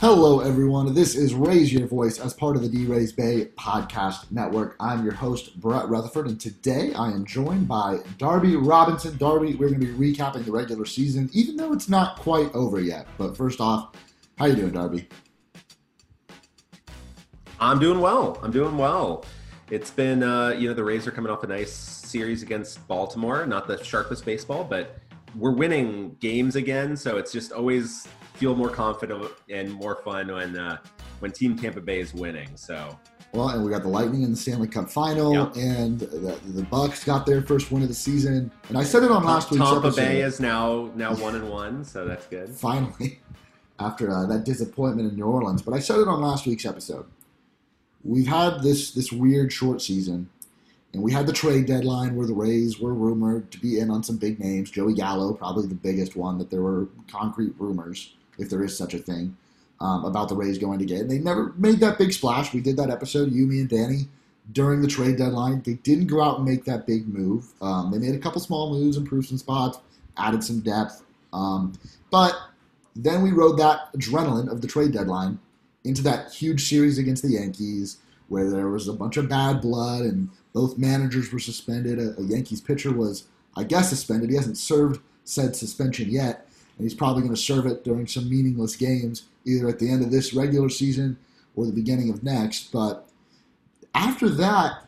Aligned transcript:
Hello, 0.00 0.40
everyone. 0.40 0.94
This 0.94 1.14
is 1.14 1.34
Raise 1.34 1.70
Your 1.70 1.86
Voice 1.86 2.18
as 2.18 2.32
part 2.32 2.56
of 2.56 2.62
the 2.62 2.68
DRaysBay 2.70 3.52
Podcast 3.52 4.30
Network. 4.30 4.74
I'm 4.80 5.04
your 5.04 5.12
host, 5.12 5.60
Brett 5.60 5.90
Rutherford, 5.90 6.26
and 6.26 6.40
today 6.40 6.94
I 6.94 7.08
am 7.08 7.26
joined 7.26 7.68
by 7.68 7.98
Darby 8.16 8.56
Robinson. 8.56 9.18
Darby, 9.18 9.56
we're 9.56 9.68
going 9.68 9.78
to 9.78 9.86
be 9.86 10.12
recapping 10.12 10.46
the 10.46 10.52
regular 10.52 10.86
season, 10.86 11.28
even 11.34 11.54
though 11.54 11.74
it's 11.74 11.90
not 11.90 12.16
quite 12.16 12.50
over 12.54 12.80
yet. 12.80 13.08
But 13.18 13.36
first 13.36 13.60
off, 13.60 13.94
how 14.38 14.46
you 14.46 14.54
doing, 14.54 14.72
Darby? 14.72 15.06
I'm 17.60 17.78
doing 17.78 18.00
well. 18.00 18.40
I'm 18.42 18.52
doing 18.52 18.78
well. 18.78 19.26
It's 19.68 19.90
been, 19.90 20.22
uh, 20.22 20.54
you 20.58 20.66
know, 20.66 20.74
the 20.74 20.82
Rays 20.82 21.06
are 21.06 21.10
coming 21.10 21.30
off 21.30 21.44
a 21.44 21.46
nice 21.46 21.74
series 21.74 22.42
against 22.42 22.88
Baltimore. 22.88 23.44
Not 23.44 23.68
the 23.68 23.84
sharpest 23.84 24.24
baseball, 24.24 24.64
but 24.64 24.98
we're 25.36 25.52
winning 25.52 26.16
games 26.20 26.56
again. 26.56 26.96
So 26.96 27.18
it's 27.18 27.32
just 27.32 27.52
always 27.52 28.08
feel 28.40 28.56
more 28.56 28.70
confident 28.70 29.30
and 29.50 29.70
more 29.70 29.96
fun 29.96 30.32
when 30.32 30.56
uh, 30.56 30.78
when 31.18 31.30
Team 31.30 31.56
Tampa 31.56 31.80
Bay 31.80 32.00
is 32.00 32.14
winning. 32.14 32.48
So. 32.56 32.98
Well, 33.32 33.50
and 33.50 33.64
we 33.64 33.70
got 33.70 33.82
the 33.82 33.88
Lightning 33.88 34.22
in 34.22 34.32
the 34.32 34.36
Stanley 34.36 34.66
Cup 34.66 34.90
final, 34.90 35.32
yep. 35.32 35.54
and 35.54 36.00
the, 36.00 36.36
the, 36.46 36.64
Bucks 36.64 37.04
got 37.04 37.26
their 37.26 37.40
first 37.42 37.70
win 37.70 37.80
of 37.82 37.86
the 37.86 37.94
season. 37.94 38.50
And 38.68 38.76
I 38.76 38.82
said 38.82 39.04
it 39.04 39.12
on 39.12 39.22
last 39.22 39.52
week's 39.52 39.62
Tampa 39.62 39.86
episode. 39.86 40.00
Bay 40.00 40.22
is 40.22 40.40
now 40.40 40.90
now 40.96 41.14
one 41.14 41.36
and 41.36 41.48
one, 41.48 41.84
so 41.84 42.04
that's 42.04 42.26
good. 42.26 42.48
Finally, 42.48 43.20
after 43.78 44.10
uh, 44.10 44.26
that 44.26 44.44
disappointment 44.44 45.12
in 45.12 45.16
New 45.16 45.26
Orleans, 45.26 45.62
but 45.62 45.74
I 45.74 45.78
said 45.78 46.00
it 46.00 46.08
on 46.08 46.20
last 46.20 46.44
week's 46.44 46.66
episode. 46.66 47.06
We've 48.02 48.26
had 48.26 48.62
this 48.62 48.90
this 48.90 49.12
weird 49.12 49.52
short 49.52 49.80
season, 49.80 50.28
and 50.92 51.00
we 51.00 51.12
had 51.12 51.28
the 51.28 51.32
trade 51.32 51.66
deadline 51.66 52.16
where 52.16 52.26
the 52.26 52.34
Rays 52.34 52.80
were 52.80 52.94
rumored 52.94 53.52
to 53.52 53.60
be 53.60 53.78
in 53.78 53.90
on 53.90 54.02
some 54.02 54.16
big 54.16 54.40
names. 54.40 54.72
Joey 54.72 54.94
Gallo, 54.94 55.34
probably 55.34 55.68
the 55.68 55.76
biggest 55.76 56.16
one 56.16 56.36
that 56.38 56.50
there 56.50 56.62
were 56.62 56.88
concrete 57.08 57.54
rumors 57.60 58.14
if 58.40 58.50
there 58.50 58.64
is 58.64 58.76
such 58.76 58.94
a 58.94 58.98
thing, 58.98 59.36
um, 59.80 60.04
about 60.04 60.28
the 60.28 60.34
Rays 60.34 60.58
going 60.58 60.78
to 60.78 60.84
get. 60.84 61.00
And 61.00 61.10
they 61.10 61.18
never 61.18 61.52
made 61.56 61.80
that 61.80 61.98
big 61.98 62.12
splash. 62.12 62.52
We 62.52 62.60
did 62.60 62.76
that 62.76 62.90
episode, 62.90 63.32
you, 63.32 63.46
me, 63.46 63.60
and 63.60 63.68
Danny, 63.68 64.08
during 64.52 64.82
the 64.82 64.88
trade 64.88 65.16
deadline. 65.16 65.62
They 65.62 65.74
didn't 65.74 66.06
go 66.06 66.22
out 66.22 66.38
and 66.38 66.46
make 66.46 66.64
that 66.64 66.86
big 66.86 67.06
move. 67.06 67.46
Um, 67.60 67.90
they 67.90 67.98
made 67.98 68.14
a 68.14 68.18
couple 68.18 68.40
small 68.40 68.70
moves, 68.70 68.96
improved 68.96 69.28
some 69.28 69.38
spots, 69.38 69.78
added 70.16 70.42
some 70.42 70.60
depth. 70.60 71.02
Um, 71.32 71.74
but 72.10 72.36
then 72.96 73.22
we 73.22 73.30
rode 73.30 73.58
that 73.58 73.92
adrenaline 73.94 74.50
of 74.50 74.60
the 74.60 74.68
trade 74.68 74.92
deadline 74.92 75.38
into 75.84 76.02
that 76.02 76.32
huge 76.32 76.68
series 76.68 76.98
against 76.98 77.22
the 77.22 77.30
Yankees 77.30 77.98
where 78.28 78.50
there 78.50 78.68
was 78.68 78.86
a 78.86 78.92
bunch 78.92 79.16
of 79.16 79.28
bad 79.28 79.60
blood 79.60 80.02
and 80.02 80.28
both 80.52 80.78
managers 80.78 81.32
were 81.32 81.38
suspended. 81.38 81.98
A, 81.98 82.18
a 82.18 82.22
Yankees 82.22 82.60
pitcher 82.60 82.92
was, 82.92 83.24
I 83.56 83.64
guess, 83.64 83.88
suspended. 83.88 84.30
He 84.30 84.36
hasn't 84.36 84.58
served 84.58 85.00
said 85.24 85.54
suspension 85.54 86.10
yet 86.10 86.46
and 86.80 86.86
he's 86.86 86.94
probably 86.94 87.20
going 87.20 87.34
to 87.34 87.40
serve 87.40 87.66
it 87.66 87.84
during 87.84 88.06
some 88.06 88.30
meaningless 88.30 88.74
games, 88.74 89.24
either 89.44 89.68
at 89.68 89.78
the 89.78 89.90
end 89.90 90.02
of 90.02 90.10
this 90.10 90.32
regular 90.32 90.70
season 90.70 91.18
or 91.54 91.66
the 91.66 91.72
beginning 91.72 92.08
of 92.08 92.22
next. 92.24 92.72
But 92.72 93.06
after 93.94 94.30
that, 94.30 94.84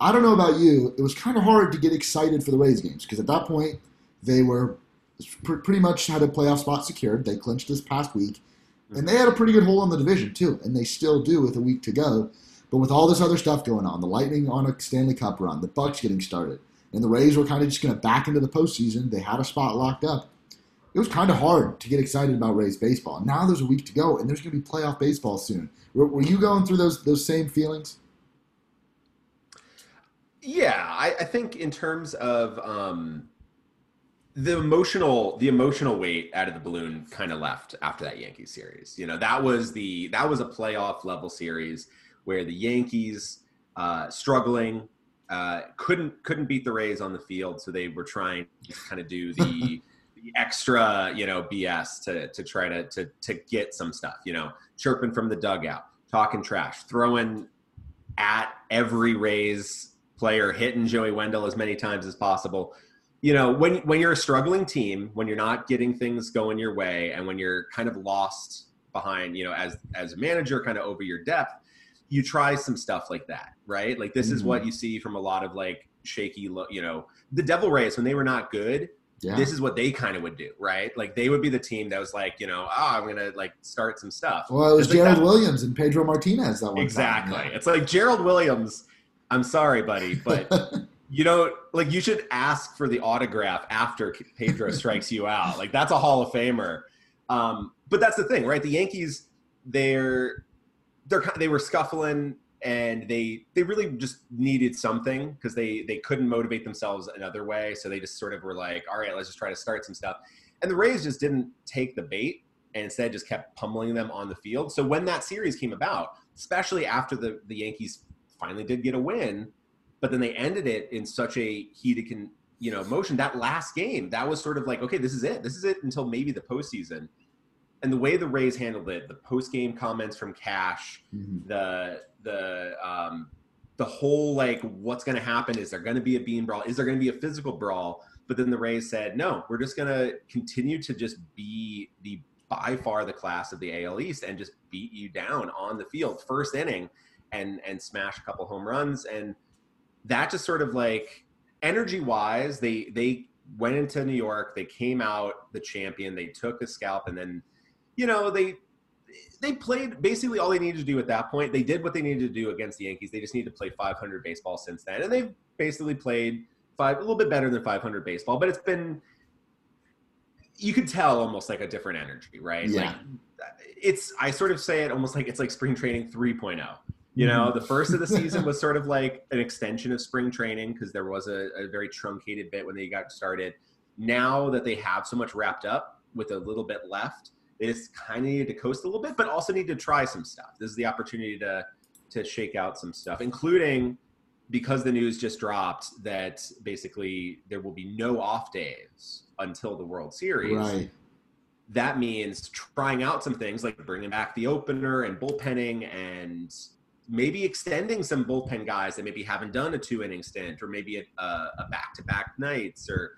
I 0.00 0.10
don't 0.10 0.22
know 0.22 0.32
about 0.32 0.58
you, 0.58 0.94
it 0.96 1.02
was 1.02 1.14
kind 1.14 1.36
of 1.36 1.42
hard 1.42 1.70
to 1.72 1.78
get 1.78 1.92
excited 1.92 2.42
for 2.42 2.50
the 2.50 2.56
Rays 2.56 2.80
games 2.80 3.04
because 3.04 3.20
at 3.20 3.26
that 3.26 3.44
point 3.44 3.78
they 4.22 4.42
were 4.42 4.78
pretty 5.42 5.80
much 5.80 6.06
had 6.06 6.22
a 6.22 6.28
playoff 6.28 6.60
spot 6.60 6.86
secured. 6.86 7.26
They 7.26 7.36
clinched 7.36 7.68
this 7.68 7.82
past 7.82 8.14
week, 8.14 8.40
and 8.96 9.06
they 9.06 9.18
had 9.18 9.28
a 9.28 9.32
pretty 9.32 9.52
good 9.52 9.64
hole 9.64 9.84
in 9.84 9.90
the 9.90 9.98
division 9.98 10.32
too, 10.32 10.58
and 10.64 10.74
they 10.74 10.84
still 10.84 11.22
do 11.22 11.42
with 11.42 11.56
a 11.56 11.60
week 11.60 11.82
to 11.82 11.92
go. 11.92 12.30
But 12.70 12.78
with 12.78 12.90
all 12.90 13.06
this 13.06 13.20
other 13.20 13.36
stuff 13.36 13.66
going 13.66 13.84
on, 13.84 14.00
the 14.00 14.06
Lightning 14.06 14.48
on 14.48 14.64
a 14.64 14.80
Stanley 14.80 15.14
Cup 15.14 15.40
run, 15.40 15.60
the 15.60 15.68
Bucks 15.68 16.00
getting 16.00 16.22
started, 16.22 16.60
and 16.94 17.04
the 17.04 17.08
Rays 17.08 17.36
were 17.36 17.44
kind 17.44 17.62
of 17.62 17.68
just 17.68 17.82
going 17.82 17.94
to 17.94 18.00
back 18.00 18.28
into 18.28 18.40
the 18.40 18.48
postseason. 18.48 19.10
They 19.10 19.20
had 19.20 19.40
a 19.40 19.44
spot 19.44 19.76
locked 19.76 20.04
up 20.04 20.30
it 20.94 20.98
was 20.98 21.08
kind 21.08 21.30
of 21.30 21.36
hard 21.36 21.80
to 21.80 21.88
get 21.88 21.98
excited 21.98 22.34
about 22.36 22.54
Rays 22.54 22.76
baseball. 22.76 23.20
Now 23.24 23.46
there's 23.46 23.60
a 23.60 23.66
week 23.66 23.84
to 23.86 23.92
go, 23.92 24.18
and 24.18 24.28
there's 24.28 24.40
going 24.40 24.52
to 24.52 24.58
be 24.58 24.64
playoff 24.64 25.00
baseball 25.00 25.38
soon. 25.38 25.68
Were, 25.92 26.06
were 26.06 26.22
you 26.22 26.38
going 26.38 26.64
through 26.64 26.76
those 26.76 27.02
those 27.02 27.24
same 27.24 27.48
feelings? 27.48 27.98
Yeah, 30.40 30.86
I, 30.88 31.14
I 31.20 31.24
think 31.24 31.56
in 31.56 31.70
terms 31.70 32.14
of 32.14 32.58
um, 32.58 33.28
the 34.34 34.58
emotional 34.58 35.36
the 35.38 35.48
emotional 35.48 35.96
weight 35.96 36.30
out 36.34 36.48
of 36.48 36.54
the 36.54 36.60
balloon 36.60 37.06
kind 37.10 37.32
of 37.32 37.40
left 37.40 37.74
after 37.82 38.04
that 38.04 38.18
Yankees 38.18 38.52
series. 38.52 38.98
You 38.98 39.06
know, 39.06 39.16
that 39.16 39.42
was 39.42 39.72
the 39.72 40.08
that 40.08 40.28
was 40.28 40.40
a 40.40 40.44
playoff 40.44 41.04
level 41.04 41.28
series 41.28 41.88
where 42.24 42.44
the 42.44 42.54
Yankees 42.54 43.40
uh, 43.76 44.08
struggling 44.10 44.88
uh, 45.28 45.62
couldn't 45.76 46.22
couldn't 46.22 46.46
beat 46.46 46.64
the 46.64 46.72
Rays 46.72 47.00
on 47.00 47.12
the 47.12 47.18
field, 47.18 47.60
so 47.60 47.70
they 47.70 47.88
were 47.88 48.04
trying 48.04 48.46
to 48.66 48.72
kind 48.88 49.00
of 49.00 49.08
do 49.08 49.32
the 49.32 49.80
extra, 50.36 51.12
you 51.14 51.26
know, 51.26 51.42
BS 51.44 52.02
to 52.04 52.28
to 52.28 52.42
try 52.42 52.68
to 52.68 52.84
to 52.88 53.10
to 53.22 53.34
get 53.48 53.74
some 53.74 53.92
stuff, 53.92 54.16
you 54.24 54.32
know, 54.32 54.50
chirping 54.76 55.12
from 55.12 55.28
the 55.28 55.36
dugout, 55.36 55.84
talking 56.10 56.42
trash, 56.42 56.82
throwing 56.84 57.48
at 58.18 58.52
every 58.70 59.14
Rays 59.14 59.92
player, 60.16 60.52
hitting 60.52 60.86
Joey 60.86 61.10
Wendle 61.10 61.46
as 61.46 61.56
many 61.56 61.76
times 61.76 62.06
as 62.06 62.14
possible. 62.14 62.74
You 63.20 63.34
know, 63.34 63.52
when 63.52 63.76
when 63.78 64.00
you're 64.00 64.12
a 64.12 64.16
struggling 64.16 64.66
team, 64.66 65.10
when 65.14 65.26
you're 65.26 65.36
not 65.36 65.66
getting 65.66 65.96
things 65.96 66.30
going 66.30 66.58
your 66.58 66.74
way, 66.74 67.12
and 67.12 67.26
when 67.26 67.38
you're 67.38 67.66
kind 67.70 67.88
of 67.88 67.96
lost 67.96 68.68
behind, 68.92 69.36
you 69.36 69.44
know, 69.44 69.52
as 69.52 69.76
as 69.94 70.12
a 70.12 70.16
manager, 70.16 70.62
kind 70.62 70.78
of 70.78 70.84
over 70.84 71.02
your 71.02 71.24
depth, 71.24 71.54
you 72.08 72.22
try 72.22 72.54
some 72.54 72.76
stuff 72.76 73.08
like 73.10 73.26
that, 73.26 73.50
right? 73.66 73.98
Like 73.98 74.14
this 74.14 74.26
mm-hmm. 74.26 74.36
is 74.36 74.44
what 74.44 74.58
mm-hmm. 74.60 74.66
you 74.66 74.72
see 74.72 74.98
from 74.98 75.16
a 75.16 75.20
lot 75.20 75.44
of 75.44 75.54
like 75.54 75.88
shaky, 76.02 76.42
you 76.42 76.82
know, 76.82 77.06
the 77.32 77.42
Devil 77.42 77.70
Rays 77.70 77.96
when 77.96 78.04
they 78.04 78.14
were 78.14 78.24
not 78.24 78.50
good 78.50 78.90
yeah. 79.20 79.36
this 79.36 79.52
is 79.52 79.60
what 79.60 79.76
they 79.76 79.90
kind 79.90 80.16
of 80.16 80.22
would 80.22 80.36
do, 80.36 80.50
right? 80.58 80.96
Like 80.96 81.14
they 81.14 81.28
would 81.28 81.42
be 81.42 81.48
the 81.48 81.58
team 81.58 81.88
that 81.90 82.00
was 82.00 82.12
like, 82.12 82.34
you 82.38 82.46
know, 82.46 82.66
oh, 82.70 82.88
I'm 82.96 83.06
gonna 83.06 83.32
like 83.34 83.52
start 83.62 83.98
some 83.98 84.10
stuff. 84.10 84.46
Well, 84.50 84.72
it 84.72 84.76
was 84.76 84.88
Gerald 84.88 85.18
like 85.18 85.24
Williams 85.24 85.62
and 85.62 85.74
Pedro 85.74 86.04
Martinez 86.04 86.60
that 86.60 86.72
one. 86.72 86.82
Exactly. 86.82 87.34
Time, 87.34 87.50
yeah. 87.50 87.56
It's 87.56 87.66
like 87.66 87.86
Gerald 87.86 88.20
Williams. 88.20 88.84
I'm 89.30 89.42
sorry, 89.42 89.82
buddy, 89.82 90.14
but 90.14 90.52
you 91.10 91.24
know, 91.24 91.54
like 91.72 91.90
you 91.90 92.00
should 92.00 92.26
ask 92.30 92.76
for 92.76 92.88
the 92.88 93.00
autograph 93.00 93.66
after 93.70 94.14
Pedro 94.36 94.70
strikes 94.70 95.10
you 95.10 95.26
out. 95.26 95.58
Like 95.58 95.72
that's 95.72 95.92
a 95.92 95.98
Hall 95.98 96.22
of 96.22 96.32
Famer. 96.32 96.82
Um, 97.28 97.72
but 97.88 98.00
that's 98.00 98.16
the 98.16 98.24
thing, 98.24 98.44
right? 98.44 98.62
The 98.62 98.70
Yankees, 98.70 99.28
they're 99.64 100.44
they're 101.06 101.22
they 101.38 101.48
were 101.48 101.58
scuffling 101.58 102.36
and 102.64 103.06
they 103.08 103.44
they 103.54 103.62
really 103.62 103.90
just 103.90 104.20
needed 104.30 104.74
something 104.74 105.32
because 105.32 105.54
they 105.54 105.82
they 105.82 105.98
couldn't 105.98 106.28
motivate 106.28 106.64
themselves 106.64 107.08
another 107.14 107.44
way. 107.44 107.74
So 107.74 107.88
they 107.88 108.00
just 108.00 108.18
sort 108.18 108.32
of 108.32 108.42
were 108.42 108.54
like 108.54 108.84
all 108.90 108.98
right 108.98 109.14
let's 109.14 109.28
just 109.28 109.38
try 109.38 109.50
to 109.50 109.56
start 109.56 109.84
some 109.84 109.94
stuff. 109.94 110.16
And 110.62 110.70
the 110.70 110.76
rays 110.76 111.04
just 111.04 111.20
didn't 111.20 111.50
take 111.66 111.94
the 111.94 112.02
bait 112.02 112.44
and 112.74 112.84
instead 112.84 113.12
just 113.12 113.28
kept 113.28 113.54
pummeling 113.56 113.94
them 113.94 114.10
on 114.10 114.28
the 114.28 114.34
field. 114.34 114.72
So 114.72 114.82
when 114.82 115.04
that 115.04 115.22
series 115.22 115.56
came 115.56 115.72
about 115.72 116.16
especially 116.36 116.86
after 116.86 117.14
the 117.14 117.40
the 117.46 117.56
yankees 117.56 118.00
finally 118.40 118.64
did 118.64 118.82
get 118.82 118.94
a 118.94 118.98
win 118.98 119.52
but 120.00 120.10
then 120.10 120.20
they 120.20 120.34
ended 120.34 120.66
it 120.66 120.88
in 120.90 121.06
such 121.06 121.36
a 121.36 121.68
heated 121.72 122.06
can 122.08 122.28
you 122.58 122.70
know 122.70 122.82
motion 122.84 123.16
that 123.16 123.36
last 123.36 123.74
game 123.74 124.10
that 124.10 124.28
was 124.28 124.40
sort 124.40 124.58
of 124.58 124.66
like 124.66 124.82
okay 124.82 124.98
this 124.98 125.12
is 125.12 125.22
it. 125.22 125.42
This 125.42 125.54
is 125.54 125.64
it 125.64 125.76
until 125.82 126.06
maybe 126.06 126.32
the 126.32 126.40
postseason 126.40 127.08
and 127.84 127.92
the 127.92 127.98
way 127.98 128.16
the 128.16 128.26
Rays 128.26 128.56
handled 128.56 128.88
it, 128.88 129.08
the 129.08 129.14
post 129.14 129.52
game 129.52 129.74
comments 129.74 130.16
from 130.16 130.32
Cash, 130.32 131.04
mm-hmm. 131.14 131.46
the 131.46 132.00
the 132.22 132.72
um, 132.82 133.28
the 133.76 133.84
whole 133.84 134.34
like 134.34 134.62
what's 134.62 135.04
going 135.04 135.16
to 135.16 135.22
happen 135.22 135.58
is 135.58 135.68
there 135.68 135.80
going 135.80 135.96
to 135.96 136.02
be 136.02 136.16
a 136.16 136.20
bean 136.20 136.46
brawl? 136.46 136.62
Is 136.62 136.76
there 136.76 136.86
going 136.86 136.98
to 136.98 137.04
be 137.04 137.14
a 137.14 137.20
physical 137.20 137.52
brawl? 137.52 138.02
But 138.26 138.38
then 138.38 138.48
the 138.48 138.56
Rays 138.56 138.88
said, 138.88 139.18
no, 139.18 139.44
we're 139.50 139.58
just 139.58 139.76
going 139.76 139.88
to 139.88 140.14
continue 140.30 140.82
to 140.82 140.94
just 140.94 141.16
be 141.36 141.90
the 142.02 142.22
by 142.48 142.74
far 142.82 143.04
the 143.04 143.12
class 143.12 143.52
of 143.52 143.60
the 143.60 143.84
AL 143.84 144.00
East 144.00 144.22
and 144.22 144.38
just 144.38 144.52
beat 144.70 144.90
you 144.92 145.10
down 145.10 145.50
on 145.50 145.76
the 145.76 145.84
field 145.84 146.22
first 146.26 146.54
inning 146.54 146.88
and 147.32 147.60
and 147.66 147.80
smash 147.80 148.16
a 148.16 148.22
couple 148.22 148.46
home 148.46 148.66
runs 148.66 149.04
and 149.04 149.34
that 150.06 150.30
just 150.30 150.44
sort 150.44 150.62
of 150.62 150.74
like 150.74 151.24
energy 151.62 152.00
wise 152.00 152.60
they 152.60 152.90
they 152.94 153.26
went 153.58 153.74
into 153.74 154.04
New 154.04 154.14
York 154.14 154.54
they 154.54 154.64
came 154.64 155.00
out 155.00 155.52
the 155.52 155.60
champion 155.60 156.14
they 156.14 156.26
took 156.26 156.60
a 156.62 156.66
scalp 156.66 157.08
and 157.08 157.16
then 157.16 157.42
you 157.96 158.06
know, 158.06 158.30
they 158.30 158.56
they 159.40 159.52
played 159.52 160.00
basically 160.00 160.38
all 160.38 160.50
they 160.50 160.58
needed 160.58 160.78
to 160.78 160.84
do 160.84 160.98
at 160.98 161.06
that 161.06 161.30
point. 161.30 161.52
They 161.52 161.62
did 161.62 161.82
what 161.82 161.94
they 161.94 162.02
needed 162.02 162.20
to 162.20 162.28
do 162.28 162.50
against 162.50 162.78
the 162.78 162.86
Yankees. 162.86 163.10
They 163.10 163.20
just 163.20 163.34
need 163.34 163.44
to 163.44 163.50
play 163.50 163.70
500 163.70 164.24
baseball 164.24 164.56
since 164.56 164.84
then, 164.84 165.02
and 165.02 165.12
they've 165.12 165.32
basically 165.58 165.94
played 165.94 166.44
five 166.76 166.96
a 166.96 167.00
little 167.00 167.16
bit 167.16 167.30
better 167.30 167.50
than 167.50 167.62
500 167.62 168.04
baseball. 168.04 168.38
But 168.38 168.48
it's 168.48 168.58
been 168.58 169.00
you 170.56 170.72
could 170.72 170.88
tell 170.88 171.20
almost 171.20 171.48
like 171.48 171.60
a 171.60 171.66
different 171.66 171.98
energy, 171.98 172.38
right? 172.40 172.68
Yeah. 172.68 172.86
Like 172.86 172.96
it's 173.80 174.12
I 174.20 174.30
sort 174.30 174.50
of 174.50 174.60
say 174.60 174.82
it 174.82 174.90
almost 174.90 175.14
like 175.14 175.28
it's 175.28 175.40
like 175.40 175.50
spring 175.50 175.74
training 175.74 176.10
3.0. 176.10 176.76
You 177.16 177.28
know, 177.28 177.52
the 177.52 177.60
first 177.60 177.94
of 177.94 178.00
the 178.00 178.06
season 178.18 178.44
was 178.44 178.60
sort 178.60 178.76
of 178.76 178.86
like 178.86 179.24
an 179.30 179.38
extension 179.38 179.92
of 179.92 180.00
spring 180.00 180.30
training 180.30 180.72
because 180.72 180.92
there 180.92 181.04
was 181.04 181.28
a, 181.28 181.48
a 181.56 181.68
very 181.68 181.88
truncated 181.88 182.50
bit 182.50 182.66
when 182.66 182.74
they 182.74 182.88
got 182.88 183.12
started. 183.12 183.54
Now 183.96 184.50
that 184.50 184.64
they 184.64 184.74
have 184.76 185.06
so 185.06 185.16
much 185.16 185.34
wrapped 185.34 185.64
up 185.64 186.02
with 186.14 186.32
a 186.32 186.38
little 186.38 186.64
bit 186.64 186.88
left, 186.88 187.30
they 187.58 187.66
just 187.66 187.94
kind 187.94 188.20
of 188.20 188.24
needed 188.24 188.48
to 188.48 188.54
coast 188.54 188.84
a 188.84 188.86
little 188.86 189.02
bit, 189.02 189.16
but 189.16 189.28
also 189.28 189.52
need 189.52 189.68
to 189.68 189.76
try 189.76 190.04
some 190.04 190.24
stuff. 190.24 190.56
This 190.58 190.70
is 190.70 190.76
the 190.76 190.86
opportunity 190.86 191.38
to 191.38 191.64
to 192.10 192.24
shake 192.24 192.54
out 192.54 192.78
some 192.78 192.92
stuff, 192.92 193.20
including 193.20 193.98
because 194.50 194.84
the 194.84 194.92
news 194.92 195.18
just 195.18 195.40
dropped 195.40 196.02
that 196.04 196.40
basically 196.62 197.40
there 197.48 197.60
will 197.60 197.72
be 197.72 197.86
no 197.96 198.20
off 198.20 198.52
days 198.52 199.24
until 199.38 199.76
the 199.76 199.84
World 199.84 200.14
Series. 200.14 200.56
Right. 200.56 200.90
that 201.70 201.98
means 201.98 202.50
trying 202.50 203.02
out 203.02 203.24
some 203.24 203.34
things 203.34 203.64
like 203.64 203.76
bringing 203.86 204.10
back 204.10 204.34
the 204.34 204.46
opener 204.46 205.04
and 205.04 205.18
bullpenning 205.18 205.88
and 205.94 206.54
maybe 207.08 207.42
extending 207.42 208.02
some 208.02 208.24
bullpen 208.24 208.66
guys 208.66 208.96
that 208.96 209.04
maybe 209.04 209.22
haven't 209.22 209.52
done 209.52 209.74
a 209.74 209.78
two 209.78 210.02
inning 210.02 210.22
stint 210.22 210.62
or 210.62 210.66
maybe 210.66 210.98
a, 210.98 211.22
a 211.22 211.66
back-to-back 211.70 212.32
nights 212.38 212.88
or 212.88 213.12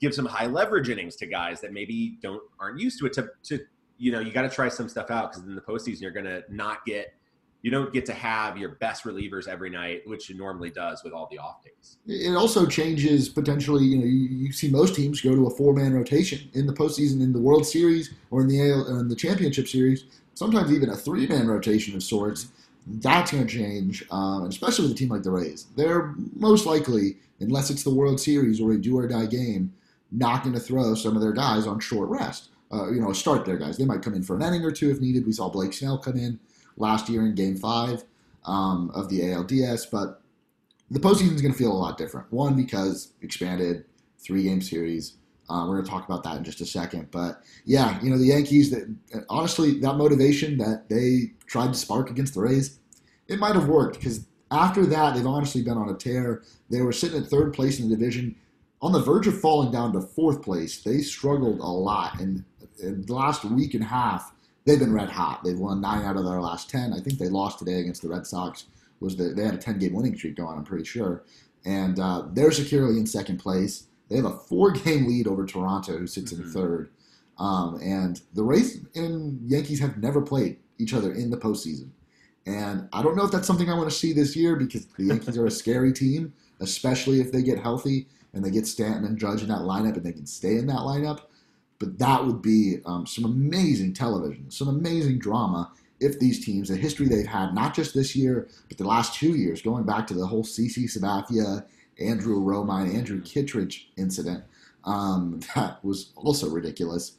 give 0.00 0.14
some 0.14 0.26
high 0.26 0.46
leverage 0.46 0.88
innings 0.88 1.16
to 1.16 1.26
guys 1.26 1.60
that 1.60 1.72
maybe 1.72 2.18
don't 2.22 2.42
aren't 2.60 2.78
used 2.78 2.98
to 3.00 3.06
it 3.06 3.12
to, 3.12 3.28
to 3.42 3.60
you 3.98 4.12
know 4.12 4.20
you 4.20 4.32
got 4.32 4.42
to 4.42 4.48
try 4.48 4.68
some 4.68 4.88
stuff 4.88 5.10
out 5.10 5.32
because 5.32 5.46
in 5.46 5.54
the 5.54 5.60
postseason 5.60 6.00
you're 6.00 6.10
going 6.10 6.24
to 6.24 6.42
not 6.48 6.84
get 6.86 7.14
you 7.62 7.70
don't 7.70 7.92
get 7.92 8.06
to 8.06 8.12
have 8.12 8.56
your 8.56 8.70
best 8.76 9.04
relievers 9.04 9.48
every 9.48 9.68
night, 9.68 10.02
which 10.06 10.30
it 10.30 10.36
normally 10.36 10.70
does 10.70 11.02
with 11.02 11.12
all 11.12 11.28
the 11.30 11.38
off 11.38 11.62
days. 11.62 11.96
It 12.06 12.36
also 12.36 12.66
changes 12.66 13.28
potentially. 13.28 13.84
You 13.84 13.98
know, 13.98 14.04
you, 14.04 14.28
you 14.28 14.52
see 14.52 14.70
most 14.70 14.94
teams 14.94 15.20
go 15.20 15.34
to 15.34 15.46
a 15.46 15.50
four 15.50 15.74
man 15.74 15.92
rotation 15.92 16.48
in 16.54 16.66
the 16.66 16.72
postseason, 16.72 17.20
in 17.20 17.32
the 17.32 17.40
World 17.40 17.66
Series, 17.66 18.14
or 18.30 18.42
in 18.42 18.48
the 18.48 18.60
in 18.60 19.08
the 19.08 19.16
Championship 19.16 19.66
Series. 19.66 20.04
Sometimes 20.34 20.72
even 20.72 20.90
a 20.90 20.96
three 20.96 21.26
man 21.26 21.48
rotation 21.48 21.96
of 21.96 22.02
sorts. 22.02 22.48
That's 22.86 23.32
going 23.32 23.46
to 23.46 23.52
change, 23.52 24.02
um, 24.10 24.44
especially 24.44 24.86
with 24.86 24.92
a 24.92 24.98
team 24.98 25.10
like 25.10 25.22
the 25.22 25.30
Rays. 25.30 25.66
They're 25.76 26.14
most 26.34 26.64
likely, 26.64 27.18
unless 27.38 27.68
it's 27.68 27.82
the 27.82 27.92
World 27.92 28.18
Series 28.18 28.62
or 28.62 28.72
a 28.72 28.78
do 28.78 28.96
or 28.96 29.06
die 29.06 29.26
game, 29.26 29.74
not 30.10 30.42
going 30.42 30.54
to 30.54 30.60
throw 30.60 30.94
some 30.94 31.14
of 31.14 31.20
their 31.20 31.32
guys 31.32 31.66
on 31.66 31.80
short 31.80 32.08
rest. 32.08 32.48
Uh, 32.72 32.90
you 32.90 33.00
know, 33.00 33.10
a 33.10 33.14
start 33.14 33.44
there, 33.44 33.56
guys. 33.56 33.78
They 33.78 33.84
might 33.84 34.02
come 34.02 34.14
in 34.14 34.22
for 34.22 34.36
an 34.36 34.42
inning 34.42 34.64
or 34.64 34.70
two 34.70 34.90
if 34.90 35.00
needed. 35.00 35.24
We 35.26 35.32
saw 35.32 35.48
Blake 35.48 35.72
Snell 35.72 35.98
come 35.98 36.16
in 36.16 36.38
last 36.76 37.08
year 37.08 37.24
in 37.24 37.34
Game 37.34 37.56
Five 37.56 38.04
um, 38.44 38.90
of 38.94 39.08
the 39.08 39.20
ALDS, 39.20 39.90
but 39.90 40.22
the 40.90 41.00
postseason 41.00 41.34
is 41.34 41.42
going 41.42 41.52
to 41.52 41.58
feel 41.58 41.72
a 41.72 41.74
lot 41.74 41.98
different. 41.98 42.32
One 42.32 42.56
because 42.56 43.12
expanded 43.22 43.84
three 44.18 44.44
game 44.44 44.60
series. 44.60 45.14
Uh, 45.48 45.64
we're 45.66 45.76
going 45.76 45.84
to 45.84 45.90
talk 45.90 46.04
about 46.04 46.22
that 46.24 46.36
in 46.36 46.44
just 46.44 46.60
a 46.60 46.66
second, 46.66 47.10
but 47.10 47.42
yeah, 47.64 47.98
you 48.02 48.10
know 48.10 48.18
the 48.18 48.26
Yankees. 48.26 48.70
That 48.70 48.94
honestly, 49.30 49.80
that 49.80 49.94
motivation 49.94 50.58
that 50.58 50.90
they 50.90 51.32
tried 51.46 51.72
to 51.72 51.78
spark 51.78 52.10
against 52.10 52.34
the 52.34 52.40
Rays, 52.40 52.78
it 53.28 53.38
might 53.38 53.54
have 53.54 53.66
worked 53.66 53.98
because 53.98 54.26
after 54.50 54.84
that, 54.86 55.14
they've 55.14 55.26
honestly 55.26 55.62
been 55.62 55.78
on 55.78 55.88
a 55.88 55.94
tear. 55.94 56.42
They 56.70 56.82
were 56.82 56.92
sitting 56.92 57.22
at 57.22 57.28
third 57.28 57.54
place 57.54 57.80
in 57.80 57.88
the 57.88 57.96
division, 57.96 58.36
on 58.80 58.92
the 58.92 59.00
verge 59.00 59.26
of 59.26 59.40
falling 59.40 59.72
down 59.72 59.92
to 59.92 60.00
fourth 60.00 60.42
place. 60.42 60.82
They 60.82 60.98
struggled 60.98 61.60
a 61.60 61.66
lot, 61.66 62.20
and 62.20 62.44
in 62.82 63.02
the 63.02 63.14
last 63.14 63.44
week 63.44 63.74
and 63.74 63.82
a 63.82 63.86
half, 63.86 64.32
they've 64.64 64.78
been 64.78 64.92
red 64.92 65.08
hot. 65.08 65.42
They've 65.44 65.58
won 65.58 65.80
nine 65.80 66.04
out 66.04 66.16
of 66.16 66.24
their 66.24 66.40
last 66.40 66.70
ten. 66.70 66.92
I 66.92 67.00
think 67.00 67.18
they 67.18 67.28
lost 67.28 67.58
today 67.58 67.80
against 67.80 68.02
the 68.02 68.08
Red 68.08 68.26
Sox. 68.26 68.66
Was 69.00 69.16
the, 69.16 69.28
they 69.34 69.44
had 69.44 69.54
a 69.54 69.58
ten 69.58 69.78
game 69.78 69.94
winning 69.94 70.16
streak 70.16 70.36
going? 70.36 70.58
I'm 70.58 70.64
pretty 70.64 70.84
sure, 70.84 71.24
and 71.64 71.98
uh, 71.98 72.24
they're 72.32 72.52
securely 72.52 72.98
in 72.98 73.06
second 73.06 73.38
place. 73.38 73.86
They 74.08 74.16
have 74.16 74.24
a 74.24 74.38
four 74.38 74.70
game 74.72 75.06
lead 75.06 75.26
over 75.26 75.44
Toronto, 75.44 75.98
who 75.98 76.06
sits 76.06 76.32
mm-hmm. 76.32 76.44
in 76.44 76.52
third. 76.52 76.90
Um, 77.38 77.78
and 77.80 78.20
the 78.34 78.42
Rays 78.42 78.84
and 78.96 79.40
Yankees 79.48 79.78
have 79.78 79.98
never 79.98 80.20
played 80.20 80.58
each 80.78 80.92
other 80.92 81.12
in 81.12 81.30
the 81.30 81.36
postseason. 81.36 81.90
And 82.46 82.88
I 82.92 83.02
don't 83.02 83.16
know 83.16 83.24
if 83.24 83.30
that's 83.30 83.46
something 83.46 83.70
I 83.70 83.76
want 83.76 83.90
to 83.90 83.94
see 83.94 84.12
this 84.12 84.34
year 84.34 84.56
because 84.56 84.86
the 84.98 85.04
Yankees 85.04 85.36
are 85.36 85.46
a 85.46 85.50
scary 85.50 85.92
team, 85.92 86.32
especially 86.60 87.20
if 87.20 87.32
they 87.32 87.42
get 87.42 87.58
healthy 87.58 88.06
and 88.32 88.44
they 88.44 88.50
get 88.50 88.66
Stanton 88.66 89.04
and 89.04 89.18
Judge 89.18 89.42
in 89.42 89.48
that 89.48 89.60
lineup 89.60 89.96
and 89.96 90.04
they 90.04 90.12
can 90.12 90.26
stay 90.26 90.56
in 90.56 90.66
that 90.66 90.80
lineup. 90.80 91.20
But 91.78 91.98
that 91.98 92.24
would 92.24 92.42
be 92.42 92.78
um, 92.86 93.06
some 93.06 93.24
amazing 93.24 93.94
television, 93.94 94.50
some 94.50 94.68
amazing 94.68 95.18
drama 95.18 95.70
if 96.00 96.18
these 96.18 96.44
teams, 96.44 96.68
the 96.68 96.76
history 96.76 97.08
they've 97.08 97.26
had, 97.26 97.54
not 97.54 97.74
just 97.74 97.94
this 97.94 98.14
year, 98.14 98.48
but 98.68 98.78
the 98.78 98.86
last 98.86 99.14
two 99.14 99.36
years, 99.36 99.62
going 99.62 99.84
back 99.84 100.06
to 100.08 100.14
the 100.14 100.26
whole 100.26 100.44
CC 100.44 100.84
Sabathia, 100.84 101.64
Andrew 101.98 102.40
Romine, 102.40 102.94
Andrew 102.94 103.20
Kittredge 103.20 103.90
incident, 103.96 104.44
um, 104.84 105.40
that 105.54 105.84
was 105.84 106.12
also 106.16 106.48
ridiculous. 106.48 107.16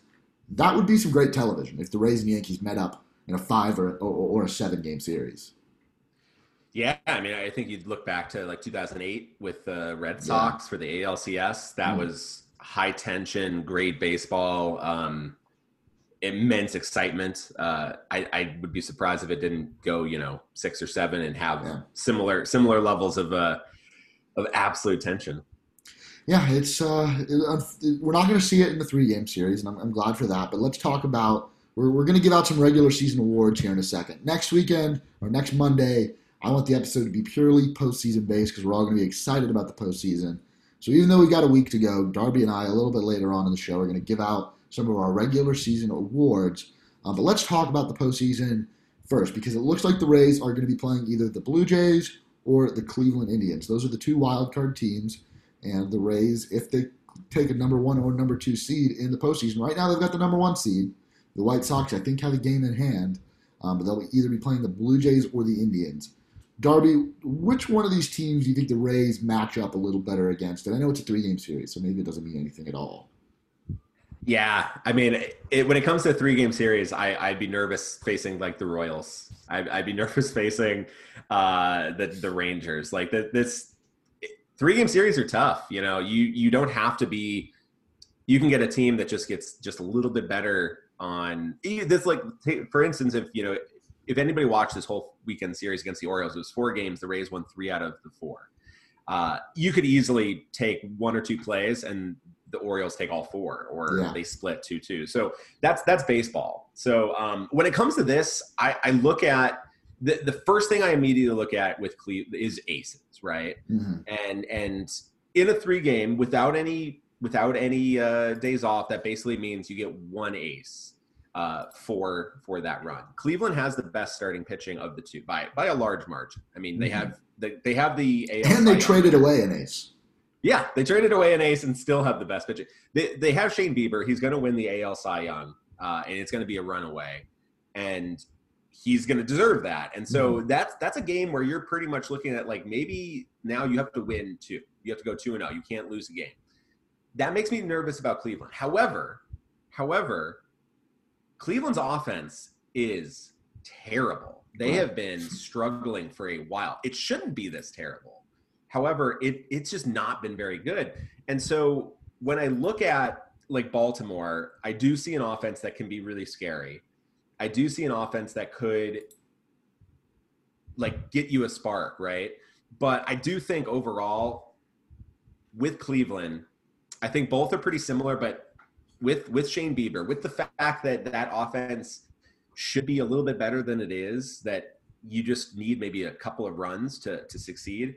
That 0.49 0.75
would 0.75 0.87
be 0.87 0.97
some 0.97 1.11
great 1.11 1.33
television 1.33 1.79
if 1.79 1.91
the 1.91 1.97
Rays 1.97 2.21
and 2.21 2.29
Yankees 2.29 2.61
met 2.61 2.77
up 2.77 3.03
in 3.27 3.35
a 3.35 3.37
five 3.37 3.77
or, 3.77 3.97
or, 3.97 4.41
or 4.41 4.45
a 4.45 4.49
seven 4.49 4.81
game 4.81 4.99
series. 4.99 5.51
Yeah, 6.73 6.97
I 7.07 7.19
mean, 7.19 7.33
I 7.33 7.49
think 7.49 7.67
you'd 7.67 7.87
look 7.87 8.05
back 8.05 8.29
to 8.29 8.45
like 8.45 8.61
2008 8.61 9.35
with 9.39 9.65
the 9.65 9.95
Red 9.97 10.23
Sox 10.23 10.65
yeah. 10.65 10.69
for 10.69 10.77
the 10.77 11.01
ALCS. 11.01 11.75
That 11.75 11.95
mm. 11.95 11.99
was 11.99 12.43
high 12.59 12.91
tension, 12.91 13.63
great 13.63 13.99
baseball, 13.99 14.79
um, 14.81 15.35
immense 16.21 16.75
excitement. 16.75 17.51
Uh, 17.57 17.93
I, 18.11 18.27
I, 18.33 18.57
would 18.61 18.73
be 18.73 18.81
surprised 18.81 19.23
if 19.23 19.31
it 19.31 19.41
didn't 19.41 19.81
go, 19.81 20.03
you 20.03 20.19
know, 20.19 20.41
six 20.53 20.81
or 20.81 20.87
seven 20.87 21.21
and 21.21 21.35
have 21.37 21.63
yeah. 21.63 21.81
similar 21.93 22.45
similar 22.45 22.81
levels 22.81 23.17
of 23.17 23.33
uh, 23.33 23.59
of 24.35 24.47
absolute 24.53 25.01
tension. 25.01 25.41
Yeah, 26.27 26.47
it's 26.51 26.81
uh, 26.81 27.25
it, 27.27 28.01
we're 28.01 28.13
not 28.13 28.27
going 28.27 28.39
to 28.39 28.45
see 28.45 28.61
it 28.61 28.69
in 28.69 28.77
the 28.77 28.85
three 28.85 29.07
game 29.07 29.25
series, 29.25 29.61
and 29.61 29.69
I'm, 29.69 29.79
I'm 29.79 29.91
glad 29.91 30.17
for 30.17 30.27
that. 30.27 30.51
But 30.51 30.59
let's 30.59 30.77
talk 30.77 31.03
about 31.03 31.49
we're, 31.75 31.89
we're 31.89 32.05
going 32.05 32.17
to 32.17 32.21
give 32.21 32.33
out 32.33 32.45
some 32.45 32.59
regular 32.59 32.91
season 32.91 33.21
awards 33.21 33.59
here 33.59 33.71
in 33.71 33.79
a 33.79 33.83
second. 33.83 34.23
Next 34.23 34.51
weekend 34.51 35.01
or 35.21 35.29
next 35.29 35.53
Monday, 35.53 36.11
I 36.41 36.51
want 36.51 36.65
the 36.65 36.75
episode 36.75 37.03
to 37.03 37.09
be 37.09 37.21
purely 37.21 37.73
postseason 37.73 38.27
based 38.27 38.53
because 38.53 38.65
we're 38.65 38.73
all 38.73 38.85
going 38.85 38.95
to 38.95 39.01
be 39.01 39.07
excited 39.07 39.49
about 39.49 39.67
the 39.67 39.73
postseason. 39.85 40.39
So 40.79 40.91
even 40.91 41.09
though 41.09 41.19
we 41.19 41.27
got 41.27 41.43
a 41.43 41.47
week 41.47 41.69
to 41.71 41.79
go, 41.79 42.05
Darby 42.05 42.43
and 42.43 42.51
I, 42.51 42.65
a 42.65 42.69
little 42.69 42.91
bit 42.91 43.03
later 43.03 43.33
on 43.33 43.45
in 43.45 43.51
the 43.51 43.57
show, 43.57 43.79
are 43.79 43.85
going 43.85 43.99
to 43.99 44.05
give 44.05 44.21
out 44.21 44.55
some 44.69 44.89
of 44.89 44.95
our 44.95 45.11
regular 45.11 45.53
season 45.53 45.91
awards. 45.91 46.71
Um, 47.03 47.17
but 47.17 47.23
let's 47.23 47.45
talk 47.45 47.67
about 47.67 47.89
the 47.89 47.93
postseason 47.93 48.67
first 49.05 49.33
because 49.33 49.55
it 49.55 49.59
looks 49.59 49.83
like 49.83 49.99
the 49.99 50.05
Rays 50.05 50.41
are 50.41 50.53
going 50.53 50.61
to 50.61 50.67
be 50.67 50.75
playing 50.75 51.05
either 51.07 51.27
the 51.27 51.41
Blue 51.41 51.65
Jays 51.65 52.19
or 52.45 52.71
the 52.71 52.81
Cleveland 52.81 53.29
Indians. 53.29 53.67
Those 53.67 53.83
are 53.83 53.89
the 53.89 53.97
two 53.97 54.17
wild 54.17 54.53
card 54.53 54.77
teams. 54.77 55.23
And 55.63 55.91
the 55.91 55.99
Rays, 55.99 56.49
if 56.51 56.71
they 56.71 56.85
take 57.29 57.49
a 57.49 57.53
number 57.53 57.77
one 57.77 57.99
or 57.99 58.13
number 58.13 58.37
two 58.37 58.55
seed 58.55 58.91
in 58.91 59.11
the 59.11 59.17
postseason, 59.17 59.59
right 59.59 59.75
now 59.75 59.89
they've 59.89 59.99
got 59.99 60.13
the 60.13 60.17
number 60.17 60.37
one 60.37 60.55
seed. 60.55 60.93
The 61.35 61.43
White 61.43 61.65
Sox, 61.65 61.91
I 61.91 61.99
think, 61.99 62.21
have 62.21 62.33
a 62.33 62.37
game 62.37 62.63
in 62.63 62.73
hand, 62.73 63.19
um, 63.61 63.77
but 63.77 63.83
they'll 63.83 64.07
either 64.13 64.29
be 64.29 64.37
playing 64.37 64.61
the 64.61 64.69
Blue 64.69 64.99
Jays 64.99 65.27
or 65.33 65.43
the 65.43 65.61
Indians. 65.61 66.13
Darby, 66.59 67.11
which 67.23 67.69
one 67.69 67.85
of 67.85 67.91
these 67.91 68.09
teams 68.09 68.43
do 68.43 68.49
you 68.49 68.55
think 68.55 68.67
the 68.67 68.75
Rays 68.75 69.21
match 69.21 69.57
up 69.57 69.75
a 69.75 69.77
little 69.77 69.99
better 69.99 70.31
against? 70.31 70.67
And 70.67 70.75
I 70.75 70.79
know 70.79 70.89
it's 70.89 70.99
a 70.99 71.03
three 71.03 71.21
game 71.21 71.37
series, 71.37 71.73
so 71.73 71.79
maybe 71.79 72.01
it 72.01 72.05
doesn't 72.05 72.23
mean 72.23 72.37
anything 72.37 72.67
at 72.67 72.75
all. 72.75 73.09
Yeah, 74.25 74.67
I 74.85 74.91
mean, 74.91 75.23
it, 75.49 75.67
when 75.67 75.77
it 75.77 75.83
comes 75.83 76.03
to 76.03 76.09
a 76.09 76.13
three 76.13 76.35
game 76.35 76.51
series, 76.51 76.91
I, 76.91 77.29
would 77.29 77.39
be 77.39 77.47
nervous 77.47 77.97
facing 78.03 78.39
like 78.39 78.57
the 78.57 78.65
Royals. 78.65 79.31
I'd, 79.47 79.69
I'd 79.69 79.85
be 79.85 79.93
nervous 80.03 80.31
facing 80.31 80.85
uh, 81.29 81.91
the 81.91 82.07
the 82.07 82.29
Rangers. 82.29 82.91
Like 82.91 83.11
the, 83.11 83.29
this 83.31 83.75
three 84.57 84.75
game 84.75 84.89
series 84.89 85.17
are 85.17 85.27
tough. 85.27 85.67
You 85.69 85.81
know, 85.81 85.99
you 85.99 86.25
you 86.25 86.51
don't 86.51 86.69
have 86.69 86.97
to 86.97 87.07
be. 87.07 87.53
You 88.25 88.39
can 88.39 88.49
get 88.49 88.61
a 88.61 88.67
team 88.67 88.97
that 88.97 89.07
just 89.07 89.27
gets 89.27 89.53
just 89.53 89.79
a 89.79 89.83
little 89.83 90.11
bit 90.11 90.27
better 90.27 90.79
on 90.99 91.55
this. 91.63 92.05
Like 92.05 92.21
for 92.69 92.83
instance, 92.83 93.15
if 93.15 93.29
you 93.33 93.43
know 93.43 93.57
if 94.09 94.17
anybody 94.17 94.45
watched 94.45 94.73
this 94.73 94.85
whole 94.85 95.15
weekend 95.25 95.55
series 95.55 95.81
against 95.81 96.01
the 96.01 96.07
Orioles, 96.07 96.35
it 96.35 96.39
was 96.39 96.49
four 96.49 96.73
games. 96.73 96.99
The 96.99 97.07
Rays 97.07 97.31
won 97.31 97.45
three 97.45 97.69
out 97.69 97.83
of 97.83 97.93
the 98.03 98.09
four. 98.09 98.49
Uh, 99.07 99.37
you 99.55 99.71
could 99.71 99.85
easily 99.85 100.47
take 100.51 100.81
one 100.97 101.15
or 101.15 101.21
two 101.21 101.37
plays 101.37 101.83
and 101.83 102.15
the 102.51 102.57
Orioles 102.57 102.95
take 102.95 103.11
all 103.11 103.23
four, 103.23 103.67
or 103.71 103.99
yeah. 103.99 104.11
they 104.11 104.23
split 104.23 104.63
two 104.63 104.79
two. 104.79 105.05
So 105.05 105.33
that's 105.61 105.83
that's 105.83 106.03
baseball. 106.03 106.71
So 106.73 107.15
um, 107.15 107.47
when 107.51 107.67
it 107.67 107.73
comes 107.73 107.95
to 107.95 108.03
this, 108.03 108.41
I, 108.57 108.75
I 108.83 108.91
look 108.91 109.23
at 109.23 109.61
the, 110.01 110.19
the 110.25 110.31
first 110.31 110.69
thing 110.69 110.81
I 110.81 110.91
immediately 110.93 111.35
look 111.35 111.53
at 111.53 111.79
with 111.79 111.95
Cleveland 111.97 112.33
is 112.33 112.59
aces, 112.67 113.01
right? 113.21 113.57
Mm-hmm. 113.69 114.01
And 114.27 114.45
and 114.45 115.01
in 115.35 115.49
a 115.49 115.53
three 115.53 115.81
game 115.81 116.17
without 116.17 116.55
any 116.55 117.03
without 117.21 117.55
any 117.55 117.99
uh, 117.99 118.33
days 118.35 118.63
off, 118.63 118.89
that 118.89 119.03
basically 119.03 119.37
means 119.37 119.69
you 119.69 119.75
get 119.75 119.93
one 119.93 120.33
ace 120.33 120.93
uh, 121.39 121.71
for 121.73 122.41
for 122.45 122.59
that 122.59 122.83
run. 122.83 123.01
Cleveland 123.15 123.55
has 123.55 123.73
the 123.73 123.83
best 123.83 124.17
starting 124.17 124.43
pitching 124.43 124.77
of 124.77 124.97
the 124.97 125.01
two 125.01 125.21
by 125.25 125.47
by 125.55 125.67
a 125.67 125.73
large 125.73 126.05
margin. 126.05 126.41
I 126.53 126.59
mean, 126.59 126.77
they 126.77 126.89
mm-hmm. 126.89 126.99
have 126.99 127.19
the, 127.37 127.61
they 127.63 127.73
have 127.75 127.95
the 127.95 128.29
AL 128.43 128.57
and 128.57 128.67
they 128.67 128.77
traded 128.77 129.13
away 129.13 129.41
an 129.41 129.53
ace. 129.53 129.93
Yeah, 130.41 130.67
they 130.75 130.83
traded 130.83 131.13
away 131.13 131.33
an 131.33 131.39
ace 131.39 131.63
and 131.63 131.77
still 131.77 132.03
have 132.03 132.19
the 132.19 132.25
best 132.25 132.45
pitching. 132.45 132.65
They 132.93 133.15
they 133.15 133.31
have 133.31 133.53
Shane 133.53 133.73
Bieber. 133.73 134.05
He's 134.05 134.19
going 134.19 134.33
to 134.33 134.37
win 134.39 134.57
the 134.57 134.81
AL 134.81 134.95
Cy 134.95 135.21
Young, 135.21 135.55
uh, 135.79 136.03
and 136.05 136.17
it's 136.17 136.29
going 136.29 136.41
to 136.41 136.45
be 136.45 136.57
a 136.57 136.61
runaway, 136.61 137.25
and 137.73 138.21
he's 138.83 139.05
going 139.05 139.19
to 139.19 139.23
deserve 139.23 139.63
that. 139.63 139.91
And 139.95 140.05
so 140.05 140.33
mm-hmm. 140.33 140.47
that's 140.47 140.75
that's 140.81 140.97
a 140.97 141.01
game 141.01 141.31
where 141.31 141.43
you're 141.43 141.61
pretty 141.61 141.87
much 141.87 142.09
looking 142.09 142.35
at 142.35 142.49
like 142.49 142.65
maybe 142.65 143.29
now 143.45 143.63
you 143.63 143.77
have 143.77 143.93
to 143.93 144.01
win 144.01 144.37
two. 144.41 144.59
You 144.83 144.91
have 144.91 144.99
to 144.99 145.05
go 145.05 145.15
two 145.15 145.35
and 145.35 145.41
zero. 145.41 145.51
Oh. 145.53 145.55
You 145.55 145.61
can't 145.61 145.89
lose 145.89 146.09
a 146.09 146.13
game. 146.13 146.35
That 147.15 147.33
makes 147.33 147.49
me 147.49 147.61
nervous 147.61 148.01
about 148.01 148.19
Cleveland. 148.19 148.51
However, 148.53 149.21
however, 149.69 150.41
Cleveland's 151.39 151.79
offense 151.81 152.51
is 152.75 153.31
terrible. 153.63 154.43
They 154.57 154.73
have 154.73 154.95
been 154.95 155.19
struggling 155.21 156.09
for 156.09 156.29
a 156.29 156.39
while. 156.39 156.79
It 156.83 156.95
shouldn't 156.95 157.33
be 157.33 157.47
this 157.47 157.71
terrible. 157.71 158.23
However, 158.67 159.17
it 159.21 159.45
it's 159.49 159.71
just 159.71 159.87
not 159.87 160.21
been 160.21 160.35
very 160.35 160.57
good. 160.57 160.93
And 161.27 161.41
so 161.41 161.93
when 162.19 162.37
I 162.37 162.47
look 162.47 162.81
at 162.81 163.31
like 163.47 163.71
Baltimore, 163.71 164.51
I 164.63 164.73
do 164.73 164.95
see 164.95 165.15
an 165.15 165.21
offense 165.21 165.61
that 165.61 165.75
can 165.75 165.89
be 165.89 166.01
really 166.01 166.25
scary. 166.25 166.81
I 167.39 167.47
do 167.47 167.69
see 167.69 167.85
an 167.85 167.91
offense 167.91 168.33
that 168.33 168.53
could 168.53 168.99
like 170.75 171.09
get 171.11 171.29
you 171.29 171.45
a 171.45 171.49
spark, 171.49 171.99
right? 171.99 172.31
But 172.79 173.03
I 173.07 173.15
do 173.15 173.39
think 173.39 173.67
overall 173.67 174.55
with 175.57 175.79
Cleveland, 175.79 176.43
I 177.01 177.07
think 177.07 177.29
both 177.29 177.53
are 177.53 177.57
pretty 177.57 177.79
similar, 177.79 178.17
but 178.17 178.48
with 179.01 179.29
with 179.29 179.49
Shane 179.49 179.75
Bieber, 179.75 180.07
with 180.07 180.21
the 180.21 180.29
fact 180.29 180.83
that 180.83 181.05
that 181.05 181.29
offense 181.33 182.03
should 182.55 182.85
be 182.85 182.99
a 182.99 183.05
little 183.05 183.23
bit 183.25 183.37
better 183.39 183.63
than 183.63 183.79
it 183.81 183.91
is, 183.91 184.41
that 184.41 184.77
you 185.07 185.23
just 185.23 185.57
need 185.57 185.79
maybe 185.79 186.03
a 186.03 186.11
couple 186.11 186.45
of 186.45 186.57
runs 186.57 186.99
to 186.99 187.25
to 187.27 187.39
succeed. 187.39 187.95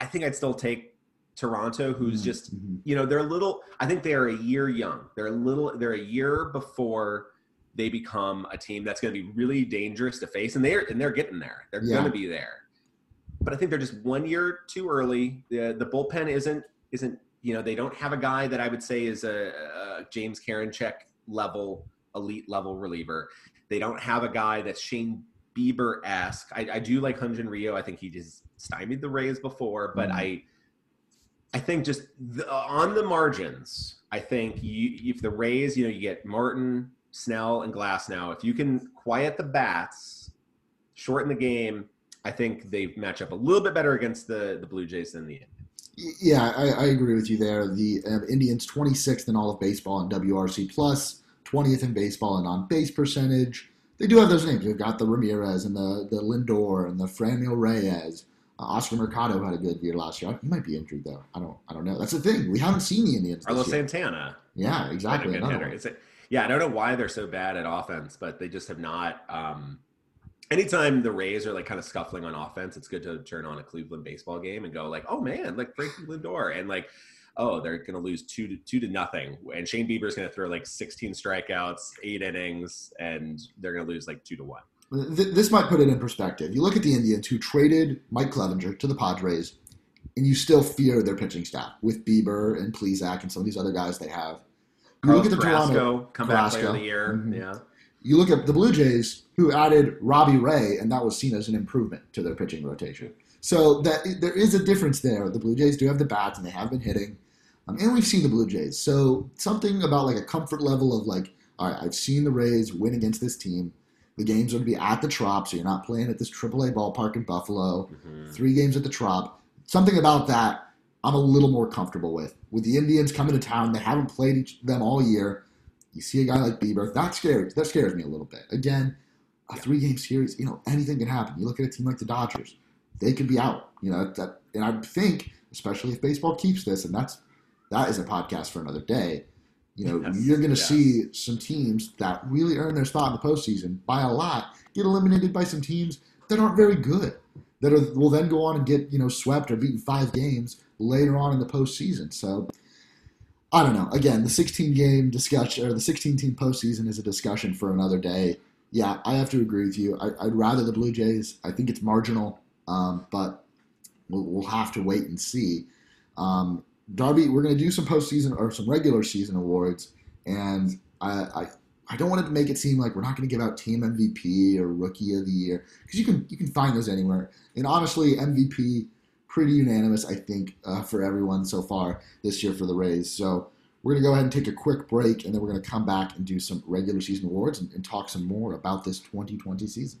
I 0.00 0.06
think 0.06 0.24
I'd 0.24 0.34
still 0.36 0.54
take 0.54 0.94
Toronto, 1.36 1.92
who's 1.92 2.22
just 2.22 2.54
Mm-hmm. 2.56 2.76
you 2.84 2.96
know 2.96 3.04
they're 3.06 3.18
a 3.18 3.22
little. 3.22 3.60
I 3.80 3.86
think 3.86 4.02
they 4.02 4.14
are 4.14 4.28
a 4.28 4.36
year 4.36 4.68
young. 4.68 5.06
They're 5.14 5.26
a 5.26 5.30
little. 5.32 5.76
They're 5.76 5.94
a 5.94 5.98
year 6.00 6.46
before 6.46 7.26
they 7.74 7.88
become 7.88 8.46
a 8.50 8.58
team 8.58 8.82
that's 8.82 9.00
going 9.00 9.14
to 9.14 9.22
be 9.22 9.30
really 9.32 9.64
dangerous 9.64 10.18
to 10.20 10.26
face, 10.26 10.56
and 10.56 10.64
they're 10.64 10.86
and 10.90 11.00
they're 11.00 11.12
getting 11.12 11.38
there. 11.38 11.66
They're 11.70 11.82
Yeah. 11.84 11.96
going 11.98 12.06
to 12.06 12.10
be 12.18 12.26
there. 12.26 12.54
But 13.40 13.52
I 13.54 13.56
think 13.56 13.70
they're 13.70 13.78
just 13.78 14.02
one 14.02 14.26
year 14.26 14.60
too 14.68 14.88
early. 14.88 15.44
The 15.50 15.74
the 15.78 15.86
bullpen 15.86 16.28
isn't 16.28 16.64
isn't 16.90 17.18
you 17.42 17.54
know 17.54 17.62
they 17.62 17.74
don't 17.74 17.94
have 17.94 18.12
a 18.12 18.16
guy 18.16 18.46
that 18.46 18.60
I 18.60 18.68
would 18.68 18.82
say 18.82 19.06
is 19.06 19.24
a, 19.24 19.52
a 20.00 20.06
James 20.10 20.40
Karinchak 20.40 20.94
level 21.26 21.86
elite 22.14 22.48
level 22.48 22.76
reliever. 22.76 23.28
They 23.68 23.78
don't 23.78 24.00
have 24.00 24.22
a 24.24 24.28
guy 24.28 24.62
that's 24.62 24.80
Shane 24.80 25.22
Bieber 25.56 26.00
esque. 26.04 26.48
I, 26.54 26.68
I 26.74 26.78
do 26.78 27.00
like 27.00 27.18
Hyun-Jin 27.18 27.48
Ryu. 27.48 27.74
I 27.76 27.82
think 27.82 27.98
he 27.98 28.08
just 28.08 28.42
stymied 28.56 29.00
the 29.00 29.08
Rays 29.08 29.40
before, 29.40 29.92
but 29.94 30.08
Mhm. 30.08 30.14
I 30.14 30.42
I 31.54 31.58
think 31.58 31.84
just 31.84 32.02
the, 32.20 32.50
on 32.52 32.94
the 32.94 33.02
margins, 33.02 33.96
I 34.12 34.20
think 34.20 34.62
you, 34.62 35.14
if 35.14 35.22
the 35.22 35.30
Rays, 35.30 35.78
you 35.78 35.84
know, 35.84 35.90
you 35.90 36.00
get 36.00 36.26
Morton, 36.26 36.90
Snell, 37.10 37.62
and 37.62 37.72
Glasnow. 37.72 38.36
If 38.36 38.44
you 38.44 38.52
can 38.52 38.88
quiet 38.94 39.38
the 39.38 39.44
bats, 39.44 40.30
shorten 40.94 41.28
the 41.30 41.34
game, 41.34 41.88
I 42.24 42.30
think 42.32 42.70
they 42.70 42.88
match 42.98 43.22
up 43.22 43.32
a 43.32 43.34
little 43.34 43.62
bit 43.62 43.72
better 43.72 43.94
against 43.94 44.26
the 44.26 44.58
the 44.60 44.66
Blue 44.66 44.84
Jays 44.86 45.12
than 45.12 45.26
the 45.26 45.40
Yeah, 46.20 46.52
I, 46.56 46.68
I 46.68 46.84
agree 46.86 47.14
with 47.14 47.28
you 47.28 47.36
there. 47.38 47.66
The 47.66 48.02
uh, 48.06 48.26
Indians 48.28 48.66
26th 48.66 49.28
in 49.28 49.36
all 49.36 49.50
of 49.50 49.58
baseball 49.60 50.00
in 50.02 50.08
WRC 50.08 50.72
plus, 50.72 51.22
20th 51.44 51.82
in 51.82 51.92
baseball 51.92 52.38
in 52.38 52.46
on 52.46 52.68
base 52.68 52.90
percentage. 52.90 53.70
They 53.98 54.06
do 54.06 54.18
have 54.18 54.28
those 54.28 54.46
names. 54.46 54.64
They've 54.64 54.78
got 54.78 54.98
the 54.98 55.06
Ramirez 55.06 55.64
and 55.64 55.74
the 55.74 56.06
the 56.10 56.22
Lindor 56.22 56.88
and 56.88 57.00
the 57.00 57.06
Franmil 57.06 57.58
Reyes. 57.58 58.26
Uh, 58.60 58.62
Oscar 58.64 58.96
Mercado 58.96 59.42
had 59.44 59.54
a 59.54 59.58
good 59.58 59.80
year 59.82 59.94
last 59.94 60.22
year. 60.22 60.38
He 60.40 60.48
might 60.48 60.64
be 60.64 60.76
injured 60.76 61.02
though. 61.04 61.24
I 61.34 61.40
don't. 61.40 61.56
I 61.68 61.74
don't 61.74 61.84
know. 61.84 61.98
That's 61.98 62.12
the 62.12 62.20
thing. 62.20 62.50
We 62.52 62.60
haven't 62.60 62.80
seen 62.80 63.04
the 63.04 63.16
Indians. 63.16 63.44
Carlos. 63.44 63.66
Santana, 63.68 64.36
Yeah, 64.54 64.90
exactly. 64.92 65.28
of 65.28 65.32
good 65.34 65.38
another 65.42 65.54
hitter. 65.54 65.66
one. 65.66 65.74
It's 65.74 65.86
a, 65.86 65.94
yeah, 66.30 66.44
I 66.44 66.48
don't 66.48 66.58
know 66.60 66.68
why 66.68 66.94
they're 66.94 67.08
so 67.08 67.26
bad 67.26 67.56
at 67.56 67.64
offense, 67.66 68.16
but 68.18 68.38
they 68.38 68.48
just 68.48 68.68
have 68.68 68.78
not. 68.78 69.22
Um, 69.28 69.80
anytime 70.50 71.02
the 71.02 71.10
Rays 71.12 71.46
are 71.46 71.52
like 71.52 71.66
kind 71.66 71.78
of 71.78 71.84
scuffling 71.84 72.24
on 72.24 72.34
offense, 72.34 72.76
it's 72.76 72.88
good 72.88 73.02
to 73.04 73.18
turn 73.24 73.44
on 73.46 73.58
a 73.58 73.62
Cleveland 73.62 74.04
baseball 74.04 74.38
game 74.38 74.64
and 74.64 74.72
go 74.72 74.88
like, 74.88 75.04
oh 75.08 75.20
man, 75.20 75.56
like 75.56 75.74
Frankie 75.74 76.02
Lindor, 76.06 76.58
and 76.58 76.68
like, 76.68 76.88
oh, 77.36 77.60
they're 77.60 77.78
going 77.78 77.92
to 77.92 77.98
lose 77.98 78.22
two 78.22 78.48
to 78.48 78.56
two 78.64 78.80
to 78.80 78.88
nothing, 78.88 79.36
and 79.54 79.66
Shane 79.68 79.88
Bieber's 79.88 80.14
going 80.14 80.28
to 80.28 80.34
throw 80.34 80.48
like 80.48 80.66
16 80.66 81.12
strikeouts, 81.12 81.92
eight 82.02 82.22
innings, 82.22 82.92
and 82.98 83.40
they're 83.58 83.72
going 83.72 83.86
to 83.86 83.92
lose 83.92 84.06
like 84.08 84.24
two 84.24 84.36
to 84.36 84.44
one. 84.44 84.62
This 84.90 85.50
might 85.50 85.66
put 85.68 85.80
it 85.80 85.88
in 85.88 85.98
perspective. 85.98 86.54
You 86.54 86.62
look 86.62 86.74
at 86.76 86.82
the 86.82 86.94
Indians 86.94 87.26
who 87.26 87.38
traded 87.38 88.00
Mike 88.10 88.30
Clevinger 88.30 88.78
to 88.78 88.86
the 88.86 88.94
Padres, 88.94 89.54
and 90.16 90.26
you 90.26 90.34
still 90.34 90.62
fear 90.62 91.02
their 91.02 91.14
pitching 91.14 91.44
staff 91.44 91.72
with 91.82 92.04
Bieber 92.06 92.58
and 92.58 92.72
Plesac 92.72 93.22
and 93.22 93.30
some 93.30 93.40
of 93.40 93.44
these 93.46 93.58
other 93.58 93.70
guys 93.72 93.98
they 93.98 94.08
have. 94.08 94.38
You 95.04 95.10
Carlos 95.12 95.24
look 95.24 95.32
at 95.32 95.38
the 95.38 95.44
Toronto. 95.44 95.74
Carrasco, 95.74 96.04
comeback 96.12 96.50
player 96.52 96.66
of 96.68 96.72
the 96.72 96.80
year, 96.80 97.22
Mhm. 97.22 97.36
yeah. 97.36 97.54
You 98.02 98.16
look 98.16 98.30
at 98.30 98.46
the 98.46 98.52
Blue 98.52 98.72
Jays, 98.72 99.22
who 99.36 99.52
added 99.52 99.96
Robbie 100.00 100.36
Ray, 100.36 100.78
and 100.78 100.90
that 100.92 101.04
was 101.04 101.16
seen 101.16 101.34
as 101.34 101.48
an 101.48 101.54
improvement 101.54 102.02
to 102.12 102.22
their 102.22 102.34
pitching 102.34 102.64
rotation. 102.64 103.12
So 103.40 103.80
that 103.82 104.00
there 104.20 104.32
is 104.32 104.54
a 104.54 104.62
difference 104.64 105.00
there. 105.00 105.28
The 105.28 105.38
Blue 105.38 105.54
Jays 105.56 105.76
do 105.76 105.86
have 105.86 105.98
the 105.98 106.04
bats, 106.04 106.38
and 106.38 106.46
they 106.46 106.50
have 106.50 106.70
been 106.70 106.80
hitting, 106.80 107.16
um, 107.66 107.76
and 107.80 107.92
we've 107.92 108.06
seen 108.06 108.22
the 108.22 108.28
Blue 108.28 108.46
Jays. 108.46 108.78
So 108.78 109.30
something 109.36 109.82
about 109.82 110.06
like 110.06 110.16
a 110.16 110.24
comfort 110.24 110.60
level 110.60 110.98
of 110.98 111.06
like, 111.06 111.30
all 111.58 111.70
right, 111.70 111.78
I've 111.82 111.94
seen 111.94 112.24
the 112.24 112.30
Rays 112.30 112.72
win 112.72 112.94
against 112.94 113.20
this 113.20 113.36
team. 113.36 113.72
The 114.16 114.24
games 114.24 114.52
are 114.52 114.58
going 114.58 114.66
to 114.66 114.72
be 114.72 114.76
at 114.76 115.00
the 115.02 115.08
Trop, 115.08 115.46
so 115.46 115.56
you're 115.56 115.64
not 115.64 115.86
playing 115.86 116.08
at 116.08 116.18
this 116.18 116.30
AAA 116.30 116.72
ballpark 116.72 117.14
in 117.14 117.22
Buffalo. 117.22 117.88
Mhm. 118.06 118.32
Three 118.32 118.52
games 118.52 118.76
at 118.76 118.82
the 118.82 118.88
Trop. 118.88 119.40
Something 119.66 119.98
about 119.98 120.26
that 120.28 120.64
I'm 121.04 121.14
a 121.14 121.18
little 121.20 121.48
more 121.50 121.68
comfortable 121.68 122.12
with. 122.12 122.34
With 122.50 122.64
the 122.64 122.76
Indians 122.76 123.12
coming 123.12 123.32
to 123.32 123.38
town, 123.38 123.72
they 123.72 123.78
haven't 123.78 124.06
played 124.08 124.36
each, 124.36 124.60
them 124.62 124.82
all 124.82 125.00
year. 125.00 125.44
You 125.92 126.02
see 126.02 126.22
a 126.22 126.24
guy 126.24 126.36
like 126.36 126.60
Bieber, 126.60 126.92
that 126.94 127.14
scares 127.14 127.54
that 127.54 127.66
scares 127.66 127.94
me 127.94 128.02
a 128.02 128.06
little 128.06 128.26
bit. 128.26 128.42
Again, 128.50 128.96
a 129.50 129.56
three 129.56 129.80
game 129.80 129.98
series, 129.98 130.38
you 130.38 130.46
know, 130.46 130.60
anything 130.66 130.98
can 130.98 131.08
happen. 131.08 131.34
You 131.38 131.46
look 131.46 131.60
at 131.60 131.66
a 131.66 131.70
team 131.70 131.86
like 131.86 131.98
the 131.98 132.04
Dodgers, 132.04 132.56
they 133.00 133.12
could 133.12 133.26
be 133.26 133.38
out. 133.38 133.70
You 133.82 133.90
know, 133.90 134.12
that, 134.16 134.40
and 134.54 134.64
I 134.64 134.80
think, 134.80 135.30
especially 135.52 135.92
if 135.92 136.00
baseball 136.00 136.34
keeps 136.36 136.64
this, 136.64 136.84
and 136.84 136.94
that's 136.94 137.18
that 137.70 137.88
is 137.88 137.98
a 137.98 138.04
podcast 138.04 138.50
for 138.50 138.60
another 138.60 138.80
day. 138.80 139.24
You 139.76 139.86
know, 139.86 140.02
Yes, 140.04 140.26
you're 140.26 140.38
going 140.38 140.54
to 140.54 140.58
yes. 140.58 140.68
see 140.68 141.12
some 141.12 141.38
teams 141.38 141.92
that 141.98 142.20
really 142.26 142.56
earn 142.56 142.74
their 142.74 142.84
spot 142.84 143.12
in 143.12 143.12
the 143.12 143.18
postseason 143.20 143.78
by 143.86 144.02
a 144.02 144.08
lot 144.08 144.56
get 144.74 144.84
eliminated 144.86 145.32
by 145.32 145.44
some 145.44 145.60
teams 145.60 146.00
that 146.28 146.38
aren't 146.38 146.56
very 146.56 146.76
good. 146.76 147.14
That 147.60 147.72
are, 147.72 147.92
will 147.94 148.10
then 148.10 148.28
go 148.28 148.44
on 148.44 148.56
and 148.56 148.66
get 148.66 148.92
you 148.92 148.98
know 148.98 149.08
swept 149.08 149.50
or 149.50 149.56
beaten 149.56 149.78
five 149.78 150.12
games 150.12 150.62
later 150.78 151.16
on 151.16 151.32
in 151.32 151.40
the 151.40 151.46
postseason. 151.46 152.12
So 152.12 152.48
I 153.52 153.62
don't 153.62 153.74
know. 153.74 153.88
Again, 153.92 154.24
the 154.24 154.30
16 154.30 154.74
game 154.74 155.10
discussion 155.10 155.66
or 155.66 155.72
the 155.72 155.80
16 155.80 156.16
team 156.16 156.34
postseason 156.34 156.86
is 156.86 156.98
a 156.98 157.02
discussion 157.02 157.54
for 157.54 157.72
another 157.72 157.98
day. 157.98 158.38
Yeah, 158.70 158.98
I 159.04 159.14
have 159.14 159.30
to 159.30 159.40
agree 159.40 159.66
with 159.66 159.78
you. 159.78 159.98
I, 159.98 160.26
I'd 160.26 160.34
rather 160.34 160.62
the 160.64 160.72
Blue 160.72 160.92
Jays. 160.92 161.38
I 161.44 161.50
think 161.52 161.70
it's 161.70 161.80
marginal, 161.80 162.40
um, 162.66 163.06
but 163.10 163.44
we'll, 164.10 164.24
we'll 164.24 164.46
have 164.48 164.72
to 164.72 164.82
wait 164.82 165.04
and 165.04 165.18
see. 165.18 165.64
Um, 166.18 166.62
Darby, 166.94 167.28
we're 167.28 167.42
going 167.42 167.56
to 167.56 167.62
do 167.62 167.70
some 167.70 167.86
postseason 167.86 168.38
or 168.38 168.50
some 168.50 168.68
regular 168.68 169.02
season 169.02 169.36
awards, 169.36 169.92
and 170.26 170.78
I, 171.00 171.10
I 171.10 171.46
I 171.90 171.96
don't 171.96 172.10
want 172.10 172.24
to 172.24 172.30
make 172.30 172.50
it 172.50 172.58
seem 172.58 172.78
like 172.78 172.94
we're 172.94 173.02
not 173.02 173.16
going 173.16 173.28
to 173.28 173.34
give 173.34 173.42
out 173.44 173.56
team 173.56 173.80
MVP 173.80 174.58
or 174.58 174.68
rookie 174.68 175.14
of 175.14 175.24
the 175.24 175.32
year 175.32 175.64
because 175.82 175.98
you 175.98 176.04
can 176.04 176.26
you 176.28 176.36
can 176.36 176.46
find 176.48 176.76
those 176.76 176.88
anywhere. 176.88 177.30
And 177.56 177.66
honestly, 177.66 178.16
MVP 178.16 178.88
pretty 179.28 179.52
unanimous, 179.52 180.04
I 180.04 180.14
think, 180.14 180.56
uh, 180.64 180.82
for 180.82 181.02
everyone 181.02 181.44
so 181.44 181.62
far 181.62 182.00
this 182.22 182.42
year 182.42 182.52
for 182.52 182.66
the 182.66 182.74
Rays. 182.74 183.10
So 183.10 183.50
we're 183.82 183.92
going 183.92 184.02
to 184.02 184.08
go 184.08 184.12
ahead 184.12 184.24
and 184.24 184.32
take 184.32 184.48
a 184.48 184.52
quick 184.52 184.88
break, 184.88 185.24
and 185.24 185.34
then 185.34 185.40
we're 185.40 185.50
going 185.50 185.62
to 185.62 185.70
come 185.70 185.86
back 185.86 186.16
and 186.16 186.24
do 186.24 186.40
some 186.40 186.62
regular 186.66 187.00
season 187.00 187.26
awards 187.26 187.60
and, 187.60 187.72
and 187.72 187.84
talk 187.84 188.08
some 188.08 188.26
more 188.26 188.54
about 188.54 188.84
this 188.84 188.98
2020 188.98 189.66
season. 189.66 190.00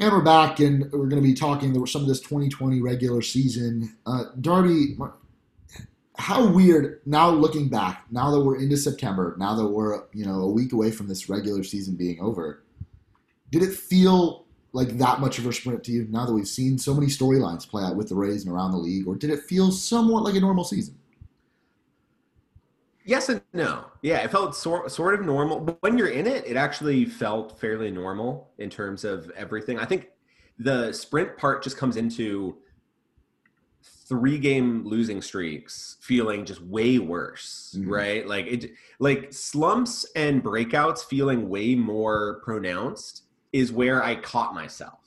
And 0.00 0.12
we're 0.12 0.22
back, 0.22 0.60
and 0.60 0.92
we're 0.92 1.08
going 1.08 1.20
to 1.20 1.28
be 1.28 1.34
talking 1.34 1.74
some 1.86 2.02
of 2.02 2.06
this 2.06 2.20
2020 2.20 2.80
regular 2.80 3.20
season. 3.20 3.96
Uh, 4.06 4.26
Darby, 4.40 4.96
how 6.16 6.46
weird 6.46 7.00
now 7.04 7.30
looking 7.30 7.68
back, 7.68 8.04
now 8.12 8.30
that 8.30 8.40
we're 8.40 8.60
into 8.60 8.76
September, 8.76 9.34
now 9.40 9.56
that 9.56 9.66
we're 9.66 10.04
you 10.12 10.24
know 10.24 10.42
a 10.42 10.48
week 10.48 10.72
away 10.72 10.92
from 10.92 11.08
this 11.08 11.28
regular 11.28 11.64
season 11.64 11.96
being 11.96 12.20
over, 12.20 12.62
did 13.50 13.60
it 13.60 13.72
feel 13.72 14.44
like 14.72 14.98
that 14.98 15.18
much 15.18 15.40
of 15.40 15.46
a 15.46 15.52
sprint 15.52 15.82
to 15.82 15.90
you 15.90 16.06
now 16.10 16.24
that 16.24 16.32
we've 16.32 16.46
seen 16.46 16.78
so 16.78 16.94
many 16.94 17.08
storylines 17.08 17.68
play 17.68 17.82
out 17.82 17.96
with 17.96 18.08
the 18.08 18.14
Rays 18.14 18.44
and 18.44 18.54
around 18.54 18.70
the 18.70 18.78
league, 18.78 19.08
or 19.08 19.16
did 19.16 19.30
it 19.30 19.40
feel 19.40 19.72
somewhat 19.72 20.22
like 20.22 20.36
a 20.36 20.40
normal 20.40 20.62
season? 20.62 20.96
Yes 23.08 23.30
and 23.30 23.40
no. 23.54 23.86
Yeah, 24.02 24.18
it 24.18 24.30
felt 24.30 24.54
sort 24.54 24.90
sort 24.92 25.14
of 25.14 25.24
normal. 25.24 25.60
But 25.60 25.78
when 25.80 25.96
you're 25.96 26.10
in 26.10 26.26
it, 26.26 26.46
it 26.46 26.58
actually 26.58 27.06
felt 27.06 27.58
fairly 27.58 27.90
normal 27.90 28.50
in 28.58 28.68
terms 28.68 29.02
of 29.02 29.30
everything. 29.30 29.78
I 29.78 29.86
think 29.86 30.10
the 30.58 30.92
sprint 30.92 31.38
part 31.38 31.62
just 31.62 31.78
comes 31.78 31.96
into 31.96 32.58
three 33.82 34.36
game 34.38 34.84
losing 34.84 35.22
streaks 35.22 35.96
feeling 36.02 36.44
just 36.44 36.60
way 36.60 36.98
worse, 36.98 37.74
Mhm. 37.78 37.88
right? 37.90 38.26
Like 38.28 38.46
it 38.46 38.72
like 38.98 39.32
slumps 39.32 40.04
and 40.14 40.44
breakouts 40.44 41.02
feeling 41.02 41.48
way 41.48 41.74
more 41.74 42.42
pronounced 42.44 43.22
is 43.54 43.72
where 43.72 44.04
I 44.04 44.16
caught 44.16 44.52
myself. 44.54 44.98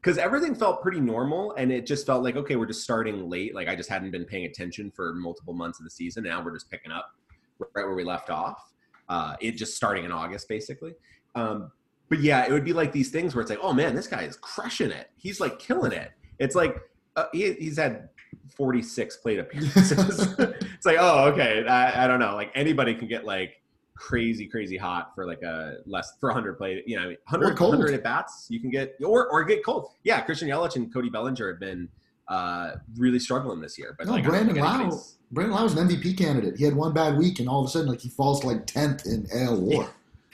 Cuz 0.00 0.16
everything 0.16 0.54
felt 0.54 0.80
pretty 0.80 1.00
normal 1.00 1.52
and 1.58 1.70
it 1.70 1.84
just 1.86 2.06
felt 2.06 2.22
like 2.22 2.36
okay, 2.36 2.56
we're 2.56 2.64
just 2.64 2.84
starting 2.84 3.28
late. 3.28 3.54
Like 3.54 3.68
I 3.68 3.76
just 3.76 3.90
hadn't 3.90 4.12
been 4.12 4.24
paying 4.24 4.46
attention 4.46 4.90
for 4.90 5.12
multiple 5.12 5.52
months 5.52 5.78
of 5.78 5.84
the 5.84 5.90
season. 5.90 6.24
Now 6.24 6.42
we're 6.42 6.54
just 6.54 6.70
picking 6.70 6.90
up 6.90 7.14
right 7.58 7.84
where 7.86 7.94
we 7.94 8.04
left 8.04 8.30
off. 8.30 8.72
Uh, 9.08 9.36
it 9.40 9.52
just 9.52 9.76
starting 9.76 10.04
in 10.04 10.12
August, 10.12 10.48
basically. 10.48 10.94
Um, 11.34 11.70
but 12.08 12.20
yeah, 12.20 12.46
it 12.46 12.52
would 12.52 12.64
be 12.64 12.72
like 12.72 12.92
these 12.92 13.10
things 13.10 13.34
where 13.34 13.42
it's 13.42 13.50
like, 13.50 13.60
oh 13.62 13.72
man, 13.72 13.94
this 13.94 14.06
guy 14.06 14.22
is 14.22 14.36
crushing 14.36 14.90
it. 14.90 15.10
He's 15.16 15.40
like 15.40 15.58
killing 15.58 15.92
it. 15.92 16.12
It's 16.38 16.54
like 16.54 16.76
uh, 17.16 17.26
he, 17.32 17.52
he's 17.54 17.76
had 17.76 18.08
46 18.56 19.16
plate 19.18 19.38
appearances. 19.38 19.92
it's 20.38 20.86
like, 20.86 20.98
oh, 20.98 21.24
okay. 21.28 21.66
I, 21.66 22.04
I 22.04 22.06
don't 22.06 22.20
know. 22.20 22.34
Like 22.34 22.50
anybody 22.54 22.94
can 22.94 23.08
get 23.08 23.24
like 23.24 23.60
crazy, 23.94 24.46
crazy 24.46 24.76
hot 24.76 25.12
for 25.14 25.26
like 25.26 25.42
a 25.42 25.78
less 25.86 26.12
for 26.20 26.28
100 26.28 26.56
play. 26.58 26.82
You 26.86 26.96
know, 26.96 27.06
100, 27.28 27.56
cold. 27.56 27.70
100 27.70 27.94
at 27.94 28.02
bats. 28.02 28.46
You 28.48 28.60
can 28.60 28.70
get 28.70 28.96
or 29.02 29.28
or 29.28 29.44
get 29.44 29.64
cold. 29.64 29.88
Yeah, 30.02 30.20
Christian 30.20 30.48
Yelich 30.48 30.76
and 30.76 30.92
Cody 30.92 31.08
Bellinger 31.08 31.48
have 31.48 31.60
been 31.60 31.88
uh, 32.28 32.72
really 32.96 33.18
struggling 33.18 33.60
this 33.60 33.78
year. 33.78 33.94
But 33.98 34.06
No, 34.06 34.12
like, 34.14 34.24
Brandon 34.24 34.56
Lowe. 34.56 34.98
Brandon 35.30 35.54
Lowe 35.56 35.64
was 35.64 35.74
an 35.76 35.88
MVP 35.88 36.16
candidate. 36.16 36.56
He 36.56 36.64
had 36.64 36.74
one 36.74 36.92
bad 36.94 37.18
week, 37.18 37.38
and 37.40 37.48
all 37.48 37.60
of 37.60 37.66
a 37.66 37.70
sudden, 37.70 37.88
like 37.88 38.00
he 38.00 38.08
falls 38.08 38.40
to 38.40 38.46
like 38.46 38.66
tenth 38.66 39.06
in 39.06 39.26
AL 39.34 39.60
WAR. 39.60 39.90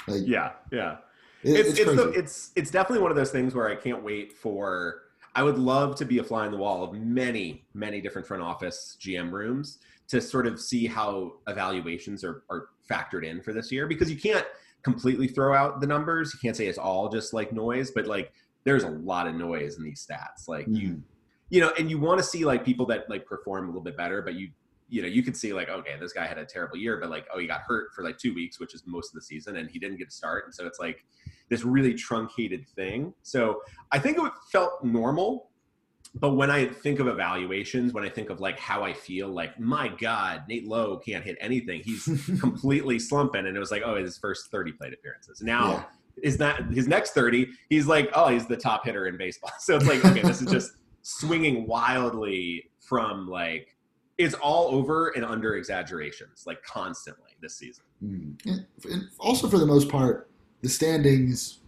Like 0.07 0.23
Yeah, 0.27 0.53
yeah. 0.73 0.97
it- 1.43 1.51
it's 1.67 1.69
it's, 1.71 1.79
it's, 1.81 1.91
the, 1.97 2.09
it's 2.11 2.51
it's 2.57 2.71
definitely 2.71 3.03
one 3.03 3.11
of 3.11 3.17
those 3.17 3.31
things 3.31 3.55
where 3.55 3.69
I 3.69 3.77
can't 3.77 4.03
wait 4.03 4.33
for. 4.33 5.03
I 5.35 5.43
would 5.45 5.59
love 5.59 5.95
to 5.97 6.05
be 6.05 6.19
a 6.19 6.25
fly 6.25 6.45
on 6.47 6.51
the 6.53 6.59
wall 6.59 6.83
of 6.83 6.93
many 6.95 7.65
many 7.75 8.01
different 8.01 8.27
front 8.27 8.43
office 8.43 8.97
GM 9.01 9.31
rooms 9.31 9.79
to 10.09 10.21
sort 10.21 10.47
of 10.47 10.61
see 10.61 10.87
how 10.87 11.35
evaluations 11.47 12.25
are 12.25 12.43
are 12.51 12.69
factored 12.91 13.25
in 13.25 13.41
for 13.41 13.53
this 13.53 13.71
year 13.71 13.87
because 13.87 14.11
you 14.11 14.19
can't 14.19 14.45
completely 14.83 15.29
throw 15.29 15.55
out 15.55 15.81
the 15.81 15.87
numbers. 15.87 16.33
You 16.35 16.41
can't 16.41 16.57
say 16.57 16.67
it's 16.67 16.79
all 16.79 17.09
just 17.09 17.33
like 17.33 17.53
noise, 17.53 17.91
but 17.93 18.07
like 18.07 18.33
there's 18.65 18.83
a 18.83 18.89
lot 18.91 19.27
of 19.29 19.35
noise 19.37 19.79
in 19.79 19.85
these 19.85 20.05
stats. 20.05 20.49
Like 20.49 20.67
you 20.69 20.89
Mhm. 20.89 21.03
You 21.51 21.61
know, 21.61 21.73
and 21.79 21.91
you 21.91 21.99
want 21.99 22.19
to 22.19 22.25
see 22.25 22.45
like 22.45 22.65
people 22.65 22.87
that 22.87 23.09
like 23.11 23.27
perform 23.27 23.65
a 23.65 23.67
little 23.69 23.83
bit 23.83 23.97
better, 23.97 24.23
but 24.23 24.35
you 24.35 24.49
you 24.93 25.03
know, 25.03 25.07
you 25.09 25.23
can 25.23 25.35
see 25.35 25.53
like, 25.53 25.69
okay, 25.69 25.95
this 26.01 26.13
guy 26.13 26.27
had 26.27 26.37
a 26.37 26.45
terrible 26.45 26.77
year, 26.77 26.97
but 27.01 27.11
like, 27.11 27.25
oh, 27.33 27.39
he 27.39 27.47
got 27.47 27.61
hurt 27.61 27.95
for 27.95 28.03
like 28.03 28.19
two 28.19 28.35
weeks, 28.35 28.59
which 28.59 28.75
is 28.75 28.83
most 28.87 29.11
of 29.11 29.15
the 29.15 29.23
season, 29.23 29.55
and 29.57 29.71
he 29.71 29.79
didn't 29.79 29.99
get 29.99 30.11
to 30.11 30.15
start. 30.15 30.47
And 30.47 30.53
so 30.55 30.67
it's 30.67 30.81
like 30.81 31.05
this 31.49 31.63
really 31.65 31.95
truncated 31.95 32.67
thing. 32.75 33.15
So 33.23 33.63
I 33.93 34.01
think 34.01 34.19
it 34.19 34.33
felt 34.51 34.83
normal. 34.83 35.51
But 36.17 36.31
when 36.31 36.51
I 36.51 36.67
think 36.67 36.99
of 36.99 37.07
evaluations, 37.07 37.93
when 37.93 38.03
I 38.03 38.09
think 38.09 38.31
of 38.31 38.41
like 38.41 38.59
how 38.59 38.83
I 38.83 38.93
feel, 38.93 39.29
like, 39.29 39.61
my 39.61 39.87
God, 40.01 40.43
Nate 40.49 40.67
Lowe 40.67 40.97
can't 40.97 41.23
hit 41.23 41.37
anything. 41.41 41.83
He's 41.85 42.05
completely 42.41 42.99
slumping. 42.99 43.47
And 43.47 43.57
it 43.57 43.61
was 43.61 43.71
like, 43.71 43.83
oh, 43.85 43.95
his 43.95 44.19
first 44.19 44.51
30 44.51 44.73
plate 44.73 44.93
appearances. 44.93 45.41
Now 45.41 45.71
Yeah. 45.71 45.85
is 46.25 46.37
that 46.39 46.65
his 46.73 46.89
next 46.89 47.13
30, 47.13 47.49
he's 47.69 47.87
like, 47.87 48.11
oh, 48.15 48.29
he's 48.29 48.47
the 48.47 48.57
top 48.57 48.85
hitter 48.85 49.07
in 49.07 49.17
baseball. 49.17 49.53
So 49.61 49.77
it's 49.77 49.87
like, 49.87 50.05
okay, 50.05 50.23
this 50.23 50.43
is 50.43 50.51
just 50.51 50.73
swinging 51.03 51.67
wildly 51.67 52.71
from 52.81 53.29
like 53.29 53.77
it's 54.19 54.35
all 54.35 54.75
over 54.75 55.09
and 55.11 55.25
under 55.25 55.57
exaggerations, 55.57 56.45
like 56.47 56.63
constantly 56.63 57.31
this 57.41 57.55
season. 57.57 57.85
Mm. 58.05 58.37
And- 58.85 59.09
also, 59.19 59.49
for 59.49 59.59
the 59.59 59.65
most 59.67 59.89
part, 59.89 60.29
the 60.61 60.69
standings 60.69 61.61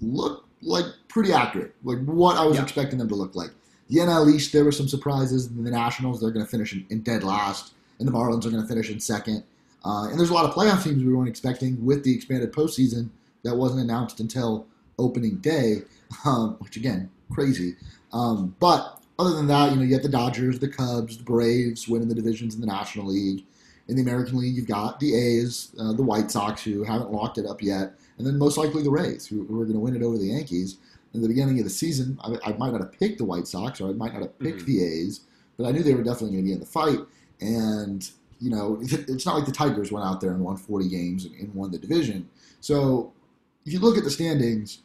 look 0.00 0.48
like 0.62 0.84
pretty 1.08 1.32
accurate. 1.32 1.74
Like 1.84 2.04
what 2.04 2.36
I 2.36 2.44
was 2.44 2.56
Yeah. 2.56 2.64
expecting 2.64 2.98
them 2.98 3.08
to 3.08 3.14
look 3.14 3.34
like. 3.36 3.50
The 3.88 3.98
NL 4.00 4.28
East, 4.34 4.52
there 4.52 4.64
were 4.64 4.72
some 4.72 4.88
surprises. 4.88 5.48
The 5.48 5.70
Nationals, 5.70 6.20
they're 6.20 6.30
going 6.30 6.44
to 6.44 6.50
finish 6.50 6.72
in, 6.72 6.86
in 6.90 7.02
dead 7.02 7.22
last, 7.22 7.74
and 7.98 8.08
the 8.08 8.12
Marlins 8.12 8.44
are 8.46 8.50
going 8.50 8.62
to 8.62 8.68
finish 8.68 8.90
in 8.90 8.98
second. 8.98 9.44
Uh, 9.84 10.08
and 10.08 10.18
there's 10.18 10.30
a 10.30 10.34
lot 10.34 10.44
of 10.44 10.54
playoff 10.54 10.82
teams 10.82 11.04
we 11.04 11.12
weren't 11.12 11.28
expecting 11.28 11.84
with 11.84 12.02
the 12.04 12.14
expanded 12.14 12.52
postseason 12.52 13.10
that 13.44 13.54
wasn't 13.56 13.80
announced 13.80 14.18
until 14.20 14.66
opening 14.98 15.36
day, 15.38 15.82
um, 16.24 16.56
which 16.60 16.76
again, 16.76 17.10
crazy. 17.32 17.76
Um, 18.12 18.54
but 18.60 19.00
other 19.18 19.34
than 19.34 19.46
that, 19.48 19.70
you 19.70 19.76
know, 19.76 19.82
you 19.82 19.94
have 19.94 20.02
the 20.02 20.08
Dodgers, 20.08 20.58
the 20.58 20.68
Cubs, 20.68 21.16
the 21.18 21.24
Braves 21.24 21.88
winning 21.88 22.08
the 22.08 22.14
divisions 22.14 22.54
in 22.54 22.60
the 22.60 22.66
National 22.66 23.06
League. 23.06 23.44
In 23.88 23.96
the 23.96 24.02
American 24.02 24.38
League, 24.38 24.54
you've 24.54 24.68
got 24.68 25.00
the 25.00 25.14
A's, 25.14 25.74
uh, 25.78 25.92
the 25.92 26.02
White 26.02 26.30
Sox, 26.30 26.62
who 26.62 26.84
haven't 26.84 27.10
locked 27.10 27.36
it 27.38 27.46
up 27.46 27.62
yet, 27.62 27.94
and 28.16 28.26
then 28.26 28.38
most 28.38 28.56
likely 28.56 28.82
the 28.82 28.90
Rays, 28.90 29.26
who, 29.26 29.44
who 29.46 29.60
are 29.60 29.64
going 29.64 29.74
to 29.74 29.80
win 29.80 29.96
it 29.96 30.02
over 30.02 30.16
the 30.18 30.26
Yankees. 30.26 30.78
In 31.14 31.20
the 31.20 31.28
beginning 31.28 31.58
of 31.58 31.64
the 31.64 31.70
season, 31.70 32.18
I, 32.22 32.36
I 32.50 32.52
might 32.56 32.70
not 32.72 32.80
have 32.80 32.92
picked 32.92 33.18
the 33.18 33.24
White 33.24 33.46
Sox, 33.46 33.80
or 33.80 33.90
I 33.90 33.92
might 33.92 34.12
not 34.12 34.22
have 34.22 34.38
picked 34.38 34.62
Mhm. 34.62 34.66
the 34.66 34.84
A's, 34.84 35.20
but 35.58 35.66
I 35.66 35.72
knew 35.72 35.82
they 35.82 35.94
were 35.94 36.02
definitely 36.02 36.30
going 36.30 36.44
to 36.44 36.48
be 36.48 36.52
in 36.52 36.60
the 36.60 36.66
fight. 36.66 37.00
And 37.40 38.08
you 38.40 38.50
know, 38.50 38.78
it's 38.82 39.26
not 39.26 39.36
like 39.36 39.46
the 39.46 39.52
Tigers 39.52 39.92
went 39.92 40.06
out 40.06 40.20
there 40.20 40.30
and 40.30 40.40
won 40.40 40.56
40 40.56 40.88
games 40.88 41.24
and, 41.26 41.34
and 41.36 41.54
won 41.54 41.70
the 41.70 41.78
division. 41.78 42.28
So 42.60 43.12
if 43.66 43.72
you 43.72 43.78
look 43.78 43.96
at 43.98 44.04
the 44.04 44.10
standings 44.10 44.78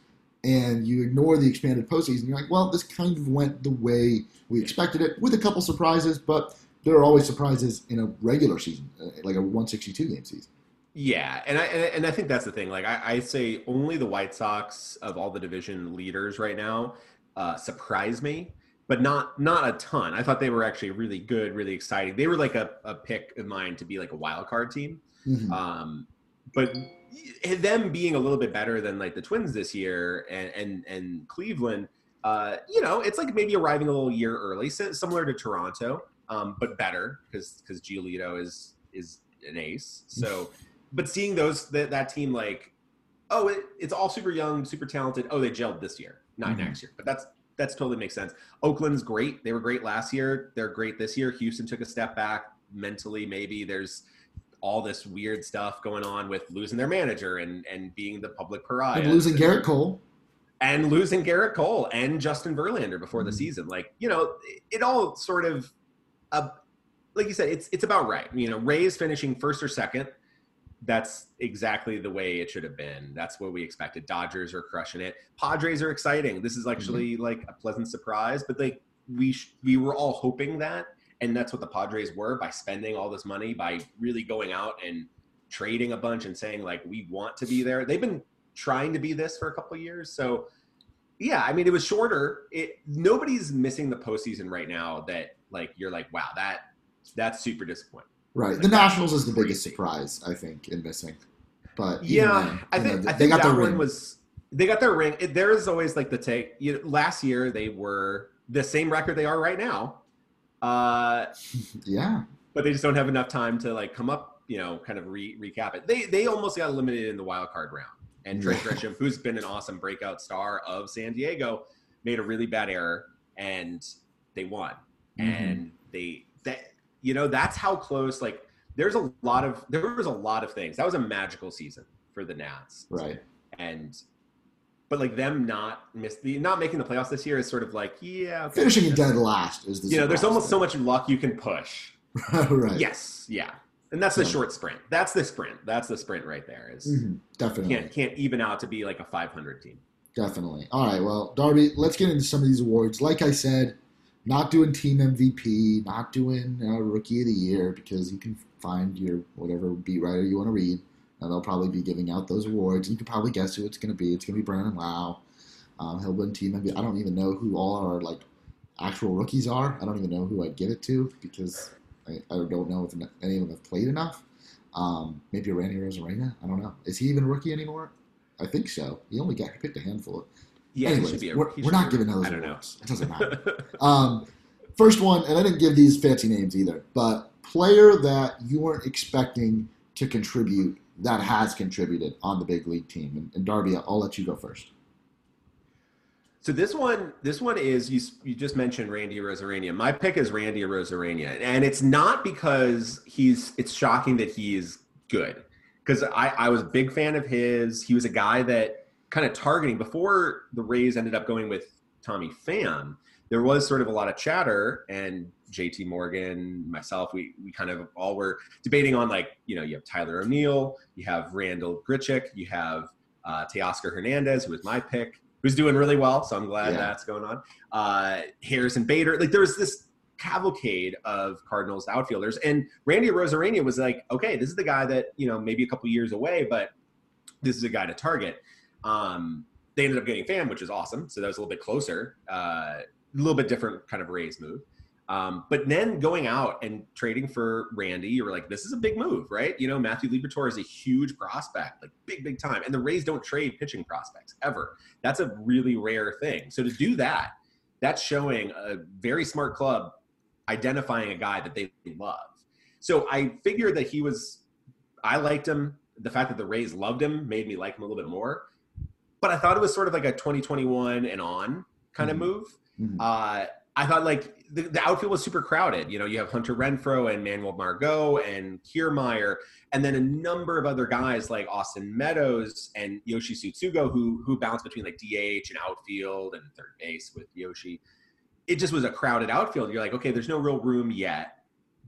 and 0.48 0.86
you 0.86 1.02
ignore 1.02 1.36
the 1.36 1.46
expanded 1.46 1.88
postseason, 1.88 2.26
you're 2.26 2.40
like, 2.40 2.50
well, 2.50 2.70
this 2.70 2.82
kind 2.82 3.16
of 3.18 3.28
went 3.28 3.62
the 3.62 3.70
way 3.70 4.22
we 4.48 4.62
expected 4.62 5.02
it, 5.02 5.20
with 5.20 5.34
a 5.34 5.38
couple 5.38 5.60
surprises, 5.60 6.18
but 6.18 6.56
there 6.84 6.94
are 6.94 7.04
always 7.04 7.26
surprises 7.26 7.82
in 7.90 7.98
a 7.98 8.06
regular 8.22 8.58
season, 8.58 8.88
uh, 9.00 9.06
like 9.24 9.36
a 9.36 9.42
162 9.42 10.06
game 10.06 10.24
season. 10.24 10.50
Yeah, 10.94 11.42
and 11.46 11.58
I 11.58 11.64
and 11.64 12.06
I 12.06 12.10
think 12.10 12.28
that's 12.28 12.44
the 12.46 12.50
thing. 12.50 12.70
Like 12.70 12.84
I, 12.84 13.00
I 13.04 13.20
say, 13.20 13.62
only 13.66 13.98
the 13.98 14.06
White 14.06 14.34
Sox 14.34 14.96
of 14.96 15.16
all 15.16 15.30
the 15.30 15.38
division 15.38 15.94
leaders 15.94 16.38
right 16.38 16.56
now 16.56 16.94
uh, 17.36 17.56
surprise 17.56 18.20
me, 18.20 18.52
but 18.88 19.00
not 19.02 19.38
not 19.38 19.68
a 19.68 19.72
ton. 19.78 20.14
I 20.14 20.22
thought 20.22 20.40
they 20.40 20.50
were 20.50 20.64
actually 20.64 20.90
really 20.90 21.18
good, 21.18 21.54
really 21.54 21.72
exciting. 21.72 22.16
They 22.16 22.26
were 22.26 22.36
like 22.36 22.54
a, 22.56 22.70
a 22.84 22.94
pick 22.94 23.36
of 23.36 23.46
mine 23.46 23.76
to 23.76 23.84
be 23.84 23.98
like 23.98 24.12
a 24.12 24.16
wild 24.16 24.48
card 24.48 24.70
team. 24.72 25.00
Mhm. 25.26 25.52
Um, 25.52 26.06
but 26.54 26.74
them 27.58 27.90
being 27.92 28.14
a 28.14 28.18
little 28.18 28.38
bit 28.38 28.52
better 28.52 28.80
than 28.80 28.98
like 28.98 29.14
the 29.14 29.22
Twins 29.22 29.52
this 29.52 29.74
year 29.74 30.26
and 30.30 30.50
and 30.54 30.84
and 30.86 31.28
Cleveland, 31.28 31.88
uh, 32.24 32.56
you 32.68 32.80
know, 32.80 33.00
it's 33.00 33.18
like 33.18 33.34
maybe 33.34 33.56
arriving 33.56 33.88
a 33.88 33.92
little 33.92 34.10
year 34.10 34.36
early, 34.36 34.68
similar 34.70 35.24
to 35.24 35.32
Toronto, 35.32 36.02
um, 36.28 36.56
but 36.60 36.76
better 36.78 37.20
because 37.30 37.62
because 37.62 37.80
Giolito 37.80 38.40
is 38.40 38.74
is 38.92 39.20
an 39.48 39.56
ace. 39.56 40.04
So, 40.08 40.50
but 40.92 41.08
seeing 41.08 41.34
those 41.34 41.68
that 41.70 41.90
that 41.90 42.08
team 42.08 42.32
like, 42.32 42.72
oh, 43.30 43.48
it, 43.48 43.60
it's 43.78 43.92
all 43.92 44.08
super 44.08 44.30
young, 44.30 44.64
super 44.64 44.86
talented. 44.86 45.26
Oh, 45.30 45.40
they 45.40 45.50
gelled 45.50 45.80
this 45.80 45.98
year, 46.00 46.22
not 46.36 46.50
Mhm. 46.50 46.58
next 46.58 46.82
year. 46.82 46.92
But 46.96 47.06
that's 47.06 47.26
that's 47.56 47.74
totally 47.74 47.96
makes 47.96 48.14
sense. 48.14 48.34
Oakland's 48.62 49.02
great. 49.02 49.42
They 49.42 49.52
were 49.52 49.60
great 49.60 49.82
last 49.82 50.12
year. 50.12 50.52
They're 50.54 50.68
great 50.68 50.96
this 50.98 51.16
year. 51.16 51.30
Houston 51.32 51.66
took 51.66 51.80
a 51.80 51.84
step 51.84 52.14
back 52.14 52.46
mentally. 52.72 53.26
Maybe 53.26 53.64
there's 53.64 54.04
all 54.60 54.82
this 54.82 55.06
weird 55.06 55.44
stuff 55.44 55.82
going 55.82 56.04
on 56.04 56.28
with 56.28 56.42
losing 56.50 56.76
their 56.78 56.88
manager 56.88 57.38
and 57.38 57.64
and 57.66 57.94
being 57.94 58.20
the 58.20 58.30
public 58.30 58.64
pariah 58.66 59.00
And 59.00 59.10
losing 59.12 59.34
Gerrit 59.34 59.62
Cole. 59.62 60.00
and 60.60 60.90
losing 60.90 61.24
Gerrit 61.24 61.54
Cole 61.54 61.88
and 61.92 62.20
Justin 62.20 62.56
Verlander 62.56 62.98
before 62.98 63.22
the 63.24 63.30
Mhm. 63.30 63.34
season. 63.34 63.68
Like, 63.68 63.92
you 63.98 64.08
know, 64.08 64.34
it, 64.44 64.62
it 64.72 64.82
all 64.82 65.14
sort 65.14 65.44
of, 65.44 65.72
uh, 66.32 66.48
like 67.14 67.28
you 67.28 67.34
said, 67.34 67.48
it's 67.48 67.68
it's 67.72 67.84
about 67.84 68.08
right. 68.08 68.28
You 68.34 68.48
know, 68.50 68.58
Rays 68.58 68.96
finishing 68.96 69.34
first 69.36 69.62
or 69.62 69.68
second. 69.68 70.08
That's 70.82 71.26
exactly 71.40 71.98
the 71.98 72.10
way 72.10 72.40
it 72.40 72.48
should 72.50 72.62
have 72.62 72.76
been. 72.76 73.12
That's 73.14 73.40
what 73.40 73.52
we 73.52 73.62
expected. 73.62 74.06
Dodgers 74.06 74.54
are 74.54 74.62
crushing 74.62 75.00
it. 75.00 75.16
Padres 75.36 75.82
are 75.82 75.90
exciting. 75.90 76.40
This 76.40 76.56
is 76.56 76.66
actually 76.68 77.16
like 77.16 77.44
a 77.48 77.52
pleasant 77.52 77.88
surprise, 77.88 78.44
but 78.46 78.58
like 78.60 78.80
we 79.16 79.32
sh- 79.32 79.54
we 79.64 79.76
were 79.76 79.94
all 79.96 80.12
hoping 80.12 80.58
that, 80.58 80.86
and 81.20 81.36
that's 81.36 81.52
what 81.52 81.60
the 81.60 81.66
Padres 81.66 82.14
were 82.16 82.38
by 82.38 82.50
spending 82.50 82.96
all 82.96 83.10
this 83.10 83.24
money, 83.24 83.52
by 83.54 83.80
really 83.98 84.22
going 84.22 84.52
out 84.52 84.74
and 84.86 85.06
trading 85.50 85.92
a 85.92 85.96
bunch 85.96 86.24
and 86.26 86.36
saying 86.36 86.62
like 86.62 86.82
we 86.84 87.06
want 87.10 87.36
to 87.38 87.46
be 87.46 87.62
there. 87.62 87.84
They've 87.84 88.00
been 88.00 88.22
trying 88.54 88.92
to 88.92 88.98
be 88.98 89.12
this 89.12 89.38
for 89.38 89.48
a 89.48 89.52
couple 89.54 89.76
of 89.76 89.82
years, 89.82 90.12
so 90.12 90.48
yeah, 91.20 91.42
I 91.44 91.52
mean, 91.52 91.66
it 91.66 91.72
was 91.72 91.84
shorter. 91.84 92.42
It 92.52 92.78
nobody's 92.86 93.50
missing 93.52 93.90
the 93.90 93.96
postseason 93.96 94.48
right 94.50 94.68
now. 94.68 95.00
That 95.08 95.34
like 95.50 95.72
you're 95.76 95.90
like, 95.90 96.12
wow, 96.12 96.28
that 96.36 96.58
that's 97.16 97.40
super 97.40 97.64
disappointing. 97.64 98.08
Right. 98.34 98.52
Like, 98.52 98.62
The 98.62 98.68
Nationals 98.68 99.12
is 99.12 99.24
the 99.26 99.32
biggest 99.32 99.64
crazy. 99.64 99.70
surprise, 99.70 100.20
I 100.26 100.34
think, 100.34 100.68
in 100.68 100.82
missing. 100.82 101.16
But 101.76 102.04
Yeah, 102.04 102.44
then, 102.44 102.60
I 102.72 102.78
know, 102.78 102.84
think 102.84 103.02
they 103.02 103.08
I 103.10 103.12
think 103.14 103.30
got 103.32 103.36
that 103.42 103.48
their 103.48 103.60
one 103.60 103.70
ring. 103.70 103.78
was 103.78 104.18
they 104.52 104.66
got 104.66 104.78
their 104.80 104.92
ring. 104.92 105.16
It, 105.18 105.34
there 105.34 105.50
is 105.50 105.66
always 105.66 105.96
like 105.96 106.08
the 106.10 106.18
take. 106.18 106.54
You 106.60 106.74
know, 106.74 106.80
last 106.88 107.24
year 107.24 107.50
they 107.50 107.68
were 107.68 108.30
the 108.48 108.62
same 108.62 108.90
record 108.92 109.16
they 109.16 109.26
are 109.26 109.40
right 109.40 109.58
now, 109.58 109.97
uh, 110.62 111.26
yeah. 111.84 112.22
but 112.54 112.64
they 112.64 112.72
just 112.72 112.82
don't 112.82 112.94
have 112.96 113.08
enough 113.08 113.28
time 113.28 113.58
to 113.60 113.72
like 113.74 113.94
come 113.94 114.10
up. 114.10 114.42
You 114.48 114.56
know, 114.56 114.78
kind 114.78 114.98
of 114.98 115.06
re- 115.08 115.36
recap 115.38 115.74
it. 115.74 115.86
They 115.86 116.06
they 116.06 116.26
almost 116.26 116.56
got 116.56 116.70
eliminated 116.70 117.10
in 117.10 117.16
the 117.18 117.24
wild 117.24 117.50
card 117.50 117.70
round. 117.72 117.86
And 118.24 118.42
Trent 118.42 118.60
Grisham, 118.60 118.96
who's 118.96 119.18
been 119.18 119.36
an 119.38 119.44
awesome 119.44 119.78
breakout 119.78 120.20
star 120.22 120.60
of 120.66 120.88
San 120.90 121.12
Diego, 121.12 121.64
made 122.04 122.18
a 122.18 122.22
really 122.22 122.46
bad 122.46 122.70
error, 122.70 123.06
and 123.36 123.86
they 124.34 124.44
won. 124.44 124.72
Mhm. 125.18 125.24
and 125.40 125.72
they 125.92 126.24
that 126.44 126.68
you 127.02 127.12
know 127.12 127.26
that's 127.28 127.56
how 127.56 127.74
close 127.74 128.22
like 128.22 128.46
there's 128.76 128.94
a 128.94 129.12
lot 129.22 129.44
of 129.44 129.64
there 129.68 129.94
was 129.94 130.06
a 130.06 130.10
lot 130.10 130.44
of 130.44 130.52
things 130.52 130.76
that 130.76 130.86
was 130.86 130.94
a 130.94 130.98
magical 130.98 131.50
season 131.50 131.84
for 132.14 132.24
the 132.24 132.32
nats 132.34 132.86
Right. 132.88 133.20
and 133.58 134.00
but 134.88 134.98
like 134.98 135.16
them 135.16 135.46
not 135.46 135.84
miss 135.94 136.16
the 136.16 136.38
not 136.38 136.58
making 136.58 136.78
the 136.78 136.84
playoffs 136.84 137.08
this 137.10 137.24
year 137.26 137.38
is 137.38 137.46
sort 137.46 137.62
of 137.62 137.74
like 137.74 137.94
yeah 138.00 138.46
okay. 138.46 138.54
Finishing 138.56 138.84
in 138.86 138.94
dead 138.94 139.16
last 139.16 139.66
is 139.66 139.80
the 139.82 139.88
you 139.88 139.96
know 139.98 140.06
there's 140.06 140.24
almost 140.24 140.48
so 140.48 140.58
much 140.58 140.74
luck 140.76 141.08
you 141.08 141.16
can 141.18 141.36
push 141.36 141.90
right. 142.50 142.78
yes 142.78 143.26
yeah 143.28 143.50
and 143.92 144.02
that's 144.02 144.16
the 144.16 144.24
short 144.24 144.52
sprint 144.52 144.78
that's 144.90 145.12
the 145.12 145.24
sprint 145.24 145.58
that's 145.64 145.88
the 145.88 145.96
sprint 145.96 146.24
right 146.24 146.46
there 146.46 146.70
is 146.74 146.86
Mhm. 146.86 147.18
Definitely. 147.36 147.74
can't 147.74 147.90
can't 147.92 148.12
even 148.18 148.40
out 148.40 148.60
to 148.60 148.66
be 148.66 148.84
like 148.84 149.00
a 149.00 149.04
500 149.04 149.62
team 149.62 149.78
Definitely. 150.16 150.66
All 150.72 150.84
right. 150.86 151.00
Well, 151.00 151.32
Darby, 151.36 151.70
let's 151.76 151.96
get 151.96 152.08
into 152.08 152.24
some 152.24 152.40
of 152.40 152.48
these 152.48 152.60
awards. 152.60 153.00
Like 153.00 153.22
I 153.22 153.30
said, 153.30 153.76
not 154.26 154.50
doing 154.50 154.72
team 154.72 154.98
MVP, 154.98 155.86
not 155.86 156.10
doing 156.12 156.58
uh, 156.60 156.80
rookie 156.80 157.20
of 157.20 157.26
the 157.28 157.32
year 157.32 157.70
because 157.70 158.10
you 158.10 158.18
can 158.18 158.36
find 158.58 158.98
your 158.98 159.20
whatever 159.36 159.68
beat 159.68 160.02
writer 160.02 160.22
you 160.24 160.36
want 160.36 160.48
to 160.48 160.50
read, 160.50 160.80
and 161.20 161.30
they'll 161.30 161.40
probably 161.40 161.68
be 161.68 161.82
giving 161.82 162.10
out 162.10 162.28
those 162.28 162.46
awards. 162.46 162.88
You 162.90 162.96
can 162.96 163.06
probably 163.06 163.30
guess 163.30 163.54
who 163.54 163.66
it's 163.66 163.78
going 163.78 163.90
to 163.90 163.96
be. 163.96 164.14
It's 164.14 164.24
going 164.24 164.34
to 164.36 164.42
be 164.42 164.44
Brandon 164.44 164.74
Lowe. 164.76 165.18
Um, 165.80 166.00
he'll 166.00 166.12
win 166.12 166.32
team 166.32 166.52
MVP. 166.52 166.76
I 166.76 166.82
don't 166.82 166.98
even 166.98 167.14
know 167.14 167.32
who 167.32 167.56
all 167.56 167.76
our 167.76 168.00
like 168.00 168.20
actual 168.80 169.10
rookies 169.14 169.46
are. 169.48 169.78
I 169.80 169.84
don't 169.84 169.96
even 169.98 170.10
know 170.10 170.24
who 170.24 170.44
I'd 170.44 170.56
give 170.56 170.70
it 170.70 170.82
to 170.82 171.12
because 171.20 171.70
I, 172.08 172.14
I 172.30 172.36
don't 172.48 172.68
know 172.70 172.84
if 172.84 172.94
any 173.22 173.36
of 173.36 173.40
them 173.42 173.50
have 173.50 173.62
played 173.64 173.88
enough. 173.88 174.22
Um, 174.74 175.20
maybe 175.32 175.50
a 175.50 175.54
Randy 175.54 175.76
Arozarena. 175.76 176.34
I 176.42 176.46
don't 176.46 176.62
know. 176.62 176.74
Is 176.84 176.98
he 176.98 177.06
even 177.06 177.24
a 177.24 177.26
rookie 177.26 177.52
anymore? 177.52 177.90
I 178.40 178.46
think 178.46 178.68
so. 178.68 179.00
He 179.10 179.18
only 179.18 179.34
got 179.34 179.50
he 179.52 179.58
picked 179.58 179.76
a 179.76 179.80
handful. 179.80 180.26
Yeah, 180.74 180.90
Anyways, 180.90 181.22
a- 181.24 181.34
we're, 181.34 181.50
we're 181.56 181.72
not 181.72 181.90
giving 181.90 182.06
those 182.06 182.26
I 182.26 182.30
don't 182.30 182.40
know. 182.40 182.48
awards. 182.50 182.78
It 182.82 182.86
doesn't 182.88 183.08
matter. 183.08 183.64
um, 183.80 184.26
first 184.76 185.00
one, 185.00 185.24
and 185.24 185.36
I 185.36 185.42
didn't 185.42 185.58
give 185.58 185.74
these 185.74 185.96
fancy 186.00 186.28
names 186.28 186.56
either, 186.56 186.84
but 186.94 187.30
player 187.42 187.96
that 187.96 188.36
you 188.44 188.60
weren't 188.60 188.86
expecting 188.86 189.68
to 189.96 190.06
contribute 190.06 190.78
that 190.98 191.20
has 191.20 191.54
contributed 191.54 192.14
on 192.22 192.38
the 192.38 192.44
big 192.44 192.66
league 192.66 192.88
team. 192.88 193.12
And, 193.16 193.32
and 193.34 193.44
Darby, 193.44 193.76
I'll 193.76 194.00
let 194.00 194.18
you 194.18 194.24
go 194.24 194.36
first. 194.36 194.68
So 196.40 196.52
this 196.52 196.74
one, 196.74 197.12
this 197.22 197.40
one 197.42 197.58
is 197.58 197.90
you. 197.90 198.00
You 198.22 198.34
just 198.34 198.56
mentioned 198.56 198.90
Randy 198.90 199.16
Arozarena. 199.18 199.74
My 199.74 199.92
pick 199.92 200.16
is 200.16 200.30
Randy 200.30 200.62
Arozarena, 200.62 201.40
and 201.40 201.64
it's 201.64 201.82
not 201.82 202.24
because 202.24 203.02
he's. 203.04 203.52
It's 203.58 203.72
shocking 203.72 204.16
that 204.18 204.30
he 204.30 204.56
is 204.56 204.78
good, 205.08 205.42
because 205.84 206.02
I, 206.04 206.32
I 206.38 206.48
was 206.48 206.62
a 206.62 206.64
big 206.64 206.92
fan 206.92 207.16
of 207.16 207.26
his. 207.26 207.82
He 207.82 207.92
was 207.92 208.04
a 208.04 208.08
guy 208.08 208.42
that 208.44 208.86
kind 209.10 209.26
of 209.26 209.32
targeting 209.32 209.76
before 209.76 210.42
the 210.52 210.62
Rays 210.62 210.96
ended 210.96 211.14
up 211.14 211.26
going 211.26 211.48
with 211.48 211.64
Tommy 212.02 212.30
Pham. 212.46 212.96
There 213.30 213.42
was 213.42 213.66
sort 213.66 213.82
of 213.82 213.88
a 213.88 213.92
lot 213.92 214.08
of 214.08 214.16
chatter, 214.16 214.86
and 214.88 215.30
JT 215.50 215.86
Morgan, 215.86 216.68
myself, 216.70 217.10
we 217.12 217.34
we 217.42 217.50
kind 217.52 217.70
of 217.70 217.88
all 217.96 218.16
were 218.16 218.38
debating 218.62 218.94
on 218.94 219.08
like 219.08 219.38
you 219.46 219.56
know 219.56 219.62
you 219.62 219.74
have 219.74 219.84
Tyler 219.84 220.20
O'Neill, 220.22 220.76
you 220.94 221.04
have 221.04 221.32
Randall 221.34 221.82
Grichuk, 221.88 222.22
you 222.34 222.46
have 222.46 222.88
uh, 223.24 223.44
Teoscar 223.46 223.92
Hernandez, 223.92 224.44
who 224.44 224.52
was 224.52 224.64
my 224.64 224.80
pick, 224.80 225.20
who's 225.42 225.54
doing 225.54 225.74
really 225.74 225.96
well. 225.96 226.22
So 226.22 226.36
I'm 226.36 226.46
glad 226.46 226.72
Yeah. 226.72 226.78
that's 226.78 227.04
going 227.04 227.24
on. 227.24 227.42
Uh, 227.72 228.22
Harrison 228.42 228.84
Bader, 228.84 229.18
like 229.18 229.30
there 229.30 229.40
was 229.42 229.56
this 229.56 229.84
cavalcade 230.18 230.96
of 231.04 231.44
Cardinals 231.48 231.86
outfielders, 231.88 232.36
and 232.38 232.66
Randy 232.86 233.08
Arozarena 233.08 233.62
was 233.62 233.78
like, 233.78 234.04
okay, 234.10 234.36
this 234.36 234.48
is 234.48 234.56
the 234.56 234.64
guy 234.64 234.84
that 234.86 235.06
you 235.16 235.26
know 235.26 235.40
maybe 235.40 235.62
a 235.62 235.66
couple 235.66 235.88
years 235.88 236.12
away, 236.12 236.46
but 236.48 236.70
this 237.42 237.56
is 237.56 237.62
a 237.64 237.68
guy 237.68 237.86
to 237.86 237.94
target. 237.94 238.38
Um, 238.84 239.44
they 239.76 239.84
ended 239.84 239.98
up 239.98 240.06
getting 240.06 240.24
Pham, 240.24 240.48
which 240.48 240.60
is 240.62 240.70
awesome. 240.70 241.08
So 241.08 241.20
that 241.20 241.28
was 241.28 241.36
a 241.36 241.40
little 241.40 241.48
bit 241.50 241.60
closer, 241.60 242.16
uh, 242.28 242.34
a 242.80 242.84
little 243.14 243.34
bit 243.34 243.46
different 243.46 243.86
kind 243.86 244.02
of 244.02 244.08
Rays 244.08 244.40
move. 244.40 244.60
Um, 245.08 245.44
but 245.48 245.66
then 245.68 246.00
going 246.00 246.26
out 246.26 246.62
and 246.62 246.84
trading 246.94 247.28
for 247.28 247.68
Randy, 247.74 248.08
you 248.08 248.24
were 248.24 248.30
like, 248.30 248.50
this 248.50 248.66
is 248.66 248.74
a 248.74 248.76
big 248.76 248.98
move, 248.98 249.30
right? 249.30 249.58
You 249.58 249.66
know, 249.68 249.78
Matthew 249.78 250.10
Liberatore 250.10 250.48
is 250.48 250.58
a 250.58 250.62
huge 250.62 251.16
prospect, 251.16 251.80
like 251.82 251.90
big, 252.04 252.24
big 252.24 252.38
time. 252.38 252.62
And 252.64 252.74
the 252.74 252.78
Rays 252.78 253.04
don't 253.04 253.22
trade 253.24 253.58
pitching 253.58 253.84
prospects 253.84 254.34
ever. 254.42 254.76
That's 255.02 255.20
a 255.20 255.34
really 255.40 255.76
rare 255.76 256.16
thing. 256.20 256.50
So 256.50 256.62
to 256.62 256.68
do 256.70 256.94
that, 256.96 257.30
that's 257.80 258.02
showing 258.02 258.50
a 258.50 258.76
very 259.00 259.24
smart 259.24 259.54
club 259.54 259.92
identifying 260.48 261.10
a 261.12 261.16
guy 261.16 261.40
that 261.40 261.54
they 261.54 261.72
love. 261.96 262.18
So 262.80 263.06
I 263.10 263.32
figured 263.44 263.76
that 263.76 263.88
he 263.88 264.02
was, 264.02 264.40
I 265.02 265.16
liked 265.16 265.48
him. 265.48 265.78
The 266.00 266.10
fact 266.10 266.28
that 266.28 266.36
the 266.38 266.46
Rays 266.46 266.74
loved 266.74 267.00
him 267.00 267.26
made 267.28 267.48
me 267.48 267.56
like 267.56 267.76
him 267.76 267.82
a 267.82 267.86
little 267.86 268.00
bit 268.02 268.08
more. 268.10 268.44
But 269.20 269.30
I 269.30 269.38
thought 269.38 269.56
it 269.56 269.60
was 269.60 269.74
sort 269.74 269.88
of 269.88 269.94
like 269.94 270.04
a 270.04 270.12
2021 270.12 271.06
and 271.06 271.20
on 271.20 271.64
kind 271.92 272.10
of 272.10 272.16
Mhm. 272.16 272.20
move. 272.20 272.58
Mhm. 272.80 272.96
Uh, 273.00 273.46
I 273.78 273.86
thought 273.86 274.02
like 274.02 274.34
the, 274.50 274.62
the 274.62 274.80
outfield 274.82 275.12
was 275.12 275.22
super 275.22 275.40
crowded. 275.40 275.88
You 275.88 276.00
know, 276.00 276.04
you 276.04 276.18
have 276.18 276.32
Hunter 276.32 276.56
Renfroe 276.56 277.14
and 277.14 277.22
Manuel 277.22 277.52
Margot 277.52 278.16
and 278.18 278.58
Kiermaier, 278.64 279.36
and 279.72 279.84
then 279.84 279.94
a 279.94 280.00
number 280.00 280.58
of 280.58 280.66
other 280.66 280.84
guys 280.84 281.30
like 281.30 281.46
Austin 281.48 281.96
Meadows 281.96 282.70
and 282.74 283.00
Yoshi 283.04 283.36
Tsutsugo 283.36 283.88
who 283.92 284.20
who 284.26 284.36
bounce 284.36 284.64
between 284.64 284.84
like 284.84 284.98
DH 284.98 285.50
and 285.50 285.58
outfield 285.64 286.34
and 286.34 286.42
third 286.56 286.72
base 286.80 287.12
with 287.14 287.28
Yoshi. 287.34 287.80
It 288.48 288.56
just 288.56 288.72
was 288.72 288.82
a 288.82 288.90
crowded 288.90 289.30
outfield. 289.30 289.72
You're 289.72 289.80
like, 289.80 289.94
okay, 289.94 290.10
there's 290.10 290.28
no 290.28 290.38
real 290.38 290.58
room 290.58 290.90
yet, 290.90 291.44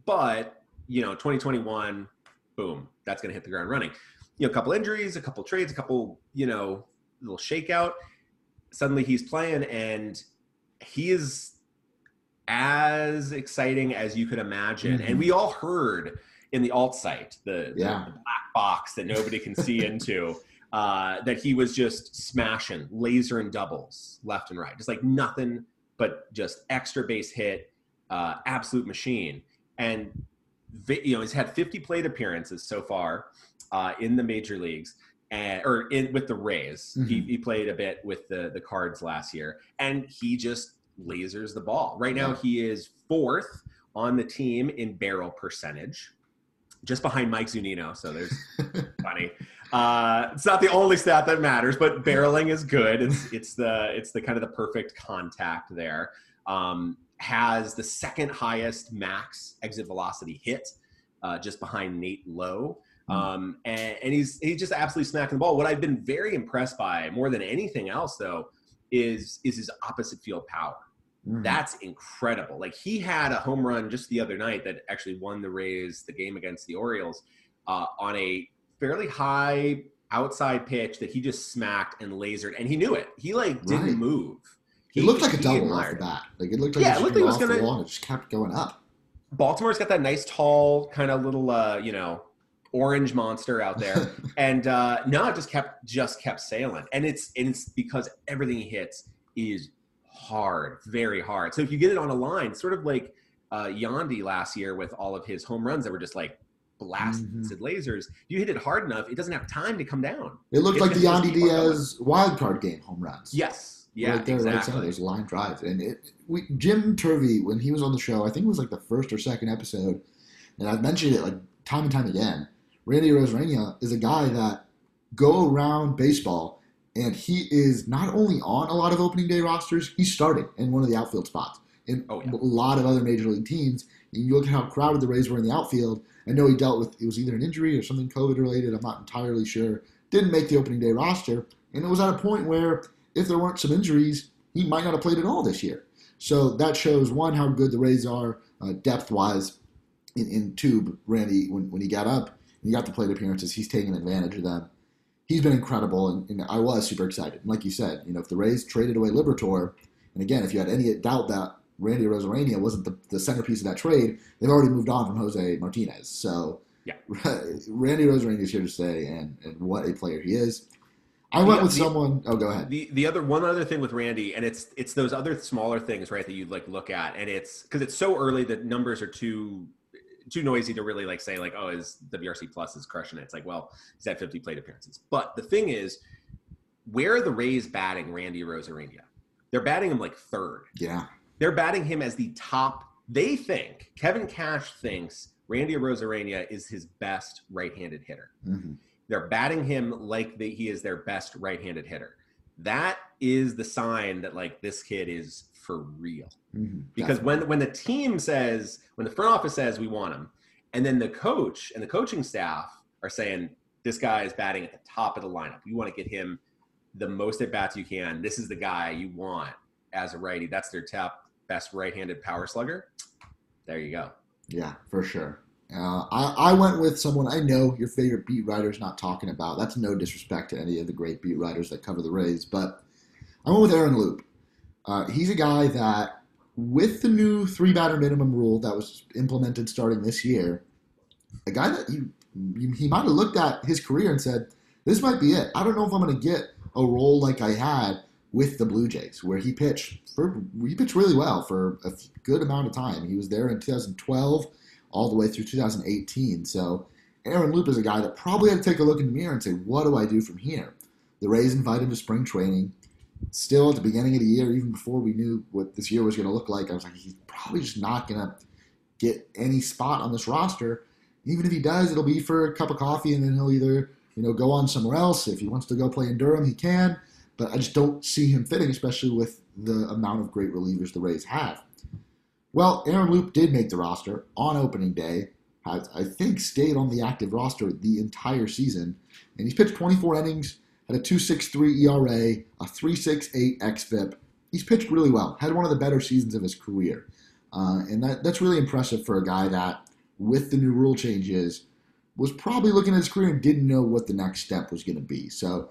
but 0.06 0.62
you 0.86 1.02
know, 1.02 1.14
2021, 1.14 2.06
boom, 2.54 2.88
that's 3.04 3.20
gonna 3.20 3.34
hit 3.34 3.42
the 3.42 3.50
ground 3.50 3.68
running. 3.68 3.90
You 4.38 4.46
know, 4.46 4.52
a 4.52 4.54
couple 4.54 4.70
injuries, 4.70 5.16
a 5.16 5.20
couple 5.20 5.42
trades, 5.42 5.72
a 5.72 5.74
couple, 5.74 6.20
you 6.34 6.46
know, 6.46 6.86
little 7.20 7.36
shakeout. 7.36 7.94
Suddenly 8.70 9.02
he's 9.02 9.24
playing 9.24 9.64
and 9.64 10.22
he 10.78 11.10
is 11.10 11.56
as 12.54 13.30
exciting 13.32 13.94
as 13.94 14.16
you 14.18 14.26
could 14.26 14.40
imagine. 14.40 14.98
Mhm. 14.98 15.08
And 15.10 15.18
we 15.18 15.30
all 15.30 15.52
heard 15.52 16.18
in 16.52 16.62
the 16.62 16.70
alt 16.72 16.96
site, 16.96 17.36
the, 17.44 17.72
the- 17.74 17.80
Yeah. 17.80 18.04
the 18.06 18.10
black 18.12 18.52
box 18.54 18.94
that 18.94 19.06
nobody 19.06 19.38
can 19.38 19.54
see 19.54 19.84
into, 19.90 20.34
uh, 20.72 21.20
that 21.22 21.38
he 21.40 21.54
was 21.54 21.74
just 21.76 22.14
smashing 22.14 22.88
laser 22.90 23.38
and 23.38 23.52
doubles 23.52 24.18
left 24.24 24.50
and 24.50 24.58
right, 24.58 24.76
just 24.76 24.88
like 24.88 25.02
nothing 25.04 25.64
but 25.96 26.32
just 26.32 26.62
extra 26.70 27.04
base 27.04 27.30
hit, 27.30 27.72
uh, 28.10 28.36
absolute 28.46 28.86
machine. 28.86 29.42
And 29.78 30.10
vi- 30.72 31.02
you 31.04 31.14
know 31.14 31.20
he's 31.20 31.32
had 31.32 31.52
50 31.54 31.78
plate 31.80 32.04
appearances 32.06 32.62
so 32.64 32.82
far 32.82 33.26
uh, 33.70 33.92
in 34.00 34.16
the 34.16 34.22
major 34.24 34.58
leagues. 34.58 34.94
And, 35.32 35.62
or 35.64 35.86
in 35.90 36.12
with 36.12 36.26
the 36.26 36.34
Rays, 36.34 36.98
he, 37.06 37.20
Mhm. 37.20 37.26
he 37.26 37.38
played 37.38 37.68
a 37.68 37.74
bit 37.74 38.00
with 38.04 38.26
the 38.26 38.50
the 38.52 38.60
Cards 38.60 39.00
last 39.00 39.32
year, 39.32 39.60
and 39.78 40.04
he 40.06 40.36
just 40.36 40.72
lasers 41.06 41.54
the 41.54 41.60
ball. 41.60 41.96
Right 41.98 42.14
now, 42.14 42.34
he 42.34 42.64
is 42.64 42.90
fourth 43.08 43.62
on 43.94 44.16
the 44.16 44.24
team 44.24 44.70
in 44.70 44.94
barrel 44.94 45.30
percentage, 45.30 46.10
just 46.84 47.02
behind 47.02 47.30
Mike 47.30 47.46
Zunino. 47.46 47.96
So 47.96 48.12
there's 48.12 48.32
funny. 49.02 49.30
Uh, 49.72 50.30
it's 50.32 50.46
not 50.46 50.60
the 50.60 50.70
only 50.70 50.96
stat 50.96 51.26
that 51.26 51.40
matters, 51.40 51.76
but 51.76 52.04
barreling 52.04 52.50
is 52.50 52.64
good. 52.64 53.02
It's 53.02 53.32
it's 53.32 53.54
the 53.54 53.94
it's 53.96 54.12
the 54.12 54.20
kind 54.20 54.36
of 54.36 54.42
the 54.42 54.54
perfect 54.54 54.94
contact 54.96 55.74
there. 55.74 56.10
Um, 56.46 56.96
has 57.18 57.74
the 57.74 57.82
second 57.82 58.30
highest 58.30 58.92
max 58.92 59.56
exit 59.62 59.86
velocity 59.86 60.40
hit, 60.42 60.66
uh, 61.22 61.38
just 61.38 61.60
behind 61.60 62.00
Nate 62.00 62.26
Lowe. 62.26 62.78
Um, 63.10 63.56
and, 63.64 63.96
and 64.02 64.14
he's 64.14 64.38
he's 64.40 64.58
just 64.58 64.72
absolutely 64.72 65.10
smacking 65.10 65.36
the 65.36 65.40
ball. 65.40 65.56
What 65.56 65.66
I've 65.66 65.80
been 65.80 66.00
very 66.00 66.34
impressed 66.34 66.78
by, 66.78 67.10
more 67.10 67.28
than 67.28 67.42
anything 67.42 67.88
else, 67.88 68.16
though, 68.16 68.50
is 68.92 69.40
is 69.44 69.56
his 69.56 69.70
opposite 69.86 70.20
field 70.20 70.46
power. 70.46 70.76
Mhm. 71.28 71.42
That's 71.42 71.74
incredible. 71.76 72.58
Like 72.58 72.74
he 72.74 72.98
had 72.98 73.32
a 73.32 73.36
home 73.36 73.66
run 73.66 73.90
just 73.90 74.08
the 74.08 74.20
other 74.20 74.38
night 74.38 74.64
that 74.64 74.82
actually 74.88 75.16
won 75.18 75.42
the 75.42 75.50
Rays 75.50 76.02
the 76.06 76.12
game 76.12 76.36
against 76.36 76.66
the 76.66 76.74
Orioles 76.74 77.22
uh, 77.66 77.86
on 77.98 78.16
a 78.16 78.48
fairly 78.78 79.06
high 79.06 79.82
outside 80.12 80.66
pitch 80.66 80.98
that 80.98 81.10
he 81.10 81.20
just 81.20 81.52
smacked 81.52 82.02
and 82.02 82.12
lasered, 82.12 82.54
and 82.58 82.66
he 82.66 82.76
knew 82.76 82.94
it. 82.94 83.08
He 83.18 83.34
like 83.34 83.62
didn't 83.66 83.86
Right. 83.86 83.96
move. 83.96 84.38
It 84.96 85.04
looked 85.04 85.22
like 85.22 85.34
a 85.34 85.36
double 85.36 85.72
off 85.72 85.90
the 85.90 85.96
bat. 85.96 86.22
Like 86.38 86.52
it 86.52 86.58
looked 86.58 86.74
like 86.76 86.84
Yeah, 86.84 86.96
it, 86.96 87.02
looked 87.02 87.14
like 87.14 87.22
it 87.22 87.26
was 87.26 87.36
came 87.36 87.44
off 87.44 87.48
the 87.50 87.60
gonna- 87.60 87.66
wall 87.66 87.80
it 87.82 87.86
just 87.86 88.02
kept 88.02 88.30
going 88.30 88.52
up. 88.52 88.82
Baltimore's 89.32 89.78
got 89.78 89.88
that 89.90 90.00
nice 90.00 90.24
tall 90.24 90.88
kind 90.88 91.10
of 91.10 91.24
little 91.24 91.50
uh, 91.50 91.76
you 91.78 91.92
know 91.92 92.22
orange 92.72 93.12
monster 93.14 93.60
out 93.60 93.78
there, 93.78 94.10
and 94.38 94.66
uh, 94.66 95.00
no, 95.06 95.28
it 95.28 95.34
just 95.36 95.50
kept 95.50 95.84
just 95.84 96.20
kept 96.22 96.40
sailing, 96.40 96.86
and 96.92 97.04
it's 97.04 97.30
and 97.36 97.46
it's 97.48 97.68
because 97.68 98.08
everything 98.26 98.56
he 98.56 98.68
hits 98.68 99.08
is 99.36 99.68
hard, 100.20 100.78
very 100.86 101.20
hard. 101.20 101.54
So 101.54 101.62
if 101.62 101.70
you 101.72 101.78
get 101.78 101.90
it 101.90 101.98
on 101.98 102.10
a 102.10 102.14
line, 102.14 102.54
sort 102.54 102.72
of 102.72 102.84
like 102.84 103.14
uh, 103.50 103.64
Yandy 103.66 104.22
last 104.22 104.56
year 104.56 104.74
with 104.76 104.92
all 104.94 105.16
of 105.16 105.24
his 105.26 105.44
home 105.44 105.66
runs 105.66 105.84
that 105.84 105.92
were 105.92 105.98
just 105.98 106.14
like 106.14 106.38
blasted 106.78 107.30
Mm-hmm. 107.32 107.64
lasers. 107.64 108.06
You 108.28 108.38
hit 108.38 108.48
it 108.48 108.56
hard 108.56 108.84
enough, 108.84 109.08
it 109.10 109.16
doesn't 109.16 109.32
have 109.32 109.46
time 109.46 109.76
to 109.78 109.84
come 109.84 110.00
down. 110.00 110.38
It 110.52 110.60
looked 110.60 110.78
It's 110.78 110.86
like 110.86 110.94
the 110.96 111.00
Yandy 111.06 111.32
keep 111.32 111.42
on 111.42 111.48
going. 111.48 111.62
Diaz 111.64 111.96
wild 112.00 112.38
card 112.38 112.60
game 112.60 112.80
home 112.80 113.00
runs. 113.00 113.34
Yes, 113.34 113.88
yeah, 113.94 114.10
right 114.16 114.24
there, 114.26 114.36
right 114.36 114.42
center. 114.44 114.56
exactly. 114.58 114.82
There's 114.82 115.00
line 115.00 115.24
drives, 115.26 115.62
and 115.62 115.80
it. 115.82 116.10
We, 116.28 116.42
Jim 116.56 116.94
Turvey, 116.96 117.40
when 117.40 117.58
he 117.58 117.70
was 117.72 117.82
on 117.82 117.92
the 117.92 117.98
show, 117.98 118.24
I 118.24 118.30
think 118.30 118.44
it 118.44 118.48
was 118.48 118.58
like 118.58 118.70
the 118.70 118.80
first 118.80 119.12
or 119.12 119.18
second 119.18 119.48
episode, 119.48 120.00
and 120.58 120.68
I've 120.68 120.80
mentioned 120.82 121.14
it 121.14 121.22
like 121.22 121.34
time 121.64 121.82
and 121.84 121.92
time 121.92 122.06
again. 122.06 122.46
Randy 122.86 123.10
Arozarena 123.10 123.76
is 123.82 123.92
a 123.92 123.96
guy 123.98 124.28
that 124.28 124.64
go 125.14 125.50
around 125.50 125.96
baseball, 125.96 126.59
and 126.96 127.14
he 127.14 127.46
is 127.50 127.86
not 127.88 128.14
only 128.14 128.40
on 128.42 128.68
a 128.68 128.74
lot 128.74 128.92
of 128.92 129.00
opening 129.00 129.28
day 129.28 129.40
rosters, 129.40 129.94
he's 129.96 130.12
starting 130.12 130.48
in 130.58 130.72
one 130.72 130.82
of 130.82 130.88
the 130.88 130.96
outfield 130.96 131.26
spots 131.26 131.60
in 131.86 132.04
Oh, 132.08 132.20
yeah. 132.22 132.32
a 132.32 132.36
lot 132.36 132.78
of 132.78 132.86
other 132.86 133.00
major 133.00 133.28
league 133.28 133.46
teams. 133.46 133.86
And 134.12 134.24
you 134.24 134.34
look 134.34 134.44
at 134.46 134.50
how 134.50 134.62
crowded 134.62 135.00
the 135.00 135.06
Rays 135.06 135.30
were 135.30 135.38
in 135.38 135.44
the 135.44 135.52
outfield. 135.54 136.02
I 136.28 136.32
know 136.32 136.46
he 136.48 136.56
dealt 136.56 136.78
with 136.80 137.00
it 137.00 137.06
was 137.06 137.18
either 137.18 137.34
an 137.34 137.42
injury 137.42 137.78
or 137.78 137.82
something 137.82 138.08
COVID 138.08 138.38
related. 138.38 138.74
I'm 138.74 138.80
not 138.82 139.00
entirely 139.00 139.44
sure. 139.44 139.82
Didn't 140.10 140.32
make 140.32 140.48
the 140.48 140.56
opening 140.56 140.80
day 140.80 140.90
roster, 140.92 141.46
and 141.72 141.84
it 141.84 141.88
was 141.88 142.00
at 142.00 142.12
a 142.12 142.18
point 142.18 142.46
where 142.46 142.82
if 143.14 143.28
there 143.28 143.38
weren't 143.38 143.60
some 143.60 143.72
injuries, 143.72 144.30
he 144.52 144.66
might 144.66 144.84
not 144.84 144.92
have 144.92 145.00
played 145.00 145.18
at 145.18 145.24
all 145.24 145.42
this 145.42 145.62
year. 145.62 145.84
So 146.18 146.50
that 146.56 146.76
shows 146.76 147.10
one 147.12 147.34
how 147.34 147.48
good 147.48 147.70
the 147.70 147.78
Rays 147.78 148.04
are 148.04 148.40
uh, 148.60 148.72
depth 148.72 149.10
wise. 149.10 149.58
In, 150.16 150.28
in 150.28 150.56
two, 150.56 150.98
Randy 151.06 151.48
when, 151.48 151.70
when 151.70 151.80
he 151.80 151.86
got 151.86 152.08
up, 152.08 152.30
and 152.30 152.64
he 152.64 152.72
got 152.72 152.84
the 152.84 152.90
plate 152.92 153.10
appearances. 153.12 153.52
He's 153.52 153.68
taking 153.68 153.94
advantage 153.94 154.34
of 154.34 154.42
them. 154.42 154.68
He's 155.30 155.40
been 155.42 155.52
incredible, 155.52 156.08
and, 156.08 156.28
and 156.28 156.42
I 156.50 156.58
was 156.58 156.88
super 156.88 157.06
excited. 157.06 157.34
And 157.38 157.46
like 157.46 157.64
you 157.64 157.70
said, 157.70 158.02
you 158.04 158.12
know, 158.12 158.18
if 158.18 158.28
the 158.28 158.34
Rays 158.36 158.64
traded 158.64 158.96
away 158.96 159.10
Liberatore, 159.10 159.74
and 160.14 160.22
again, 160.24 160.42
if 160.42 160.52
you 160.52 160.58
had 160.58 160.68
any 160.68 160.92
doubt 160.96 161.28
that 161.28 161.54
Randy 161.78 162.04
Arozarena 162.06 162.58
wasn't 162.58 162.84
the, 162.84 162.98
the 163.10 163.20
centerpiece 163.20 163.60
of 163.60 163.68
that 163.68 163.76
trade, 163.76 164.18
they've 164.40 164.50
already 164.50 164.70
moved 164.70 164.88
on 164.88 165.06
from 165.06 165.16
Jose 165.18 165.56
Martinez. 165.58 166.08
So 166.08 166.62
Yeah. 166.84 166.94
Randy 167.68 168.06
Arozarena 168.06 168.40
is 168.40 168.50
here 168.50 168.60
to 168.62 168.68
stay, 168.68 169.06
and, 169.06 169.36
and 169.44 169.60
what 169.60 169.88
a 169.88 169.92
player 169.92 170.20
he 170.20 170.34
is. 170.34 170.66
I 171.30 171.44
went 171.44 171.60
The- 171.60 171.66
with 171.66 171.72
the- 171.74 171.78
someone. 171.78 172.24
Oh, 172.26 172.34
go 172.36 172.48
ahead. 172.48 172.68
The 172.68 172.90
the 172.92 173.06
other 173.06 173.22
one 173.22 173.44
other 173.44 173.64
thing 173.64 173.80
with 173.80 173.92
Randy, 173.92 174.34
and 174.34 174.44
it's 174.44 174.66
it's 174.76 174.94
those 174.94 175.12
other 175.12 175.38
smaller 175.38 175.78
things, 175.78 176.10
right, 176.10 176.26
that 176.26 176.32
you 176.32 176.46
like 176.46 176.66
look 176.66 176.90
at, 176.90 177.14
and 177.14 177.30
it's 177.30 177.62
because 177.62 177.82
it's 177.82 177.94
so 177.94 178.16
early 178.16 178.42
that 178.46 178.64
numbers 178.64 179.00
are 179.00 179.06
too 179.06 179.68
too 180.30 180.42
noisy 180.42 180.72
to 180.74 180.82
really 180.82 181.04
like 181.04 181.20
say 181.20 181.38
like, 181.38 181.54
oh, 181.56 181.68
his 181.68 181.98
WRC 182.10 182.52
plus 182.52 182.76
is 182.76 182.86
crushing 182.86 183.18
it. 183.18 183.22
It's 183.22 183.34
like, 183.34 183.44
well, 183.44 183.70
he's 183.96 184.06
had 184.06 184.18
50 184.18 184.38
plate 184.40 184.58
appearances. 184.58 185.00
But 185.10 185.36
the 185.36 185.42
thing 185.42 185.68
is, 185.68 185.98
where 186.90 187.16
are 187.16 187.20
the 187.20 187.30
Rays 187.30 187.66
batting 187.66 188.12
Randy 188.12 188.42
Arozarena? 188.42 189.00
They're 189.50 189.62
batting 189.62 189.90
him 189.90 189.98
like 189.98 190.14
third. 190.14 190.64
Yeah. 190.78 191.06
They're 191.38 191.52
batting 191.52 191.84
him 191.84 192.02
as 192.02 192.14
the 192.14 192.32
top. 192.34 192.84
They 193.08 193.36
think 193.36 193.90
Kevin 193.96 194.26
Cash 194.26 194.72
thinks 194.74 195.28
Randy 195.48 195.74
Arozarena 195.74 196.46
is 196.50 196.68
his 196.68 196.86
best 196.86 197.42
right-handed 197.50 198.02
hitter. 198.06 198.30
hmm 198.44 198.74
They're 199.08 199.26
batting 199.26 199.64
him 199.64 199.90
like 200.06 200.38
they, 200.38 200.50
he 200.50 200.68
is 200.68 200.82
their 200.82 200.98
best 200.98 201.34
right-handed 201.36 201.86
hitter. 201.86 202.16
That 202.58 202.98
is 203.20 203.56
the 203.56 203.64
sign 203.64 204.20
that 204.22 204.34
like 204.36 204.60
this 204.60 204.82
kid 204.82 205.08
is 205.08 205.44
for 205.54 205.78
real 205.78 206.28
hmm 206.52 206.80
because 206.94 207.20
when 207.20 207.46
when 207.46 207.58
the 207.58 207.70
team 207.70 208.18
says 208.18 208.80
when 208.96 209.04
the 209.04 209.10
front 209.10 209.32
office 209.32 209.54
says 209.54 209.78
we 209.78 209.86
want 209.86 210.14
him 210.14 210.28
and 210.72 210.84
then 210.84 210.98
the 210.98 211.08
coach 211.08 211.72
and 211.74 211.82
the 211.82 211.86
coaching 211.86 212.22
staff 212.22 212.82
are 213.02 213.08
saying 213.08 213.48
this 213.82 213.98
guy 213.98 214.22
is 214.22 214.32
batting 214.32 214.64
at 214.64 214.72
the 214.72 214.78
top 214.88 215.16
of 215.16 215.22
the 215.22 215.28
lineup. 215.28 215.60
You 215.64 215.76
want 215.76 215.94
to 215.94 216.02
get 216.02 216.10
him 216.10 216.38
the 216.94 217.08
most 217.08 217.40
at 217.40 217.50
bats 217.52 217.76
you 217.76 217.84
can. 217.84 218.20
This 218.20 218.38
is 218.38 218.48
the 218.48 218.56
guy 218.56 218.90
you 218.90 219.10
want 219.14 219.50
as 219.92 220.14
a 220.14 220.18
righty. 220.18 220.46
That's 220.46 220.70
their 220.70 220.82
top 220.82 221.30
best 221.48 221.72
right-handed 221.72 222.22
power 222.22 222.46
slugger. 222.46 222.88
There 223.66 223.78
you 223.78 223.90
go. 223.90 224.10
Yeah, 224.48 224.74
for 224.90 225.02
sure. 225.02 225.40
Uh, 225.74 226.04
I, 226.10 226.34
I 226.50 226.52
went 226.52 226.80
with 226.80 226.98
someone 226.98 227.28
I 227.28 227.40
know 227.40 227.76
your 227.78 227.88
favorite 227.88 228.26
beat 228.26 228.44
writer's 228.44 228.80
not 228.80 228.98
talking 228.98 229.30
about. 229.30 229.58
That's 229.58 229.76
no 229.76 229.94
disrespect 229.94 230.50
to 230.50 230.58
any 230.58 230.80
of 230.80 230.86
the 230.88 230.92
great 230.92 231.22
beat 231.22 231.38
writers 231.38 231.70
that 231.70 231.82
cover 231.82 232.02
the 232.02 232.10
Rays, 232.10 232.44
but 232.44 232.82
I 233.46 233.50
went 233.50 233.62
with 233.62 233.72
Aaron 233.72 233.96
Loup. 233.96 234.24
Uh, 234.86 235.06
he's 235.06 235.30
a 235.30 235.34
guy 235.34 235.68
that, 235.68 236.19
with 236.68 237.02
the 237.02 237.08
new 237.08 237.46
three 237.46 237.72
batter 237.72 237.96
minimum 237.96 238.34
rule 238.34 238.58
that 238.60 238.74
was 238.74 239.04
implemented 239.14 239.68
starting 239.68 240.02
this 240.02 240.24
year, 240.24 240.62
a 241.46 241.50
guy 241.50 241.68
that 241.70 241.88
you, 241.88 242.10
he 242.74 242.88
might 242.88 243.02
have 243.02 243.12
looked 243.12 243.36
at 243.36 243.64
his 243.64 243.84
career 243.84 244.10
and 244.10 244.20
said, 244.20 244.48
"This 244.84 245.02
might 245.02 245.20
be 245.20 245.32
it. 245.32 245.50
I 245.54 245.64
don't 245.64 245.76
know 245.76 245.86
if 245.86 245.92
I'm 245.92 246.02
going 246.02 246.14
to 246.14 246.20
get 246.20 246.50
a 246.76 246.84
role 246.84 247.20
like 247.20 247.40
I 247.40 247.50
had 247.50 248.02
with 248.32 248.58
the 248.58 248.66
Blue 248.66 248.88
Jays, 248.88 249.24
where 249.24 249.38
he 249.38 249.52
pitched 249.52 250.10
for 250.14 250.42
he 250.66 250.74
pitched 250.74 250.94
really 250.94 251.16
well 251.16 251.42
for 251.42 251.78
a 251.84 251.92
good 252.22 252.42
amount 252.42 252.66
of 252.66 252.72
time. 252.72 253.08
He 253.08 253.16
was 253.16 253.28
there 253.28 253.48
in 253.48 253.60
2012 253.60 254.46
all 254.92 255.08
the 255.08 255.16
way 255.16 255.28
through 255.28 255.44
2018. 255.44 256.44
So 256.44 256.86
Aaron 257.24 257.52
Loup 257.52 257.68
is 257.68 257.78
a 257.78 257.82
guy 257.82 258.00
that 258.00 258.16
probably 258.16 258.50
had 258.50 258.62
to 258.62 258.70
take 258.70 258.80
a 258.80 258.84
look 258.84 259.00
in 259.00 259.06
the 259.06 259.12
mirror 259.12 259.32
and 259.32 259.42
say, 259.42 259.52
"What 259.52 259.84
do 259.84 259.96
I 259.96 260.06
do 260.06 260.20
from 260.20 260.38
here?" 260.38 260.74
The 261.20 261.28
Rays 261.28 261.54
invite 261.54 261.82
him 261.82 261.90
to 261.90 261.96
spring 261.96 262.24
training. 262.24 262.72
Still 263.30 263.70
at 263.70 263.76
the 263.76 263.82
beginning 263.82 264.14
of 264.14 264.20
the 264.20 264.26
year, 264.26 264.52
even 264.52 264.72
before 264.72 265.00
we 265.00 265.12
knew 265.12 265.44
what 265.52 265.74
this 265.74 265.90
year 265.90 266.02
was 266.02 266.16
going 266.16 266.26
to 266.26 266.34
look 266.34 266.48
like, 266.48 266.70
I 266.70 266.74
was 266.74 266.84
like, 266.84 266.94
he's 266.94 267.14
probably 267.26 267.60
just 267.60 267.80
not 267.80 268.08
going 268.08 268.20
to 268.20 268.34
get 268.98 269.28
any 269.34 269.60
spot 269.60 270.00
on 270.00 270.12
this 270.12 270.26
roster. 270.26 270.84
Even 271.24 271.46
if 271.46 271.52
he 271.52 271.60
does, 271.60 271.90
it'll 271.90 272.02
be 272.02 272.20
for 272.20 272.46
a 272.46 272.54
cup 272.54 272.70
of 272.70 272.78
coffee, 272.78 273.14
and 273.14 273.22
then 273.22 273.34
he'll 273.34 273.52
either 273.52 273.92
you 274.16 274.22
know 274.22 274.32
go 274.32 274.50
on 274.50 274.66
somewhere 274.66 274.96
else. 274.96 275.28
If 275.28 275.40
he 275.40 275.48
wants 275.48 275.66
to 275.66 275.74
go 275.74 275.88
play 275.88 276.06
in 276.06 276.18
Durham, 276.18 276.46
he 276.46 276.54
can. 276.54 276.98
But 277.36 277.52
I 277.52 277.56
just 277.56 277.74
don't 277.74 278.04
see 278.04 278.30
him 278.30 278.44
fitting, 278.44 278.70
especially 278.70 279.10
with 279.10 279.40
the 279.56 279.88
amount 279.88 280.20
of 280.20 280.32
great 280.32 280.52
relievers 280.52 280.92
the 280.92 281.00
Rays 281.00 281.24
have. 281.24 281.62
Well, 282.52 282.84
Aaron 282.86 283.10
Loup 283.10 283.32
did 283.32 283.52
make 283.52 283.68
the 283.68 283.76
roster 283.76 284.24
on 284.36 284.56
opening 284.56 284.92
day. 284.92 285.30
I 285.66 286.02
think, 286.02 286.40
stayed 286.40 286.76
on 286.76 286.90
the 286.90 287.00
active 287.00 287.32
roster 287.32 287.70
the 287.70 288.00
entire 288.00 288.48
season. 288.48 288.96
And 289.38 289.46
he's 289.46 289.54
pitched 289.54 289.76
24 289.76 290.16
innings, 290.16 290.58
had 290.90 291.00
a 291.00 291.02
2.63 291.02 291.84
ERA, 291.84 292.42
a 292.60 292.64
3.68 292.64 293.58
xFIP. 293.58 294.14
He's 294.50 294.64
pitched 294.64 294.90
really 294.90 295.10
well. 295.10 295.36
Had 295.40 295.54
one 295.54 295.64
of 295.64 295.70
the 295.70 295.76
better 295.76 296.00
seasons 296.00 296.34
of 296.34 296.42
his 296.42 296.54
career. 296.54 297.06
Uh, 297.52 297.80
and 297.88 298.02
that, 298.02 298.22
that's 298.22 298.40
really 298.40 298.58
impressive 298.58 299.04
for 299.04 299.18
a 299.18 299.24
guy 299.24 299.48
that, 299.48 299.88
with 300.18 300.50
the 300.50 300.56
new 300.56 300.72
rule 300.72 300.94
changes, 300.94 301.66
was 302.16 302.32
probably 302.32 302.72
looking 302.72 302.94
at 302.94 302.98
his 302.98 303.08
career 303.08 303.30
and 303.30 303.40
didn't 303.40 303.66
know 303.66 303.82
what 303.82 304.06
the 304.06 304.12
next 304.12 304.40
step 304.40 304.70
was 304.70 304.82
going 304.82 304.96
to 304.96 305.02
be. 305.02 305.28
So 305.28 305.70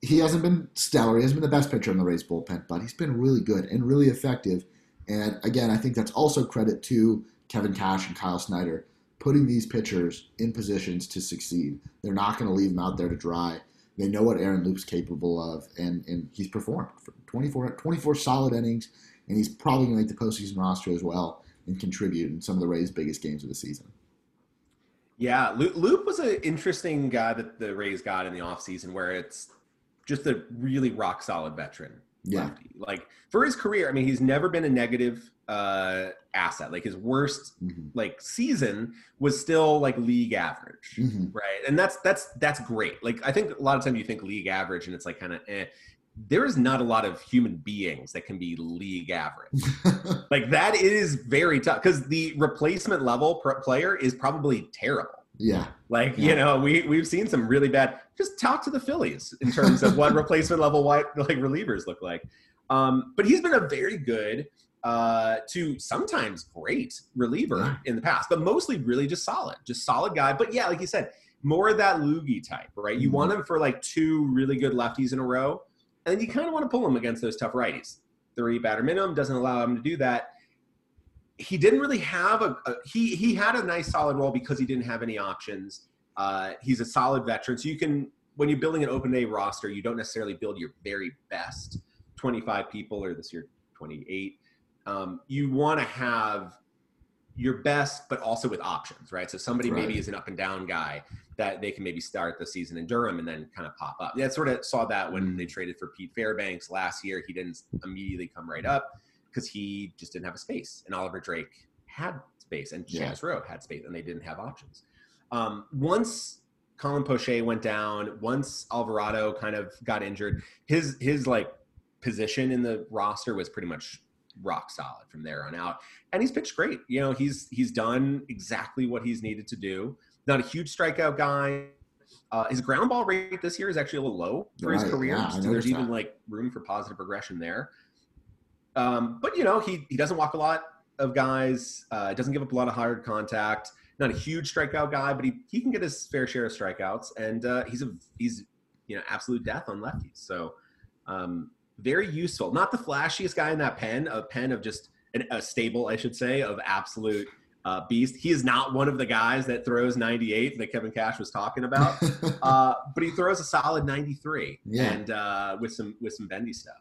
he 0.00 0.18
hasn't 0.18 0.42
been 0.42 0.68
stellar. 0.74 1.16
He 1.16 1.22
hasn't 1.22 1.40
been 1.40 1.50
the 1.50 1.56
best 1.56 1.70
pitcher 1.70 1.90
in 1.90 1.98
the 1.98 2.04
Rays 2.04 2.22
bullpen, 2.22 2.66
but 2.68 2.80
he's 2.80 2.94
been 2.94 3.20
really 3.20 3.40
good 3.40 3.64
and 3.66 3.84
really 3.84 4.08
effective. 4.08 4.64
And 5.08 5.38
again, 5.44 5.70
I 5.70 5.76
think 5.76 5.94
that's 5.94 6.12
also 6.12 6.44
credit 6.44 6.82
to 6.84 7.24
Kevin 7.48 7.74
Cash 7.74 8.06
and 8.06 8.16
Kyle 8.16 8.38
Snyder 8.38 8.86
putting 9.18 9.46
these 9.46 9.64
pitchers 9.64 10.28
in 10.38 10.52
positions 10.52 11.06
to 11.08 11.20
succeed. 11.20 11.80
They're 12.02 12.12
not 12.12 12.38
going 12.38 12.48
to 12.48 12.54
leave 12.54 12.70
them 12.70 12.78
out 12.78 12.98
there 12.98 13.08
to 13.08 13.16
dry. 13.16 13.58
They 13.96 14.08
know 14.08 14.22
what 14.22 14.38
Aaron 14.38 14.64
Loup's 14.64 14.84
capable 14.84 15.40
of, 15.40 15.66
and, 15.78 16.04
and 16.06 16.28
he's 16.32 16.48
performed 16.48 16.88
for 17.00 17.14
24, 17.26 17.70
24 17.70 18.14
solid 18.16 18.52
innings, 18.52 18.88
and 19.28 19.36
he's 19.36 19.48
probably 19.48 19.86
going 19.86 19.98
to 19.98 20.02
make 20.02 20.08
the 20.08 20.24
postseason 20.24 20.56
roster 20.56 20.92
as 20.92 21.02
well 21.02 21.44
and 21.66 21.78
contribute 21.78 22.30
in 22.30 22.40
some 22.40 22.56
of 22.56 22.60
the 22.60 22.66
Rays' 22.66 22.90
biggest 22.90 23.22
games 23.22 23.42
of 23.42 23.48
the 23.48 23.54
season. 23.54 23.86
Yeah, 25.16 25.50
Loup 25.56 26.04
was 26.04 26.18
an 26.18 26.36
interesting 26.42 27.08
guy 27.08 27.34
that 27.34 27.60
the 27.60 27.74
Rays 27.74 28.02
got 28.02 28.26
in 28.26 28.32
the 28.32 28.40
offseason 28.40 28.92
where 28.92 29.12
it's 29.12 29.48
just 30.06 30.26
a 30.26 30.42
really 30.58 30.90
rock 30.90 31.22
solid 31.22 31.54
veteran. 31.54 32.00
Yeah. 32.24 32.44
lefty. 32.44 32.70
Like 32.76 33.06
for 33.30 33.44
his 33.44 33.54
career, 33.54 33.88
I 33.88 33.92
mean, 33.92 34.06
he's 34.06 34.20
never 34.20 34.48
been 34.48 34.64
a 34.64 34.70
negative 34.70 35.30
uh 35.48 36.08
asset. 36.34 36.72
Like 36.72 36.84
his 36.84 36.96
worst 36.96 37.54
hmm 37.60 37.88
like 37.94 38.20
season 38.20 38.94
was 39.18 39.40
still 39.40 39.78
like 39.80 39.96
league 39.98 40.32
average. 40.32 40.96
hmm 40.96 41.26
Right. 41.32 41.60
And 41.68 41.78
that's 41.78 41.96
that's 41.98 42.28
that's 42.40 42.60
great. 42.60 43.02
Like 43.04 43.20
I 43.26 43.32
think 43.32 43.58
a 43.58 43.62
lot 43.62 43.76
of 43.76 43.84
time 43.84 43.96
you 43.96 44.04
think 44.04 44.22
league 44.22 44.46
average 44.46 44.86
and 44.86 44.94
it's 44.94 45.06
like 45.06 45.18
kind 45.20 45.32
of 45.34 45.40
eh. 45.48 45.66
There 46.28 46.44
is 46.44 46.56
not 46.56 46.80
a 46.80 46.84
lot 46.84 47.04
of 47.04 47.20
human 47.22 47.56
beings 47.56 48.12
that 48.12 48.24
can 48.24 48.38
be 48.38 48.54
league 48.56 49.10
average. 49.10 49.60
like 50.30 50.48
that 50.50 50.76
is 50.76 51.16
very 51.16 51.58
tough 51.58 51.82
because 51.82 52.04
the 52.06 52.34
replacement 52.36 53.02
level 53.02 53.42
player 53.64 53.96
is 53.96 54.14
probably 54.14 54.68
terrible. 54.72 55.24
yeah. 55.38 55.66
Like 55.88 56.14
Yeah. 56.16 56.28
you 56.30 56.36
know, 56.36 56.58
we 56.60 56.82
we've 56.82 57.06
seen 57.08 57.26
some 57.26 57.46
really 57.48 57.68
bad. 57.68 58.00
Just 58.16 58.38
talk 58.38 58.62
to 58.64 58.70
the 58.70 58.78
Phillies 58.78 59.34
in 59.40 59.50
terms 59.50 59.82
of 59.82 59.96
what 59.96 60.14
replacement 60.22 60.62
level 60.62 60.84
white 60.84 61.06
like 61.16 61.38
relievers 61.38 61.86
look 61.88 62.00
like. 62.00 62.22
Um, 62.70 63.12
but 63.16 63.26
he's 63.26 63.40
been 63.40 63.54
a 63.54 63.68
very 63.68 63.98
good 63.98 64.46
uh, 64.84 65.38
to 65.50 65.78
sometimes 65.78 66.44
great 66.54 67.00
reliever 67.16 67.58
Yeah. 67.58 67.76
in 67.86 67.96
the 67.96 68.02
past, 68.02 68.28
but 68.28 68.40
mostly 68.40 68.76
really 68.78 69.06
just 69.06 69.24
solid, 69.24 69.56
just 69.66 69.84
solid 69.84 70.14
guy. 70.14 70.32
But 70.34 70.52
yeah, 70.52 70.68
like 70.68 70.80
you 70.80 70.86
said, 70.86 71.10
more 71.42 71.68
of 71.70 71.78
that 71.78 72.00
loogie 72.00 72.46
type, 72.46 72.68
right? 72.76 72.98
You 72.98 73.08
Mhm. 73.08 73.12
want 73.12 73.32
him 73.32 73.44
for 73.44 73.58
like 73.58 73.80
two 73.82 74.26
really 74.26 74.56
good 74.56 74.72
lefties 74.72 75.12
in 75.12 75.18
a 75.18 75.22
row, 75.26 75.62
and 76.04 76.14
then 76.14 76.20
you 76.20 76.30
kind 76.30 76.46
of 76.46 76.52
want 76.52 76.64
to 76.64 76.68
pull 76.68 76.86
him 76.86 76.96
against 76.96 77.22
those 77.22 77.36
tough 77.36 77.52
righties. 77.52 78.00
Three 78.36 78.58
batter 78.58 78.82
minimum 78.82 79.14
doesn't 79.14 79.34
allow 79.34 79.62
him 79.64 79.76
to 79.76 79.82
do 79.82 79.96
that 79.98 80.30
he 81.36 81.58
didn't 81.58 81.80
really 81.80 81.98
have 81.98 82.42
a, 82.42 82.56
a 82.66 82.74
he 82.84 83.16
he 83.16 83.34
had 83.34 83.56
a 83.56 83.62
nice 83.64 83.88
solid 83.90 84.16
role 84.16 84.30
because 84.30 84.56
he 84.58 84.64
didn't 84.64 84.84
have 84.84 85.02
any 85.02 85.18
options. 85.18 85.88
Uh, 86.16 86.52
he's 86.62 86.78
a 86.80 86.84
solid 86.84 87.26
veteran, 87.26 87.58
so 87.58 87.68
you 87.68 87.76
can 87.76 88.08
when 88.36 88.48
you're 88.48 88.58
building 88.58 88.84
an 88.84 88.88
open 88.88 89.10
day 89.10 89.24
roster, 89.24 89.68
you 89.68 89.82
don't 89.82 89.96
necessarily 89.96 90.34
build 90.34 90.58
your 90.58 90.70
very 90.84 91.10
best 91.30 91.78
25 92.16 92.70
people 92.70 93.02
or 93.04 93.14
this 93.14 93.32
year 93.32 93.46
28. 93.76 94.38
Um, 94.86 95.20
you 95.28 95.50
want 95.50 95.80
to 95.80 95.86
have 95.86 96.58
your 97.36 97.58
best, 97.58 98.08
but 98.08 98.20
also 98.20 98.48
with 98.48 98.60
options, 98.60 99.10
right? 99.10 99.30
So 99.30 99.38
somebody 99.38 99.70
Right. 99.70 99.80
maybe 99.82 99.98
is 99.98 100.08
an 100.08 100.14
up 100.14 100.28
and 100.28 100.36
down 100.36 100.66
guy 100.66 101.02
that 101.36 101.60
they 101.60 101.72
can 101.72 101.82
maybe 101.82 102.00
start 102.00 102.38
the 102.38 102.46
season 102.46 102.76
in 102.76 102.86
Durham 102.86 103.18
and 103.18 103.26
then 103.26 103.50
kind 103.54 103.66
of 103.66 103.76
pop 103.76 103.96
up. 103.98 104.12
Yeah, 104.16 104.28
sort 104.28 104.48
of 104.48 104.64
saw 104.64 104.84
that 104.84 105.10
when 105.12 105.34
Mm. 105.34 105.36
they 105.36 105.46
traded 105.46 105.78
for 105.78 105.88
Pete 105.88 106.12
Fairbanks 106.14 106.70
last 106.70 107.04
year. 107.04 107.24
He 107.26 107.32
didn't 107.32 107.62
immediately 107.82 108.28
come 108.28 108.48
right 108.48 108.64
up 108.64 109.00
because 109.30 109.48
he 109.48 109.94
just 109.96 110.12
didn't 110.12 110.26
have 110.26 110.34
a 110.36 110.38
space. 110.38 110.84
And 110.86 110.94
Oliver 110.94 111.18
Drake 111.18 111.68
had 111.86 112.20
space, 112.38 112.70
and 112.72 112.88
Yeah. 112.88 113.10
Chaz 113.10 113.22
Roe 113.22 113.42
had 113.42 113.62
space, 113.64 113.84
and 113.84 113.92
they 113.92 114.02
didn't 114.02 114.22
have 114.22 114.38
options. 114.38 114.84
Um, 115.32 115.66
once 115.72 116.42
Colin 116.76 117.02
Poche 117.02 117.40
went 117.42 117.62
down, 117.62 118.20
once 118.20 118.66
Alvarado 118.70 119.32
kind 119.32 119.56
of 119.56 119.72
got 119.82 120.04
injured, 120.04 120.44
his 120.66 120.96
his 121.00 121.26
like 121.26 121.52
position 122.00 122.52
in 122.52 122.62
the 122.62 122.86
roster 122.90 123.34
was 123.34 123.48
pretty 123.48 123.66
much 123.66 124.03
rock 124.42 124.70
solid 124.70 125.06
from 125.08 125.22
there 125.22 125.46
on 125.46 125.54
out. 125.54 125.78
And 126.12 126.22
he's 126.22 126.32
pitched 126.32 126.56
great. 126.56 126.80
You 126.88 127.00
know, 127.00 127.12
he's 127.12 127.48
he's 127.50 127.70
done 127.70 128.22
exactly 128.28 128.86
what 128.86 129.04
he's 129.04 129.22
needed 129.22 129.46
to 129.48 129.56
do. 129.56 129.96
Not 130.26 130.40
a 130.40 130.42
huge 130.42 130.74
strikeout 130.74 131.16
guy. 131.16 131.66
Uh, 132.32 132.44
his 132.48 132.60
ground 132.60 132.88
ball 132.88 133.04
rate 133.04 133.40
this 133.42 133.58
year 133.58 133.68
is 133.68 133.76
actually 133.76 133.98
a 133.98 134.02
little 134.02 134.18
low 134.18 134.48
for 134.60 134.72
his 134.72 134.84
career. 134.84 135.16
yeah, 135.16 135.28
so 135.28 135.40
there's 135.40 135.68
even 135.68 135.88
like 135.88 136.18
room 136.28 136.50
for 136.50 136.60
positive 136.60 136.96
progression 136.96 137.38
there. 137.38 137.70
Um, 138.76 139.18
but 139.22 139.36
you 139.36 139.44
know, 139.44 139.60
he 139.60 139.86
he 139.88 139.96
doesn't 139.96 140.16
walk 140.16 140.34
a 140.34 140.36
lot 140.36 140.64
of 140.98 141.14
guys. 141.14 141.86
Uh, 141.90 142.12
doesn't 142.14 142.32
give 142.32 142.42
up 142.42 142.52
a 142.52 142.54
lot 142.54 142.68
of 142.68 142.74
hard 142.74 143.04
contact. 143.04 143.70
Not 143.98 144.10
a 144.10 144.14
huge 144.14 144.52
strikeout 144.52 144.90
guy, 144.90 145.12
but 145.12 145.24
he, 145.24 145.34
he 145.48 145.60
can 145.60 145.70
get 145.70 145.82
his 145.82 146.06
fair 146.06 146.26
share 146.26 146.46
of 146.46 146.52
strikeouts, 146.52 147.16
and 147.16 147.46
uh, 147.46 147.64
he's 147.64 147.82
a 147.82 147.92
he's 148.18 148.44
you 148.88 148.96
know 148.96 149.02
absolute 149.08 149.44
death 149.44 149.68
on 149.68 149.80
lefties. 149.80 150.14
So 150.14 150.54
um, 151.06 151.50
very 151.78 152.08
useful. 152.08 152.52
Not 152.52 152.70
the 152.70 152.78
flashiest 152.78 153.34
guy 153.34 153.50
in 153.50 153.58
that 153.58 153.76
pen, 153.76 154.08
a 154.08 154.22
pen 154.22 154.52
of 154.52 154.62
just 154.62 154.90
an, 155.14 155.24
a 155.30 155.40
stable, 155.42 155.88
I 155.88 155.96
should 155.96 156.14
say, 156.14 156.42
of 156.42 156.58
absolute 156.64 157.26
uh, 157.64 157.82
beast. 157.88 158.16
He 158.16 158.30
is 158.30 158.44
not 158.44 158.74
one 158.74 158.88
of 158.88 158.98
the 158.98 159.06
guys 159.06 159.46
that 159.46 159.64
throws 159.64 159.96
98 159.96 160.58
that 160.58 160.70
Kevin 160.72 160.90
Cash 160.90 161.18
was 161.18 161.30
talking 161.30 161.64
about, 161.64 161.98
uh, 162.42 162.74
but 162.94 163.02
he 163.02 163.10
throws 163.10 163.40
a 163.40 163.44
solid 163.44 163.84
93, 163.86 164.60
Yeah. 164.66 164.92
and 164.92 165.10
uh, 165.10 165.56
with 165.60 165.72
some 165.72 165.96
with 166.00 166.12
some 166.12 166.28
bendy 166.28 166.52
stuff. 166.52 166.76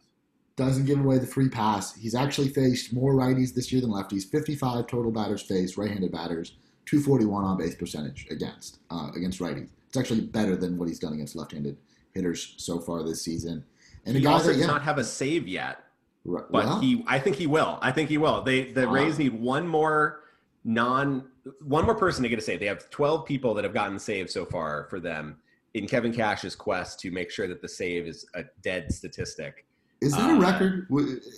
Doesn't 0.56 0.86
give 0.86 1.00
away 1.00 1.18
the 1.18 1.26
free 1.26 1.50
pass. 1.50 1.96
He's 1.96 2.14
actually 2.14 2.50
faced 2.50 2.94
more 2.94 3.14
righties 3.16 3.56
this 3.56 3.72
year 3.72 3.82
than 3.82 3.90
lefties. 3.90 4.30
55 4.30 4.86
total 4.86 5.12
batters 5.12 5.42
faced, 5.42 5.78
right-handed 5.78 6.12
batters, 6.12 6.58
241 6.86 7.44
on 7.44 7.58
base 7.58 7.74
percentage 7.74 8.28
against 8.30 8.80
uh, 8.92 9.10
against 9.16 9.40
righties. 9.40 9.70
It's 9.88 9.98
actually 9.98 10.22
better 10.22 10.56
than 10.56 10.78
what 10.78 10.88
he's 10.90 11.00
done 11.00 11.14
against 11.14 11.36
left-handed 11.36 11.78
hitters 12.14 12.54
so 12.58 12.80
far 12.80 13.02
this 13.04 13.22
season. 13.24 13.64
And 14.06 14.18
he 14.18 14.26
also 14.26 14.48
that 14.52 14.58
does 14.58 14.68
not 14.68 14.82
have 14.82 14.98
a 14.98 15.04
save 15.04 15.48
yet, 15.48 15.84
right- 16.26 16.44
but 16.50 16.80
he 16.82 17.04
I 17.08 17.20
think 17.20 17.36
he 17.38 17.48
will. 17.48 17.80
I 17.82 17.92
think 17.92 18.10
he 18.10 18.18
will. 18.18 18.42
They 18.42 18.72
the. 18.72 18.88
Rays 18.88 19.18
need 19.20 19.34
one 19.34 19.68
more 19.68 20.22
non 20.64 21.26
one 21.62 21.86
more 21.86 21.96
person 21.96 22.24
to 22.24 22.30
get 22.30 22.40
a 22.40 22.42
save. 22.42 22.60
They 22.60 22.66
have 22.68 22.90
12 22.90 23.26
people 23.26 23.54
that 23.56 23.64
have 23.64 23.74
gotten 23.74 24.00
saved 24.00 24.30
so 24.30 24.46
far 24.46 24.88
for 24.90 25.00
them 25.00 25.38
in 25.74 25.88
Kevin 25.88 26.14
Cash's 26.14 26.56
quest 26.56 27.00
to 27.02 27.12
make 27.12 27.32
sure 27.32 27.48
that 27.48 27.62
the 27.62 27.68
save 27.68 28.08
is 28.08 28.26
a 28.36 28.44
dead 28.62 28.92
statistic. 28.94 29.66
Is 30.04 30.12
that 30.14 30.30
a 30.30 30.34
uh, 30.34 30.40
record? 30.40 30.88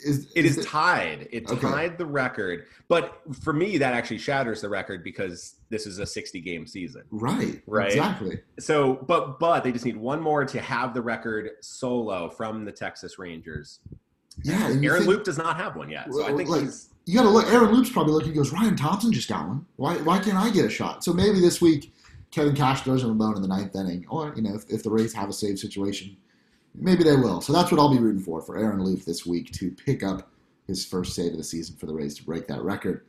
Is 0.06 0.32
It 0.36 0.46
is 0.46 0.58
it- 0.58 0.66
tied. 0.66 1.28
It 1.32 1.50
Okay. 1.50 1.62
tied 1.62 1.98
the 1.98 2.06
record. 2.06 2.66
But 2.88 3.22
for 3.42 3.54
me, 3.54 3.78
that 3.78 3.94
actually 3.94 4.18
shatters 4.20 4.62
the 4.62 4.70
record 4.70 5.04
because 5.04 5.56
this 5.70 5.88
is 5.88 6.00
a 6.00 6.06
60 6.06 6.40
game 6.42 6.68
season. 6.68 7.04
right? 7.12 7.62
Right. 7.68 7.90
Exactly. 7.92 8.40
So, 8.60 8.96
but 9.08 9.40
but 9.40 9.64
they 9.64 9.72
just 9.72 9.86
need 9.86 9.98
one 9.98 10.22
more 10.22 10.46
to 10.46 10.60
have 10.62 10.94
the 10.94 11.02
record 11.02 11.50
solo 11.62 12.30
from 12.30 12.66
the 12.66 12.72
Texas 12.72 13.18
Rangers. 13.20 13.80
Yeah. 14.44 14.64
Aaron 14.66 14.80
think- 14.80 15.06
Loup 15.08 15.24
does 15.24 15.38
not 15.38 15.58
have 15.58 15.76
one 15.76 15.90
yet, 15.90 16.12
so 16.14 16.26
I 16.26 16.36
think 16.36 16.50
like- 16.50 16.62
he's 16.64 16.90
you 17.06 17.16
got 17.16 17.24
to 17.24 17.30
look. 17.30 17.46
Aaron 17.52 17.72
Loup's 17.72 17.92
probably 17.92 18.14
looking. 18.14 18.30
He 18.32 18.36
goes, 18.36 18.52
Ryan 18.52 18.76
Thompson 18.76 19.12
just 19.14 19.30
got 19.30 19.48
one. 19.48 19.66
Why? 19.76 19.96
Why 19.98 20.18
can't 20.18 20.38
I 20.38 20.50
get 20.50 20.66
a 20.66 20.70
shot? 20.70 21.04
So 21.04 21.14
maybe 21.14 21.40
this 21.40 21.62
week, 21.62 21.94
Kevin 22.32 22.56
Cash 22.56 22.82
throws 22.82 23.04
him 23.04 23.12
a 23.12 23.14
bone 23.14 23.36
in 23.36 23.44
the 23.44 23.48
ninth 23.48 23.76
inning, 23.76 24.06
or 24.10 24.34
you 24.36 24.42
know, 24.42 24.56
if, 24.56 24.64
if 24.70 24.82
the 24.84 24.90
Rays 24.90 25.14
have 25.14 25.30
a 25.30 25.34
save 25.34 25.60
situation, 25.60 26.18
maybe 26.78 27.04
they 27.04 27.16
will. 27.16 27.42
So 27.42 27.54
that's 27.54 27.72
what 27.72 27.80
I'll 27.80 27.92
be 27.92 28.00
rooting 28.00 28.22
for 28.22 28.42
for 28.42 28.58
Aaron 28.58 28.84
Loup 28.84 29.04
this 29.06 29.26
week 29.26 29.52
to 29.54 29.72
pick 29.72 30.04
up 30.04 30.30
his 30.68 30.86
first 30.86 31.16
save 31.16 31.32
of 31.32 31.38
the 31.38 31.44
season 31.44 31.76
for 31.76 31.86
the 31.86 31.94
Rays 31.94 32.16
to 32.18 32.24
break 32.24 32.48
that 32.48 32.62
record. 32.62 33.06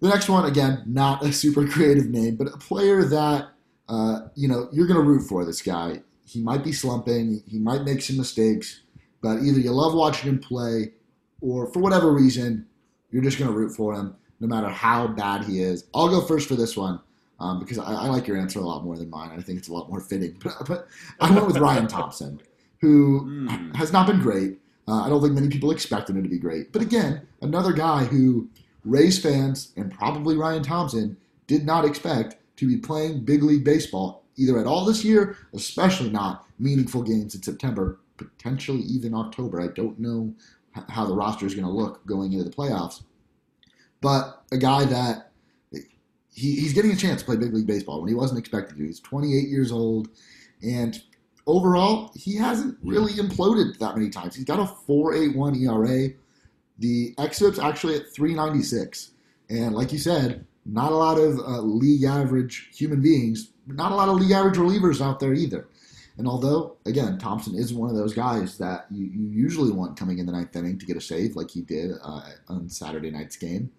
The 0.00 0.08
next 0.08 0.28
one, 0.28 0.46
again, 0.46 0.82
not 0.86 1.24
a 1.24 1.32
super 1.32 1.66
creative 1.68 2.08
name, 2.08 2.36
but 2.36 2.48
a 2.48 2.56
player 2.56 3.04
that 3.04 3.50
uh, 3.88 4.20
you 4.34 4.48
know 4.48 4.68
you're 4.72 4.86
going 4.86 5.00
to 5.00 5.06
root 5.06 5.26
for. 5.28 5.44
This 5.44 5.62
guy, 5.62 6.02
he 6.24 6.40
might 6.40 6.64
be 6.64 6.72
slumping, 6.72 7.42
he 7.46 7.58
might 7.58 7.82
make 7.82 8.02
some 8.02 8.16
mistakes, 8.16 8.82
but 9.22 9.42
either 9.42 9.58
you 9.58 9.72
love 9.72 9.94
watching 9.94 10.28
him 10.30 10.38
play, 10.38 10.92
or 11.40 11.72
for 11.72 11.80
whatever 11.80 12.12
reason, 12.12 12.66
you're 13.10 13.22
just 13.22 13.38
going 13.38 13.50
to 13.50 13.56
root 13.56 13.74
for 13.74 13.94
him, 13.94 14.14
no 14.40 14.46
matter 14.46 14.68
how 14.68 15.06
bad 15.06 15.44
he 15.44 15.60
is. 15.60 15.84
I'll 15.94 16.08
go 16.08 16.20
first 16.20 16.48
for 16.48 16.54
this 16.54 16.76
one 16.76 17.00
um, 17.40 17.58
because 17.58 17.78
I, 17.78 17.92
I 17.92 18.08
like 18.08 18.26
your 18.26 18.36
answer 18.36 18.60
a 18.60 18.62
lot 18.62 18.84
more 18.84 18.96
than 18.96 19.10
mine. 19.10 19.32
I 19.36 19.42
think 19.42 19.58
it's 19.58 19.68
a 19.68 19.72
lot 19.72 19.88
more 19.88 20.00
fitting. 20.00 20.36
But, 20.42 20.66
but 20.66 20.88
I 21.20 21.30
went 21.30 21.46
with 21.46 21.58
Ryan 21.58 21.88
Thompson, 21.88 22.40
who 22.80 23.20
Hmm. 23.20 23.72
has 23.74 23.92
not 23.92 24.06
been 24.06 24.20
great. 24.20 24.58
Uh, 24.88 25.02
I 25.02 25.08
don't 25.08 25.20
think 25.22 25.34
many 25.34 25.48
people 25.48 25.70
expected 25.70 26.16
him 26.16 26.22
to 26.22 26.28
be 26.28 26.38
great. 26.38 26.72
But 26.72 26.82
again, 26.82 27.22
another 27.42 27.72
guy 27.72 28.04
who 28.04 28.48
Rays 28.84 29.18
fans 29.18 29.72
and 29.76 29.92
probably 29.92 30.36
Ryan 30.36 30.62
Thompson 30.62 31.16
did 31.46 31.64
not 31.66 31.84
expect 31.84 32.36
to 32.56 32.66
be 32.66 32.76
playing 32.76 33.24
big 33.24 33.42
league 33.42 33.64
baseball 33.64 34.24
either 34.36 34.58
at 34.58 34.66
all 34.66 34.84
this 34.84 35.04
year, 35.04 35.36
especially 35.54 36.08
not 36.10 36.46
meaningful 36.58 37.02
games 37.02 37.34
in 37.34 37.42
September, 37.42 37.98
potentially 38.16 38.80
even 38.80 39.14
October. 39.14 39.60
I 39.60 39.68
don't 39.68 39.98
know 39.98 40.34
how 40.88 41.04
the 41.04 41.14
roster 41.14 41.44
is 41.46 41.54
going 41.54 41.66
to 41.66 41.70
look 41.72 42.04
going 42.06 42.32
into 42.32 42.44
the 42.44 42.50
playoffs. 42.54 43.02
But 44.00 44.42
a 44.50 44.56
guy 44.56 44.84
that 44.86 45.32
he, 46.32 46.54
he's 46.56 46.72
getting 46.72 46.92
a 46.92 46.96
chance 46.96 47.20
to 47.20 47.26
play 47.26 47.36
big 47.36 47.52
league 47.52 47.66
baseball 47.66 48.00
when 48.00 48.08
he 48.08 48.14
wasn't 48.14 48.38
expected 48.38 48.78
to. 48.78 48.86
He's 48.86 49.00
28 49.00 49.48
years 49.48 49.72
old, 49.72 50.08
and 50.62 51.02
overall, 51.46 52.10
he 52.14 52.36
hasn't 52.36 52.78
really 52.82 53.14
imploded 53.14 53.78
that 53.78 53.96
many 53.96 54.10
times. 54.10 54.34
He's 54.34 54.44
got 54.44 54.58
a 54.58 54.64
4.81 54.64 55.60
ERA. 55.62 56.14
The 56.78 57.14
xFIP's 57.16 57.58
actually 57.58 57.96
at 57.96 58.12
396, 58.12 59.10
and 59.50 59.74
like 59.74 59.92
you 59.92 59.98
said, 59.98 60.46
not 60.64 60.92
a 60.92 60.96
lot 60.96 61.18
of 61.18 61.38
uh, 61.38 61.60
league 61.60 62.04
average 62.04 62.70
human 62.72 63.02
beings, 63.02 63.50
not 63.66 63.92
a 63.92 63.94
lot 63.94 64.08
of 64.08 64.16
league 64.16 64.30
average 64.30 64.56
relievers 64.56 65.04
out 65.04 65.20
there 65.20 65.34
either. 65.34 65.68
And 66.16 66.28
although, 66.28 66.76
again, 66.84 67.18
Thompson 67.18 67.54
is 67.54 67.72
one 67.72 67.88
of 67.88 67.96
those 67.96 68.12
guys 68.12 68.58
that 68.58 68.86
you, 68.90 69.06
you 69.06 69.28
usually 69.28 69.72
want 69.72 69.98
coming 69.98 70.18
in 70.18 70.26
the 70.26 70.32
ninth 70.32 70.54
inning 70.54 70.78
to 70.78 70.86
get 70.86 70.96
a 70.96 71.00
save, 71.00 71.36
like 71.36 71.50
he 71.50 71.62
did 71.62 71.92
uh, 72.02 72.22
on 72.48 72.68
Saturday 72.68 73.10
night's 73.10 73.36
game, 73.36 73.70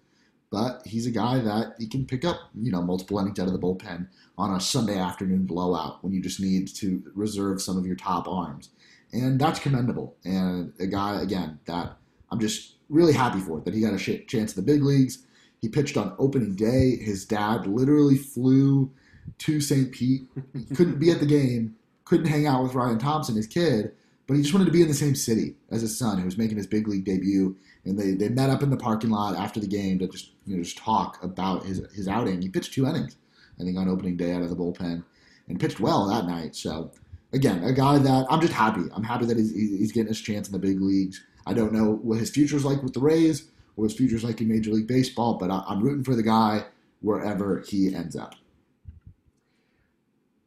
but 0.52 0.82
he's 0.86 1.06
a 1.06 1.10
guy 1.10 1.40
that 1.40 1.74
he 1.78 1.88
can 1.88 2.06
pick 2.06 2.24
up, 2.24 2.38
you 2.54 2.70
know, 2.70 2.82
multiple 2.82 3.18
innings 3.18 3.40
out 3.40 3.46
of 3.46 3.54
the 3.54 3.58
bullpen 3.58 4.06
on 4.36 4.54
a 4.54 4.60
Sunday 4.60 4.98
afternoon 4.98 5.46
blowout 5.46 6.04
when 6.04 6.12
you 6.12 6.20
just 6.20 6.40
need 6.40 6.68
to 6.68 7.02
reserve 7.14 7.60
some 7.60 7.78
of 7.78 7.86
your 7.86 7.96
top 7.96 8.28
arms, 8.28 8.68
and 9.12 9.40
that's 9.40 9.58
commendable. 9.58 10.14
And 10.24 10.74
a 10.78 10.86
guy 10.86 11.20
again 11.22 11.58
that 11.64 11.96
I'm 12.30 12.38
just 12.38 12.74
really 12.88 13.14
happy 13.14 13.40
for 13.40 13.60
that 13.60 13.74
he 13.74 13.80
got 13.80 13.94
a 13.94 14.24
chance 14.26 14.54
in 14.54 14.64
the 14.64 14.72
big 14.72 14.82
leagues. 14.82 15.24
He 15.60 15.68
pitched 15.68 15.96
on 15.96 16.14
opening 16.18 16.54
day. 16.54 16.96
His 16.96 17.24
dad 17.24 17.66
literally 17.66 18.18
flew 18.18 18.90
to 19.38 19.60
St. 19.60 19.90
Pete. 19.92 20.22
He 20.52 20.74
couldn't 20.74 20.98
be 20.98 21.10
at 21.10 21.20
the 21.20 21.26
game, 21.26 21.76
couldn't 22.04 22.26
hang 22.26 22.46
out 22.46 22.62
with 22.62 22.74
Ryan 22.74 22.98
Thompson, 22.98 23.36
his 23.36 23.46
kid, 23.46 23.92
but 24.26 24.34
he 24.34 24.42
just 24.42 24.52
wanted 24.52 24.66
to 24.66 24.72
be 24.72 24.82
in 24.82 24.88
the 24.88 24.94
same 24.94 25.14
city 25.14 25.54
as 25.70 25.82
his 25.82 25.98
son, 25.98 26.18
who 26.18 26.24
was 26.24 26.36
making 26.36 26.56
his 26.56 26.66
big 26.66 26.88
league 26.88 27.04
debut. 27.04 27.56
And 27.84 27.98
they, 27.98 28.12
they 28.12 28.28
met 28.28 28.50
up 28.50 28.62
in 28.62 28.70
the 28.70 28.76
parking 28.76 29.10
lot 29.10 29.36
after 29.36 29.58
the 29.58 29.66
game 29.66 29.98
to 29.98 30.08
just 30.08 30.30
you 30.46 30.56
know 30.56 30.62
just 30.62 30.78
talk 30.78 31.22
about 31.22 31.64
his 31.64 31.82
his 31.94 32.08
outing. 32.08 32.40
He 32.40 32.48
pitched 32.48 32.74
two 32.74 32.86
innings, 32.86 33.16
I 33.60 33.64
think, 33.64 33.76
on 33.76 33.88
opening 33.88 34.16
day 34.16 34.32
out 34.32 34.42
of 34.42 34.50
the 34.50 34.56
bullpen, 34.56 35.04
and 35.48 35.60
pitched 35.60 35.80
well 35.80 36.06
that 36.08 36.26
night. 36.26 36.54
So 36.54 36.92
again, 37.32 37.64
a 37.64 37.72
guy 37.72 37.98
that 37.98 38.26
I'm 38.30 38.40
just 38.40 38.52
happy. 38.52 38.82
I'm 38.94 39.02
happy 39.02 39.26
that 39.26 39.36
he's, 39.36 39.52
he's 39.52 39.92
getting 39.92 40.08
his 40.08 40.20
chance 40.20 40.48
in 40.48 40.52
the 40.52 40.58
big 40.58 40.80
leagues. 40.80 41.22
I 41.46 41.54
don't 41.54 41.72
know 41.72 41.94
what 42.02 42.18
his 42.18 42.30
future's 42.30 42.64
like 42.64 42.82
with 42.82 42.94
the 42.94 43.00
Rays, 43.00 43.48
what 43.74 43.84
his 43.90 43.96
future's 43.96 44.22
like 44.22 44.40
in 44.40 44.48
Major 44.48 44.70
League 44.70 44.86
Baseball, 44.86 45.34
but 45.34 45.50
I, 45.50 45.64
I'm 45.66 45.80
rooting 45.82 46.04
for 46.04 46.14
the 46.14 46.22
guy 46.22 46.64
wherever 47.00 47.64
he 47.66 47.92
ends 47.94 48.14
up. 48.14 48.36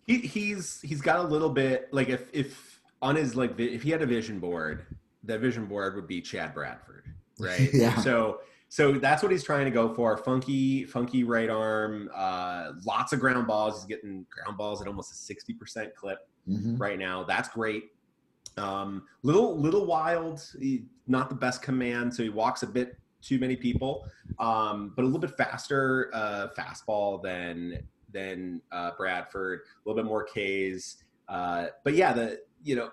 he, 0.08 0.20
he's 0.20 0.82
he's 0.82 1.02
got 1.02 1.20
a 1.20 1.24
little 1.24 1.50
bit 1.50 1.90
like 1.92 2.10
if 2.10 2.30
if 2.34 2.80
on 3.02 3.16
his 3.16 3.36
like 3.36 3.60
if 3.60 3.84
he 3.84 3.90
had 3.92 4.02
a 4.02 4.06
vision 4.06 4.40
board, 4.40 4.86
the 5.24 5.38
vision 5.38 5.66
board 5.66 5.96
would 5.96 6.08
be 6.08 6.22
Chad 6.22 6.54
Bradford, 6.54 7.06
right? 7.40 7.70
Yeah. 7.74 7.96
So 7.98 8.40
so 8.68 8.94
that's 8.94 9.22
what 9.24 9.32
he's 9.32 9.44
trying 9.44 9.66
to 9.66 9.72
go 9.72 9.94
for. 9.94 10.18
Funky 10.18 10.86
funky 10.86 11.24
right 11.24 11.50
arm, 11.50 12.10
uh, 12.14 12.72
lots 12.86 13.14
of 13.14 13.20
ground 13.20 13.48
balls. 13.48 13.76
He's 13.82 13.86
getting 13.86 14.26
ground 14.30 14.58
balls 14.58 14.82
at 14.82 14.88
almost 14.88 15.12
a 15.12 15.16
sixty 15.16 15.54
percent 15.54 15.96
clip 15.96 16.28
hmm 16.48 16.78
right 16.78 17.00
now. 17.00 17.24
That's 17.24 17.50
great. 17.50 17.92
Um, 18.58 19.04
little 19.24 19.58
little 19.60 19.86
wild, 19.86 20.42
he- 20.60 20.86
not 21.08 21.30
the 21.30 21.36
best 21.36 21.62
command, 21.62 22.14
so 22.14 22.24
he 22.24 22.30
walks 22.30 22.64
a 22.64 22.68
bit 22.68 22.98
too 23.22 23.40
many 23.40 23.56
people, 23.56 24.06
um, 24.40 24.94
but 24.96 25.02
a 25.02 25.06
little 25.06 25.20
bit 25.20 25.32
faster 25.36 26.10
uh, 26.14 26.48
fastball 26.58 27.22
than 27.22 27.80
than 28.14 28.62
uh, 28.72 28.92
Bradford. 28.98 29.62
A 29.62 29.90
little 29.90 30.02
bit 30.02 30.08
more 30.08 30.24
K's, 30.24 31.04
uh, 31.28 31.68
but 31.84 31.94
yeah, 31.94 32.14
the 32.14 32.42
you 32.64 32.76
know. 32.76 32.90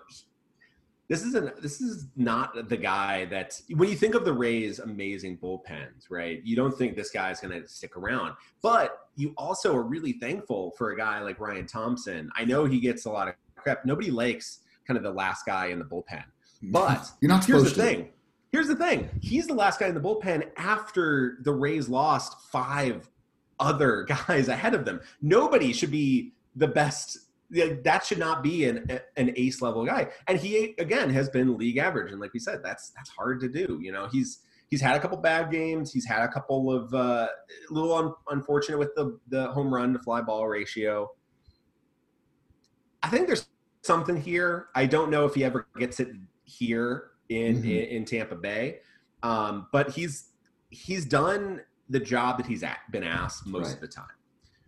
This 1.13 1.25
isn't. 1.25 1.61
This 1.61 1.79
is 1.79 2.07
not 2.15 2.69
the 2.69 2.75
guy 2.75 3.25
that 3.25 3.61
when 3.75 3.87
you 3.87 3.95
think 3.95 4.15
of 4.15 4.25
the 4.25 4.33
Rays' 4.33 4.79
amazing 4.79 5.37
bullpens, 5.37 6.09
right? 6.09 6.41
You 6.43 6.55
don't 6.55 6.75
think 6.75 6.95
this 6.95 7.11
guy's 7.11 7.39
going 7.39 7.61
to 7.61 7.67
stick 7.67 7.95
around, 7.95 8.33
but 8.63 9.09
you 9.15 9.31
also 9.37 9.75
are 9.75 9.83
really 9.83 10.13
thankful 10.13 10.71
for 10.75 10.89
a 10.89 10.97
guy 10.97 11.19
like 11.19 11.39
Ryan 11.39 11.67
Thompson. 11.67 12.31
I 12.35 12.45
know 12.45 12.65
he 12.65 12.79
gets 12.79 13.05
a 13.05 13.11
lot 13.11 13.27
of 13.27 13.35
crap. 13.55 13.85
Nobody 13.85 14.09
likes 14.09 14.61
kind 14.87 14.97
of 14.97 15.03
the 15.03 15.11
last 15.11 15.45
guy 15.45 15.67
in 15.67 15.77
the 15.77 15.85
bullpen. 15.85 16.23
But 16.63 17.07
you're 17.21 17.29
not 17.29 17.45
Here's 17.45 17.59
supposed 17.59 17.75
the 17.75 17.81
to. 17.83 17.87
thing. 17.87 18.09
Here's 18.51 18.67
the 18.67 18.75
thing. 18.75 19.07
He's 19.21 19.45
the 19.45 19.53
last 19.53 19.79
guy 19.79 19.89
in 19.89 19.93
the 19.93 20.01
bullpen 20.01 20.49
after 20.57 21.37
the 21.43 21.53
Rays 21.53 21.89
lost 21.89 22.49
five 22.51 23.07
other 23.59 24.01
guys 24.27 24.47
ahead 24.47 24.73
of 24.73 24.83
them. 24.83 24.99
Nobody 25.21 25.73
should 25.73 25.91
be 25.91 26.33
the 26.55 26.67
best. 26.67 27.19
That 27.51 28.03
should 28.05 28.17
not 28.19 28.41
be 28.41 28.65
an 28.65 28.99
an 29.17 29.33
ace 29.35 29.61
level 29.61 29.85
guy. 29.85 30.09
And 30.27 30.39
he 30.39 30.73
again 30.79 31.09
has 31.11 31.29
been 31.29 31.57
league 31.57 31.77
average. 31.77 32.11
And 32.11 32.19
like 32.19 32.33
we 32.33 32.39
said, 32.39 32.61
that's 32.63 32.89
that's 32.91 33.09
hard 33.09 33.39
to 33.41 33.49
do. 33.49 33.79
You 33.81 33.91
know, 33.91 34.07
he's 34.11 34.39
he's 34.69 34.81
had 34.81 34.95
a 34.95 34.99
couple 34.99 35.17
bad 35.17 35.51
games. 35.51 35.91
He's 35.93 36.05
had 36.05 36.23
a 36.23 36.27
couple 36.27 36.71
of 36.71 36.91
uh, 36.93 37.27
a 37.27 37.73
little 37.73 37.93
un, 37.93 38.13
unfortunate 38.29 38.79
with 38.79 38.95
the 38.95 39.19
the 39.27 39.47
home 39.51 39.71
run 39.73 39.93
to 39.93 39.99
fly 39.99 40.21
ball 40.21 40.47
ratio. 40.47 41.11
I 43.03 43.09
think 43.09 43.27
there's 43.27 43.47
something 43.83 44.15
here. 44.17 44.67
I 44.75 44.85
don't 44.85 45.09
know 45.11 45.25
if 45.25 45.35
he 45.35 45.43
ever 45.43 45.67
gets 45.77 45.99
it 45.99 46.09
here 46.45 47.11
in 47.29 47.57
Mhm. 47.61 47.65
in, 47.65 47.83
in 47.97 48.05
Tampa 48.05 48.35
Bay, 48.35 48.79
um, 49.21 49.67
but 49.71 49.91
he's 49.91 50.29
he's 50.69 51.05
done 51.05 51.61
the 51.89 51.99
job 51.99 52.37
that 52.37 52.47
he's 52.47 52.63
at, 52.63 52.79
been 52.91 53.03
asked 53.03 53.45
most 53.45 53.65
Right. 53.67 53.75
of 53.75 53.81
the 53.81 53.87
time, 53.87 54.07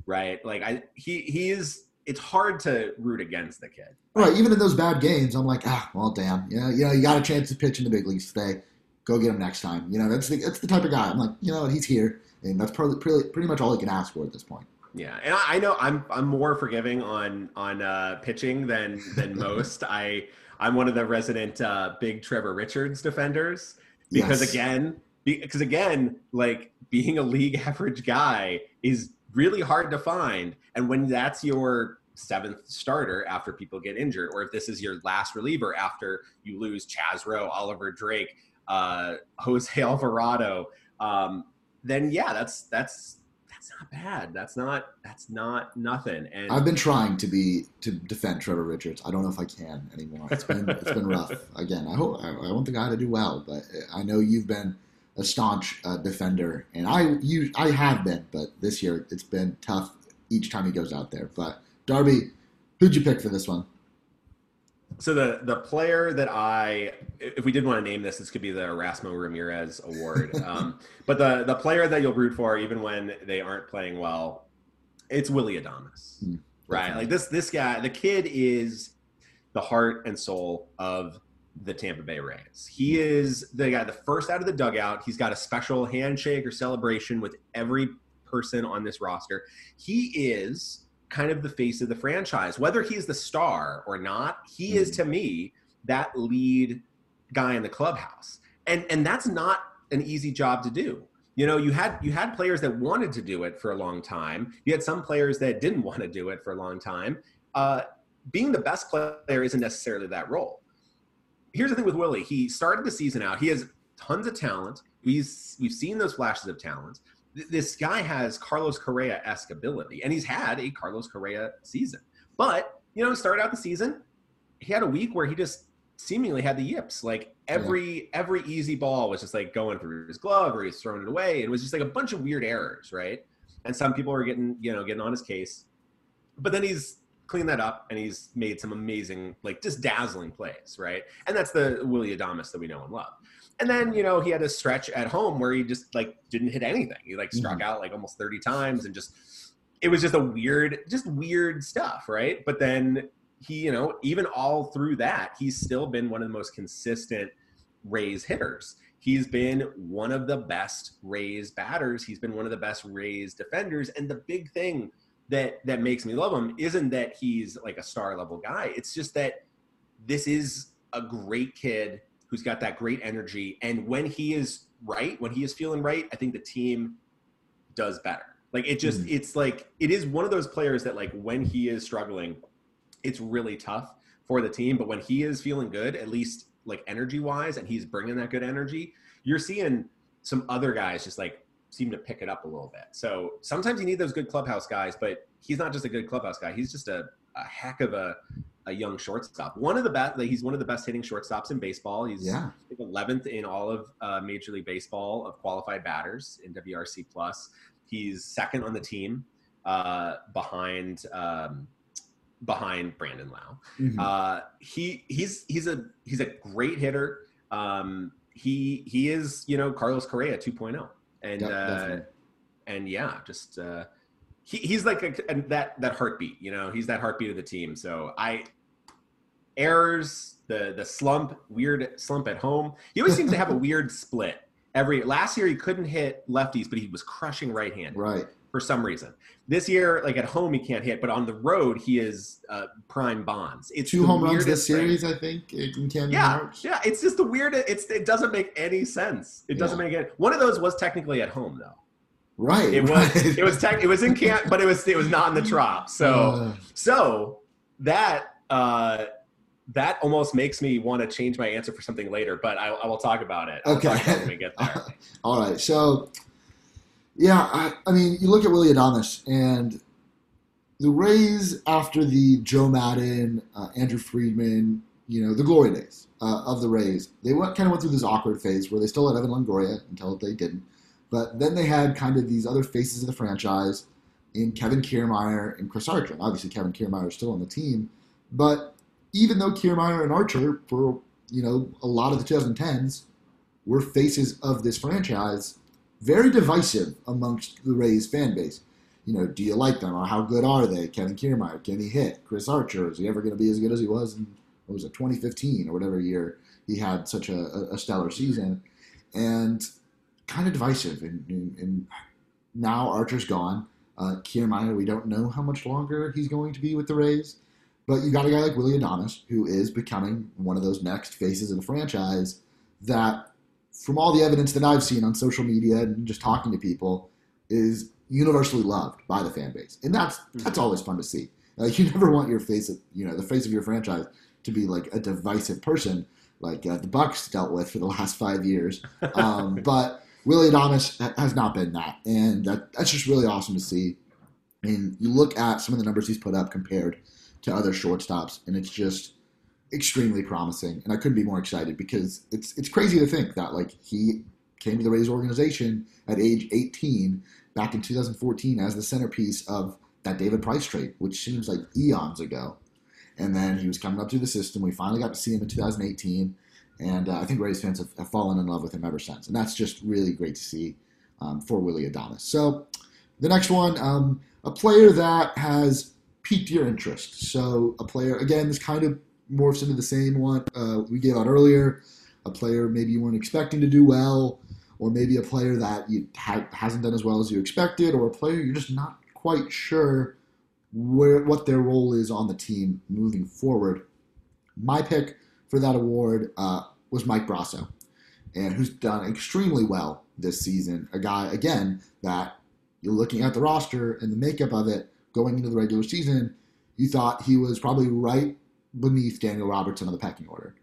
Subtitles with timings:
[0.06, 0.43] right?
[0.45, 1.85] Like I he he is.
[2.06, 3.95] It's hard to root against the kid.
[4.14, 6.91] Right, even in those bad games, I'm like, ah, well, damn, you know, you know,
[6.93, 8.62] you got a chance to pitch in the big leagues today.
[9.03, 9.86] Go get him next time.
[9.89, 11.10] You know, that's the that's the type of guy.
[11.10, 13.89] I'm like, you know, he's here, and that's probably pretty, pretty much all he can
[13.89, 14.66] ask for at this point.
[14.93, 19.38] Yeah, and I, I know I'm I'm more forgiving on on uh, pitching than than
[19.47, 19.84] most.
[19.84, 20.28] I
[20.60, 23.76] I'm one of the resident uh, big Trevor Richards defenders
[24.12, 24.51] because Yes.
[24.51, 24.95] again
[25.26, 30.56] because again like being a league average guy is really hard to find.
[30.76, 35.00] And when that's your seventh starter after people get injured, or if this is your
[35.04, 38.36] last reliever after you lose Chaz Roe, Oliver Drake,
[38.68, 40.68] uh, Jose Alvarado,
[41.00, 41.46] um,
[41.84, 43.18] then yeah, that's that's
[43.50, 44.34] that's not bad.
[44.34, 46.28] That's not that's not nothing.
[46.32, 49.02] And I've been trying to be to defend Trevor Richards.
[49.06, 50.28] I don't know if I can anymore.
[50.32, 51.32] It's been it's been rough.
[51.56, 53.64] Again, I hope I, I don't think I had to do well, but
[53.94, 54.76] I know you've been
[55.18, 59.57] a staunch uh, defender, and I you I have been, but this year it's been
[59.61, 59.91] tough
[60.30, 61.30] each time he goes out there.
[61.36, 62.32] But Darby,
[62.80, 63.66] who'd you pick for this one?
[64.99, 68.41] So the the player that I, if we did want to name this, this could
[68.41, 70.32] be the Erasmo Ramirez Award.
[70.45, 74.45] Um, but the the player that you'll root for, even when they aren't playing well,
[75.09, 76.36] it's Willie Adames, Hmm,
[76.68, 76.95] right?
[76.95, 78.91] Like this this guy, the kid is
[79.53, 81.20] the heart and soul of
[81.64, 82.70] the Tampa Bay Rays.
[82.72, 85.03] He is the guy, the first out of the dugout.
[85.06, 87.89] He's got a special handshake or celebration with every
[88.26, 89.43] person on this roster.
[89.78, 92.60] He is kind of the face of the franchise.
[92.60, 95.53] Whether he's the star or not, he is to me
[95.86, 96.82] that lead
[97.34, 98.39] guy in the clubhouse.
[98.68, 99.60] And and that's not
[99.91, 101.03] an easy job to do.
[101.36, 104.01] You know, you had you had players that wanted to do it for a long
[104.01, 104.53] time.
[104.66, 107.18] You had some players that didn't want to do it for a long time.
[107.53, 107.82] Uh,
[108.32, 110.62] being the best player isn't necessarily that role.
[111.56, 112.24] Here's the thing with Willie.
[112.24, 113.39] He started the season out.
[113.39, 114.82] He has tons of talent.
[115.06, 116.99] We've we've seen those flashes of talent.
[117.49, 122.01] This guy has Carlos Correa esque ability, and he's had a Carlos Correa season.
[122.36, 124.01] But you know, started out the season,
[124.60, 127.06] he had a week where he just seemingly had the yips.
[127.06, 131.03] Like every every easy ball was just like going through his glove, or he's throwing
[131.03, 131.41] it away.
[131.41, 133.26] It was just like a bunch of weird errors, right?
[133.64, 135.66] And some people were getting you know getting on his case,
[136.38, 136.97] but then he's
[137.28, 141.04] cleaned that up and he's made some amazing, like just dazzling plays, right?
[141.28, 143.14] And that's the Willie Adames that we know and love.
[143.60, 146.50] And then, you know, he had a stretch at home where he just like didn't
[146.50, 146.98] hit anything.
[147.04, 147.62] He like struck mm-hmm.
[147.62, 149.14] out like almost 30 times and just
[149.82, 152.44] it was just a weird, just weird stuff, right?
[152.46, 153.10] But then
[153.42, 157.32] he, you know, even all through that, he's still been one of the most consistent
[157.84, 158.76] Rays hitters.
[159.00, 162.04] He's been one of the best Rays batters.
[162.04, 163.90] He's been one of the best Rays defenders.
[163.90, 164.92] And the big thing
[165.30, 168.72] that that makes me love him isn't that he's like a star level guy.
[168.76, 169.46] It's just that
[170.06, 173.58] this is a great kid who's got that great energy.
[173.62, 176.96] And when he is right, when he is feeling right, I think the team
[177.76, 178.26] does better.
[178.54, 179.12] Like it just, Mhm.
[179.12, 182.38] it's like it is one of those players that like when he is struggling,
[183.04, 183.94] it's really tough
[184.28, 184.78] for the team.
[184.78, 188.30] But when he is feeling good, at least like energy wise, and he's bringing that
[188.30, 189.90] good energy, you're seeing
[190.22, 191.45] some other guys just like
[191.76, 192.86] seem to pick it up a little bit.
[192.92, 196.38] So sometimes you need those good clubhouse guys, but he's not just a good clubhouse
[196.38, 196.54] guy.
[196.54, 197.06] He's just a,
[197.36, 198.16] a heck of a,
[198.66, 199.58] a young shortstop.
[199.58, 202.06] One of the best, he's one of the best hitting shortstops in baseball.
[202.06, 202.52] He's Yeah.
[202.80, 207.50] 11th in all of uh, Major League Baseball of qualified batters in WRC plus.
[207.88, 209.26] He's second on the team
[209.66, 211.68] uh, behind um,
[212.44, 213.58] behind Brandon Lowe.
[213.80, 213.96] Mhm.
[214.00, 217.22] Uh, he he's he's a he's a great hitter.
[217.52, 220.88] Um, he he is you know Carlos Correa 2.0,
[221.26, 221.98] and Yep, uh,
[222.68, 223.86] and yeah, just uh,
[224.44, 226.42] he, he's like a, and that that heartbeat.
[226.42, 227.76] You know, he's that heartbeat of the team.
[227.76, 228.44] So I
[229.58, 232.74] errors, the the slump, weird slump at home.
[232.94, 234.42] He always seems to have a weird split.
[234.74, 238.26] Every last year he couldn't hit lefties, but he was crushing right hand Right.
[238.56, 239.14] For some reason.
[239.49, 242.68] This year, like at home, he can't hit, but on the road, he is uh,
[242.88, 243.70] prime bonds.
[243.76, 244.76] It's Two home runs this weirdest thing.
[244.78, 246.64] series, I think, in Camden Yeah, Yards.
[246.64, 247.66] yeah, it's just the weirdest.
[247.68, 249.43] It's it doesn't make any sense.
[249.49, 250.14] It doesn't make it.
[250.16, 251.74] One of those was technically at home though.
[252.38, 252.74] Right.
[252.74, 253.38] It was right.
[253.38, 255.41] it was tech, it was in camp, but it was it was not in the
[255.49, 255.89] trop.
[255.89, 257.39] So Uh, so
[257.82, 259.06] that uh,
[259.74, 262.88] that almost makes me want to change my answer for something later, but I, I
[262.88, 263.62] will talk about it.
[263.66, 263.89] Okay.
[263.89, 264.86] talk about it when we get there.
[265.26, 265.60] All right.
[265.60, 266.12] So,
[267.16, 269.80] yeah, I, I mean, you look at Willie Adames and
[270.80, 276.43] the Rays after the Joe Maddon, uh, Andrew Friedman, you know, the glory days uh,
[276.45, 279.07] of the Rays, they went, kind of went through this awkward phase where they still
[279.07, 280.63] had Evan Longoria until they didn't.
[281.09, 283.86] But then they had kind of these other faces of the franchise
[284.34, 286.18] in Kevin Kiermaier and Chris Archer.
[286.20, 287.89] Obviously, Kevin Kiermaier is still on the team.
[288.32, 288.76] But
[289.13, 290.99] even though Kiermaier and Archer, for,
[291.32, 293.03] you know, a lot of the 2010s,
[293.66, 295.57] were faces of this franchise,
[296.06, 298.62] very divisive amongst the Rays fan base.
[299.06, 300.88] You know, do you like them or how good are they?
[300.88, 302.24] Kevin Kiermaier, can he hit?
[302.26, 304.28] Chris Archer, is he ever going to be as good as he was in,
[304.68, 306.38] what was it, 2015 or whatever year
[306.68, 308.62] he had such a, a, stellar season?
[309.14, 309.64] And
[310.28, 311.01] kind of divisive.
[311.01, 311.88] And, and, and
[312.53, 313.68] now Archer's gone.
[313.97, 317.38] Uh, Kiermaier, we don't know how much longer he's going to be with the Rays.
[317.88, 321.16] But you got a guy like Willie Adames, who is becoming one of those next
[321.16, 322.41] faces of the franchise
[322.82, 323.32] that
[323.84, 327.10] from all the evidence that I've seen on social media and just talking to people,
[327.50, 331.30] is universally loved by the fan base, and that's that's always fun to see.
[331.58, 334.06] Like you never want your face, of, you know, the face of your franchise
[334.44, 336.06] to be like a divisive person
[336.40, 338.82] like uh, the Bucks dealt with for the last five years.
[339.16, 343.56] Um, but Willie Adames ha- has not been that, and that, that's just really awesome
[343.56, 343.98] to see.
[344.64, 346.98] And you look at some of the numbers he's put up compared
[347.44, 349.14] to other shortstops, and it's just
[349.74, 350.82] extremely promising.
[350.84, 354.24] And I couldn't be more excited because it's it's crazy to think that like he
[354.59, 357.22] came to the Rays organization at age 18
[357.53, 362.20] back in 2014 as the centerpiece of that David Price trade, which seems like eons
[362.20, 362.57] ago.
[363.18, 364.61] And then he was coming up through the system.
[364.61, 366.36] We finally got to see him in 2018.
[366.80, 369.28] And uh, I think Rays fans have, have, fallen in love with him ever since.
[369.28, 370.76] And that's just really great to see
[371.22, 372.22] um, for Willie Adames.
[372.22, 372.68] So
[373.20, 375.93] the next one, um, a player that has
[376.24, 377.32] piqued your interest.
[377.32, 378.99] So a player, again, this kind of
[379.32, 381.82] morphs into the same one uh, we gave out earlier.
[382.26, 384.40] A player maybe you weren't expecting to do well,
[384.80, 388.08] or maybe a player that you ha- hasn't done as well as you expected, or
[388.08, 390.18] a player you're just not quite sure
[390.74, 393.86] where what their role is on the team moving forward.
[394.58, 395.18] My pick
[395.50, 397.68] for that award uh, was Mike Brosseau,
[398.34, 400.90] and who's done extremely well this season.
[400.94, 402.38] A guy again that
[402.82, 406.36] you're looking at the roster and the makeup of it going into the regular season,
[406.78, 408.38] you thought he was probably right
[408.80, 410.56] beneath Daniel Robertson on the pecking order,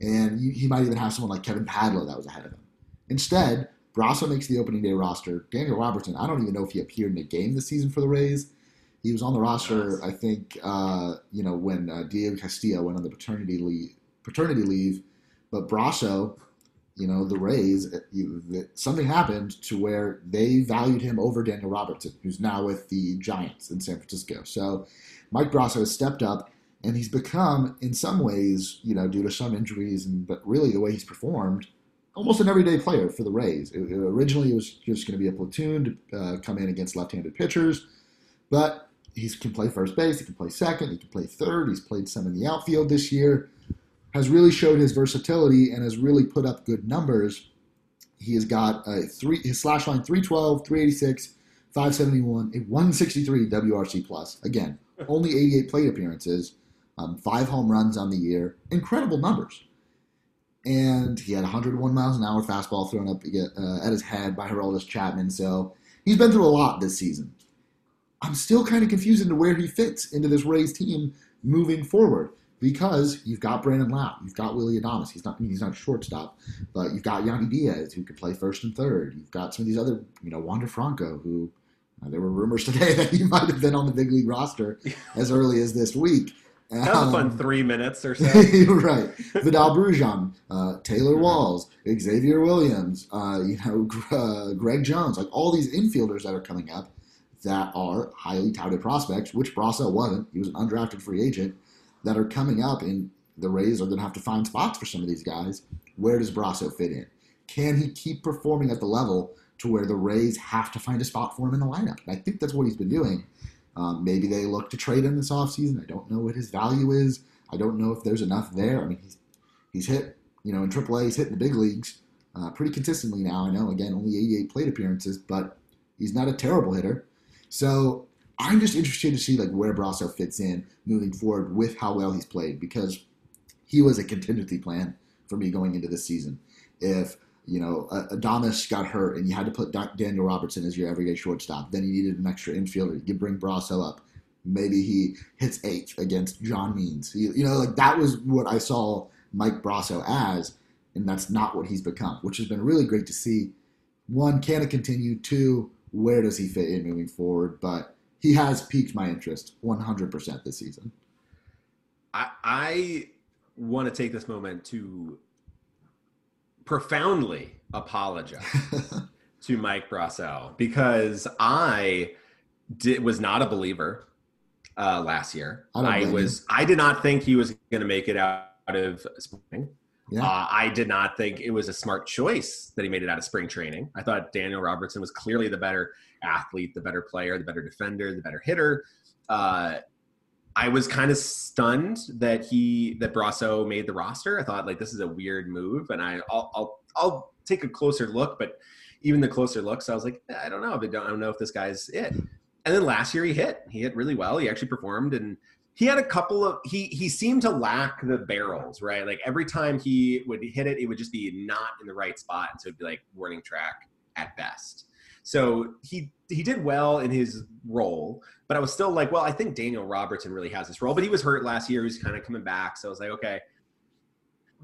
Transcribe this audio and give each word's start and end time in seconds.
and 0.00 0.40
you, 0.40 0.50
he 0.50 0.66
might 0.66 0.82
even 0.82 0.96
have 0.96 1.12
someone 1.12 1.30
like 1.30 1.42
Kevin 1.42 1.64
Padlo 1.64 2.06
that 2.06 2.16
was 2.16 2.26
ahead 2.26 2.46
of 2.46 2.52
him. 2.52 2.60
Instead, 3.08 3.68
Brosseau 3.94 4.28
makes 4.28 4.46
the 4.46 4.58
opening 4.58 4.82
day 4.82 4.92
roster. 4.92 5.46
Daniel 5.50 5.76
Robertson, 5.76 6.16
I 6.16 6.26
don't 6.26 6.42
even 6.42 6.54
know 6.54 6.64
if 6.64 6.72
he 6.72 6.80
appeared 6.80 7.12
in 7.12 7.18
a 7.18 7.24
game 7.24 7.54
this 7.54 7.66
season 7.66 7.90
for 7.90 8.00
the 8.00 8.08
Rays 8.08 8.52
he 9.02 9.12
was 9.12 9.22
on 9.22 9.32
the 9.32 9.40
roster, 9.40 10.02
I 10.04 10.12
think, 10.12 10.58
uh, 10.62 11.16
you 11.32 11.42
know, 11.42 11.54
when 11.54 11.90
uh, 11.90 12.04
Diego 12.04 12.36
Castillo 12.36 12.82
went 12.82 12.96
on 12.96 13.02
the 13.02 13.10
paternity 13.10 13.58
leave. 13.58 13.94
Paternity 14.22 14.62
leave, 14.62 15.02
but 15.50 15.68
Brosseau, 15.68 16.38
you 16.94 17.08
know, 17.08 17.24
the 17.24 17.38
Rays, 17.38 17.92
uh, 17.92 17.98
something 18.74 19.06
happened 19.06 19.60
to 19.62 19.80
where 19.80 20.20
they 20.24 20.60
valued 20.60 21.02
him 21.02 21.18
over 21.18 21.42
Daniel 21.42 21.70
Robertson, 21.70 22.12
who's 22.22 22.38
now 22.38 22.64
with 22.64 22.88
the 22.90 23.18
Giants 23.18 23.70
in 23.70 23.80
San 23.80 23.96
Francisco. 23.96 24.44
So 24.44 24.86
Mike 25.32 25.50
Brosseau 25.50 25.80
has 25.80 25.92
stepped 25.92 26.22
up, 26.22 26.51
and 26.84 26.96
he's 26.96 27.08
become, 27.08 27.76
in 27.80 27.94
some 27.94 28.18
ways, 28.18 28.80
you 28.82 28.94
know, 28.94 29.08
due 29.08 29.22
to 29.22 29.30
some 29.30 29.54
injuries, 29.54 30.06
and 30.06 30.26
but 30.26 30.40
really 30.46 30.72
the 30.72 30.80
way 30.80 30.92
he's 30.92 31.04
performed, 31.04 31.66
almost 32.14 32.40
an 32.40 32.48
everyday 32.48 32.78
player 32.78 33.08
for 33.08 33.22
the 33.22 33.30
Rays. 33.30 33.72
It, 33.72 33.80
it, 33.80 33.96
originally, 33.96 34.50
it 34.50 34.54
was 34.54 34.70
just 34.70 35.06
going 35.06 35.18
to 35.18 35.22
be 35.22 35.28
a 35.28 35.32
platoon 35.32 35.98
to 36.10 36.18
uh, 36.18 36.36
come 36.38 36.58
in 36.58 36.68
against 36.68 36.96
left-handed 36.96 37.34
pitchers, 37.34 37.86
but 38.50 38.88
he 39.14 39.28
can 39.28 39.52
play 39.52 39.68
first 39.68 39.96
base, 39.96 40.18
he 40.18 40.24
can 40.24 40.34
play 40.34 40.48
second, 40.48 40.90
he 40.90 40.98
can 40.98 41.08
play 41.08 41.26
third. 41.26 41.68
He's 41.68 41.80
played 41.80 42.08
some 42.08 42.26
in 42.26 42.38
the 42.38 42.46
outfield 42.46 42.88
this 42.88 43.12
year. 43.12 43.50
Has 44.14 44.28
really 44.28 44.50
showed 44.50 44.78
his 44.78 44.92
versatility 44.92 45.72
and 45.72 45.82
has 45.82 45.96
really 45.96 46.24
put 46.24 46.44
up 46.44 46.66
good 46.66 46.86
numbers. 46.86 47.50
He 48.18 48.34
has 48.34 48.44
got 48.44 48.86
a 48.86 49.02
three 49.02 49.40
his 49.42 49.60
slash 49.60 49.86
line 49.86 50.02
312, 50.02 50.66
386, 50.66 51.34
571, 51.72 52.52
a 52.54 52.58
163 52.58 53.48
WRC 53.48 54.06
plus. 54.06 54.38
Again, 54.44 54.78
only 55.08 55.30
88 55.30 55.70
plate 55.70 55.88
appearances, 55.88 56.54
um, 56.98 57.16
five 57.18 57.48
home 57.48 57.70
runs 57.70 57.96
on 57.96 58.10
the 58.10 58.16
year. 58.16 58.56
Incredible 58.70 59.18
numbers. 59.18 59.64
And 60.64 61.18
he 61.18 61.32
had 61.32 61.42
101 61.42 61.94
miles 61.94 62.16
an 62.16 62.24
hour 62.24 62.42
fastball 62.42 62.90
thrown 62.90 63.08
up 63.08 63.22
uh, 63.24 63.84
at 63.84 63.90
his 63.90 64.02
head 64.02 64.36
by 64.36 64.48
Aroldis 64.48 64.86
Chapman. 64.86 65.30
So 65.30 65.74
he's 66.04 66.16
been 66.16 66.30
through 66.30 66.46
a 66.46 66.46
lot 66.46 66.80
this 66.80 66.98
season. 66.98 67.34
I'm 68.22 68.34
still 68.34 68.64
kind 68.64 68.84
of 68.84 68.88
confused 68.88 69.22
into 69.22 69.34
where 69.34 69.54
he 69.54 69.66
fits 69.66 70.12
into 70.12 70.28
this 70.28 70.44
Rays 70.44 70.72
team 70.72 71.12
moving 71.42 71.82
forward 71.82 72.30
because 72.60 73.20
you've 73.24 73.40
got 73.40 73.64
Brandon 73.64 73.88
Lowe, 73.88 74.12
you've 74.22 74.36
got 74.36 74.54
Willie 74.54 74.80
Adames. 74.80 75.10
He's 75.10 75.24
not 75.24 75.36
he's 75.40 75.60
not 75.60 75.72
a 75.72 75.74
shortstop, 75.74 76.38
but 76.72 76.92
you've 76.92 77.02
got 77.02 77.24
Yandy 77.24 77.50
Diaz 77.50 77.92
who 77.92 78.04
could 78.04 78.16
play 78.16 78.32
first 78.32 78.62
and 78.62 78.74
third. 78.76 79.14
You've 79.16 79.32
got 79.32 79.52
some 79.52 79.64
of 79.64 79.66
these 79.66 79.76
other, 79.76 80.04
you 80.22 80.30
know, 80.30 80.38
Wander 80.38 80.68
Franco 80.68 81.18
who 81.18 81.50
uh, 82.06 82.08
there 82.08 82.20
were 82.20 82.30
rumors 82.30 82.64
today 82.72 82.94
that 82.94 83.10
he 83.10 83.24
might 83.24 83.48
have 83.48 83.60
been 83.60 83.74
on 83.74 83.86
the 83.86 83.92
big 83.92 84.12
league 84.12 84.28
roster 84.28 84.78
as 85.16 85.32
early 85.32 85.60
as 85.60 85.72
this 85.74 85.96
week. 85.96 86.32
That 86.72 86.94
was 86.94 87.02
um, 87.02 87.12
fun 87.12 87.36
three 87.36 87.62
minutes 87.62 88.02
or 88.04 88.14
so. 88.14 88.24
right. 88.68 89.10
Vidal 89.34 89.76
Bruján, 89.76 90.32
uh, 90.50 90.78
Taylor 90.82 91.18
Walls, 91.18 91.68
Xavier 91.86 92.40
Williams, 92.40 93.08
uh, 93.12 93.40
you 93.44 93.58
know, 93.66 93.88
uh, 94.10 94.54
Greg 94.54 94.82
Jones, 94.82 95.18
like 95.18 95.28
all 95.32 95.52
these 95.52 95.74
infielders 95.74 96.22
that 96.22 96.34
are 96.34 96.40
coming 96.40 96.70
up 96.70 96.90
that 97.44 97.72
are 97.74 98.10
highly 98.16 98.52
touted 98.52 98.80
prospects, 98.80 99.34
which 99.34 99.54
Brosseau 99.54 99.92
wasn't. 99.92 100.28
He 100.32 100.38
was 100.38 100.48
an 100.48 100.54
undrafted 100.54 101.02
free 101.02 101.22
agent 101.22 101.54
that 102.04 102.16
are 102.16 102.24
coming 102.24 102.62
up, 102.62 102.80
and 102.80 103.10
the 103.36 103.50
Rays 103.50 103.82
are 103.82 103.86
going 103.86 103.98
to 103.98 104.02
have 104.02 104.12
to 104.14 104.20
find 104.20 104.46
spots 104.46 104.78
for 104.78 104.86
some 104.86 105.02
of 105.02 105.08
these 105.08 105.22
guys. 105.22 105.62
Where 105.96 106.18
does 106.18 106.30
Brosseau 106.30 106.74
fit 106.74 106.92
in? 106.92 107.06
Can 107.48 107.76
he 107.76 107.90
keep 107.90 108.22
performing 108.22 108.70
at 108.70 108.80
the 108.80 108.86
level 108.86 109.34
to 109.58 109.70
where 109.70 109.84
the 109.84 109.94
Rays 109.94 110.38
have 110.38 110.72
to 110.72 110.78
find 110.78 111.02
a 111.02 111.04
spot 111.04 111.36
for 111.36 111.48
him 111.48 111.54
in 111.54 111.60
the 111.60 111.66
lineup? 111.66 111.98
And 112.06 112.16
I 112.16 112.16
think 112.16 112.40
that's 112.40 112.54
what 112.54 112.64
he's 112.64 112.76
been 112.76 112.88
doing. 112.88 113.24
Um, 113.76 114.04
maybe 114.04 114.26
they 114.26 114.44
look 114.44 114.70
to 114.70 114.76
trade 114.76 115.04
him 115.04 115.16
this 115.16 115.30
offseason. 115.30 115.82
I 115.82 115.86
don't 115.86 116.10
know 116.10 116.18
what 116.18 116.34
his 116.34 116.50
value 116.50 116.90
is. 116.90 117.20
I 117.52 117.56
don't 117.56 117.78
know 117.78 117.92
if 117.92 118.02
there's 118.04 118.22
enough 118.22 118.52
there. 118.52 118.82
I 118.82 118.86
mean, 118.86 118.98
he's, 119.02 119.18
he's 119.72 119.86
hit, 119.86 120.16
you 120.44 120.52
know, 120.52 120.62
in 120.62 120.70
AAA, 120.70 121.04
he's 121.04 121.16
hit 121.16 121.28
in 121.28 121.32
the 121.32 121.38
big 121.38 121.54
leagues 121.54 122.00
uh, 122.34 122.50
pretty 122.50 122.72
consistently 122.72 123.22
now. 123.22 123.46
I 123.46 123.50
know, 123.50 123.70
again, 123.70 123.92
only 123.92 124.16
88 124.16 124.50
plate 124.50 124.68
appearances, 124.68 125.18
but 125.18 125.58
he's 125.98 126.14
not 126.14 126.28
a 126.28 126.32
terrible 126.32 126.72
hitter. 126.72 127.06
So 127.48 128.06
I'm 128.38 128.60
just 128.60 128.74
interested 128.74 129.12
to 129.12 129.18
see 129.18 129.36
like 129.36 129.50
where 129.50 129.74
Brosseau 129.74 130.14
fits 130.14 130.40
in 130.40 130.66
moving 130.86 131.12
forward 131.12 131.54
with 131.54 131.78
how 131.78 131.94
well 131.94 132.12
he's 132.12 132.24
played 132.24 132.58
because 132.58 133.04
he 133.66 133.82
was 133.82 133.98
a 133.98 134.04
contingency 134.04 134.58
plan 134.58 134.96
for 135.28 135.36
me 135.36 135.50
going 135.50 135.74
into 135.74 135.88
this 135.88 136.04
season. 136.04 136.38
If 136.80 137.16
you 137.46 137.60
know 137.60 137.88
uh, 137.90 138.06
Adames 138.08 138.68
got 138.68 138.86
hurt 138.86 139.16
and 139.16 139.28
you 139.28 139.34
had 139.34 139.46
to 139.46 139.52
put 139.52 139.72
Daniel 139.96 140.24
Robertson 140.24 140.64
as 140.64 140.76
your 140.76 140.88
everyday 140.88 141.14
shortstop, 141.14 141.72
then 141.72 141.84
you 141.84 141.92
needed 141.92 142.18
an 142.18 142.26
extra 142.26 142.54
infielder. 142.54 143.00
You 143.06 143.14
bring 143.14 143.38
Brosseau 143.38 143.86
up. 143.86 144.00
Maybe 144.44 144.82
he 144.82 145.16
hits 145.36 145.64
eighth 145.64 145.98
against 145.98 146.42
John 146.42 146.74
Means. 146.74 147.14
You, 147.14 147.32
you 147.32 147.44
know, 147.44 147.54
like 147.54 147.76
that 147.76 147.96
was 147.96 148.18
what 148.18 148.46
I 148.46 148.58
saw 148.58 149.06
Mike 149.32 149.62
Brosseau 149.62 150.02
as, 150.06 150.54
and 150.94 151.08
that's 151.08 151.30
not 151.30 151.56
what 151.56 151.66
he's 151.66 151.80
become, 151.80 152.18
which 152.22 152.38
has 152.38 152.48
been 152.48 152.62
really 152.62 152.84
great 152.84 153.06
to 153.06 153.12
see. 153.12 153.52
One, 154.08 154.40
can 154.40 154.62
it 154.62 154.70
continue? 154.70 155.18
Two, 155.18 155.70
where 155.92 156.22
does 156.22 156.36
he 156.36 156.48
fit 156.48 156.68
in 156.68 156.82
moving 156.82 157.06
forward? 157.06 157.60
But 157.60 157.94
he 158.20 158.34
has 158.34 158.62
piqued 158.62 158.94
my 158.94 159.08
interest 159.08 159.54
100% 159.64 160.44
this 160.44 160.58
season. 160.58 160.90
I, 162.14 162.30
I 162.44 163.08
want 163.56 163.88
to 163.88 163.94
take 163.94 164.12
this 164.12 164.28
moment 164.28 164.64
to 164.66 165.18
profoundly 166.64 167.54
apologize 167.72 168.42
to 169.42 169.56
Mike 169.58 169.88
Brosseau 169.88 170.56
because 170.56 171.26
I 171.38 172.12
did, 172.76 173.02
was 173.02 173.20
not 173.20 173.42
a 173.42 173.46
believer 173.46 174.08
uh, 174.76 175.02
last 175.04 175.34
year. 175.34 175.66
I, 175.74 176.02
I 176.02 176.10
was 176.10 176.40
you. 176.40 176.46
I 176.50 176.64
did 176.64 176.78
not 176.78 177.02
think 177.02 177.22
he 177.22 177.36
was 177.36 177.52
going 177.70 177.80
to 177.80 177.86
make 177.86 178.08
it 178.08 178.16
out 178.16 178.46
of 178.68 179.04
spring. 179.18 179.68
Yeah. 180.10 180.24
Uh, 180.24 180.46
I 180.50 180.68
did 180.68 180.88
not 180.88 181.16
think 181.16 181.40
it 181.40 181.50
was 181.50 181.68
a 181.68 181.72
smart 181.72 182.06
choice 182.06 182.72
that 182.76 182.82
he 182.82 182.88
made 182.88 183.02
it 183.02 183.08
out 183.08 183.18
of 183.18 183.24
spring 183.24 183.48
training. 183.48 183.88
I 183.94 184.02
thought 184.02 184.32
Daniel 184.32 184.60
Robertson 184.60 185.00
was 185.00 185.10
clearly 185.10 185.48
the 185.48 185.56
better 185.56 185.92
athlete, 186.22 186.74
the 186.74 186.80
better 186.80 187.02
player, 187.02 187.38
the 187.38 187.44
better 187.44 187.62
defender, 187.62 188.14
the 188.14 188.20
better 188.20 188.42
hitter. 188.44 188.84
Uh, 189.28 189.76
I 190.56 190.68
was 190.68 190.86
kind 190.86 191.10
of 191.10 191.16
stunned 191.16 191.98
that 192.14 192.44
he 192.44 192.94
that 193.00 193.14
Brosseau 193.14 193.66
made 193.66 193.86
the 193.86 193.92
roster. 193.92 194.38
I 194.38 194.42
thought 194.42 194.66
like 194.66 194.78
this 194.78 194.92
is 194.92 195.00
a 195.00 195.08
weird 195.08 195.48
move, 195.48 195.90
and 195.90 196.02
I 196.02 196.20
I'll 196.30 196.50
I'll, 196.54 196.80
I'll 196.96 197.34
take 197.44 197.64
a 197.64 197.68
closer 197.68 198.06
look. 198.06 198.38
But 198.38 198.58
even 199.02 199.20
the 199.20 199.28
closer 199.28 199.62
looks, 199.62 199.88
I 199.88 199.94
was 199.94 200.04
like, 200.04 200.22
eh, 200.28 200.34
I 200.44 200.48
don't 200.48 200.62
know. 200.62 200.74
I 200.74 201.08
don't 201.08 201.20
know 201.20 201.30
if 201.30 201.38
this 201.38 201.50
guy's 201.50 201.88
it. 201.90 202.12
And 202.64 202.74
then 202.74 202.84
last 202.84 203.12
year 203.14 203.24
he 203.24 203.32
hit. 203.32 203.62
He 203.70 203.80
hit 203.80 203.96
really 203.96 204.14
well. 204.14 204.38
He 204.38 204.48
actually 204.48 204.68
performed 204.68 205.14
and 205.14 205.36
he 205.74 205.86
had 205.86 205.98
a 205.98 206.04
couple 206.04 206.44
of 206.44 206.58
he 206.64 206.86
he 206.86 207.08
seemed 207.08 207.42
to 207.42 207.50
lack 207.50 208.00
the 208.02 208.18
barrels 208.18 208.82
right 208.82 209.06
like 209.06 209.20
every 209.24 209.44
time 209.44 209.78
he 209.78 210.22
would 210.26 210.42
hit 210.42 210.66
it 210.66 210.78
it 210.78 210.86
would 210.86 210.98
just 210.98 211.12
be 211.12 211.32
not 211.46 211.70
in 211.80 211.86
the 211.86 211.94
right 211.94 212.18
spot 212.18 212.48
and 212.52 212.60
so 212.60 212.68
it'd 212.68 212.78
be 212.78 212.84
like 212.84 213.00
warning 213.14 213.40
track 213.42 213.88
at 214.16 214.36
best 214.36 214.86
So 215.22 215.74
he 215.82 216.10
he 216.28 216.42
did 216.42 216.64
well 216.64 216.98
in 217.00 217.10
his 217.10 217.44
role, 217.68 218.22
but 218.48 218.56
I 218.56 218.60
was 218.60 218.72
still 218.72 218.90
like, 218.90 219.12
well, 219.12 219.22
I 219.22 219.32
think 219.32 219.54
Daniel 219.54 219.84
Robertson 219.84 220.32
really 220.32 220.48
has 220.50 220.66
this 220.68 220.80
role, 220.82 220.94
but 220.94 221.04
he 221.04 221.10
was 221.10 221.22
hurt 221.22 221.44
last 221.44 221.68
year. 221.70 221.84
He's 221.84 221.98
kind 222.02 222.16
of 222.16 222.24
coming 222.24 222.42
back, 222.42 222.76
so 222.76 222.88
I 222.88 222.90
was 222.90 223.00
like, 223.00 223.10
okay, 223.10 223.40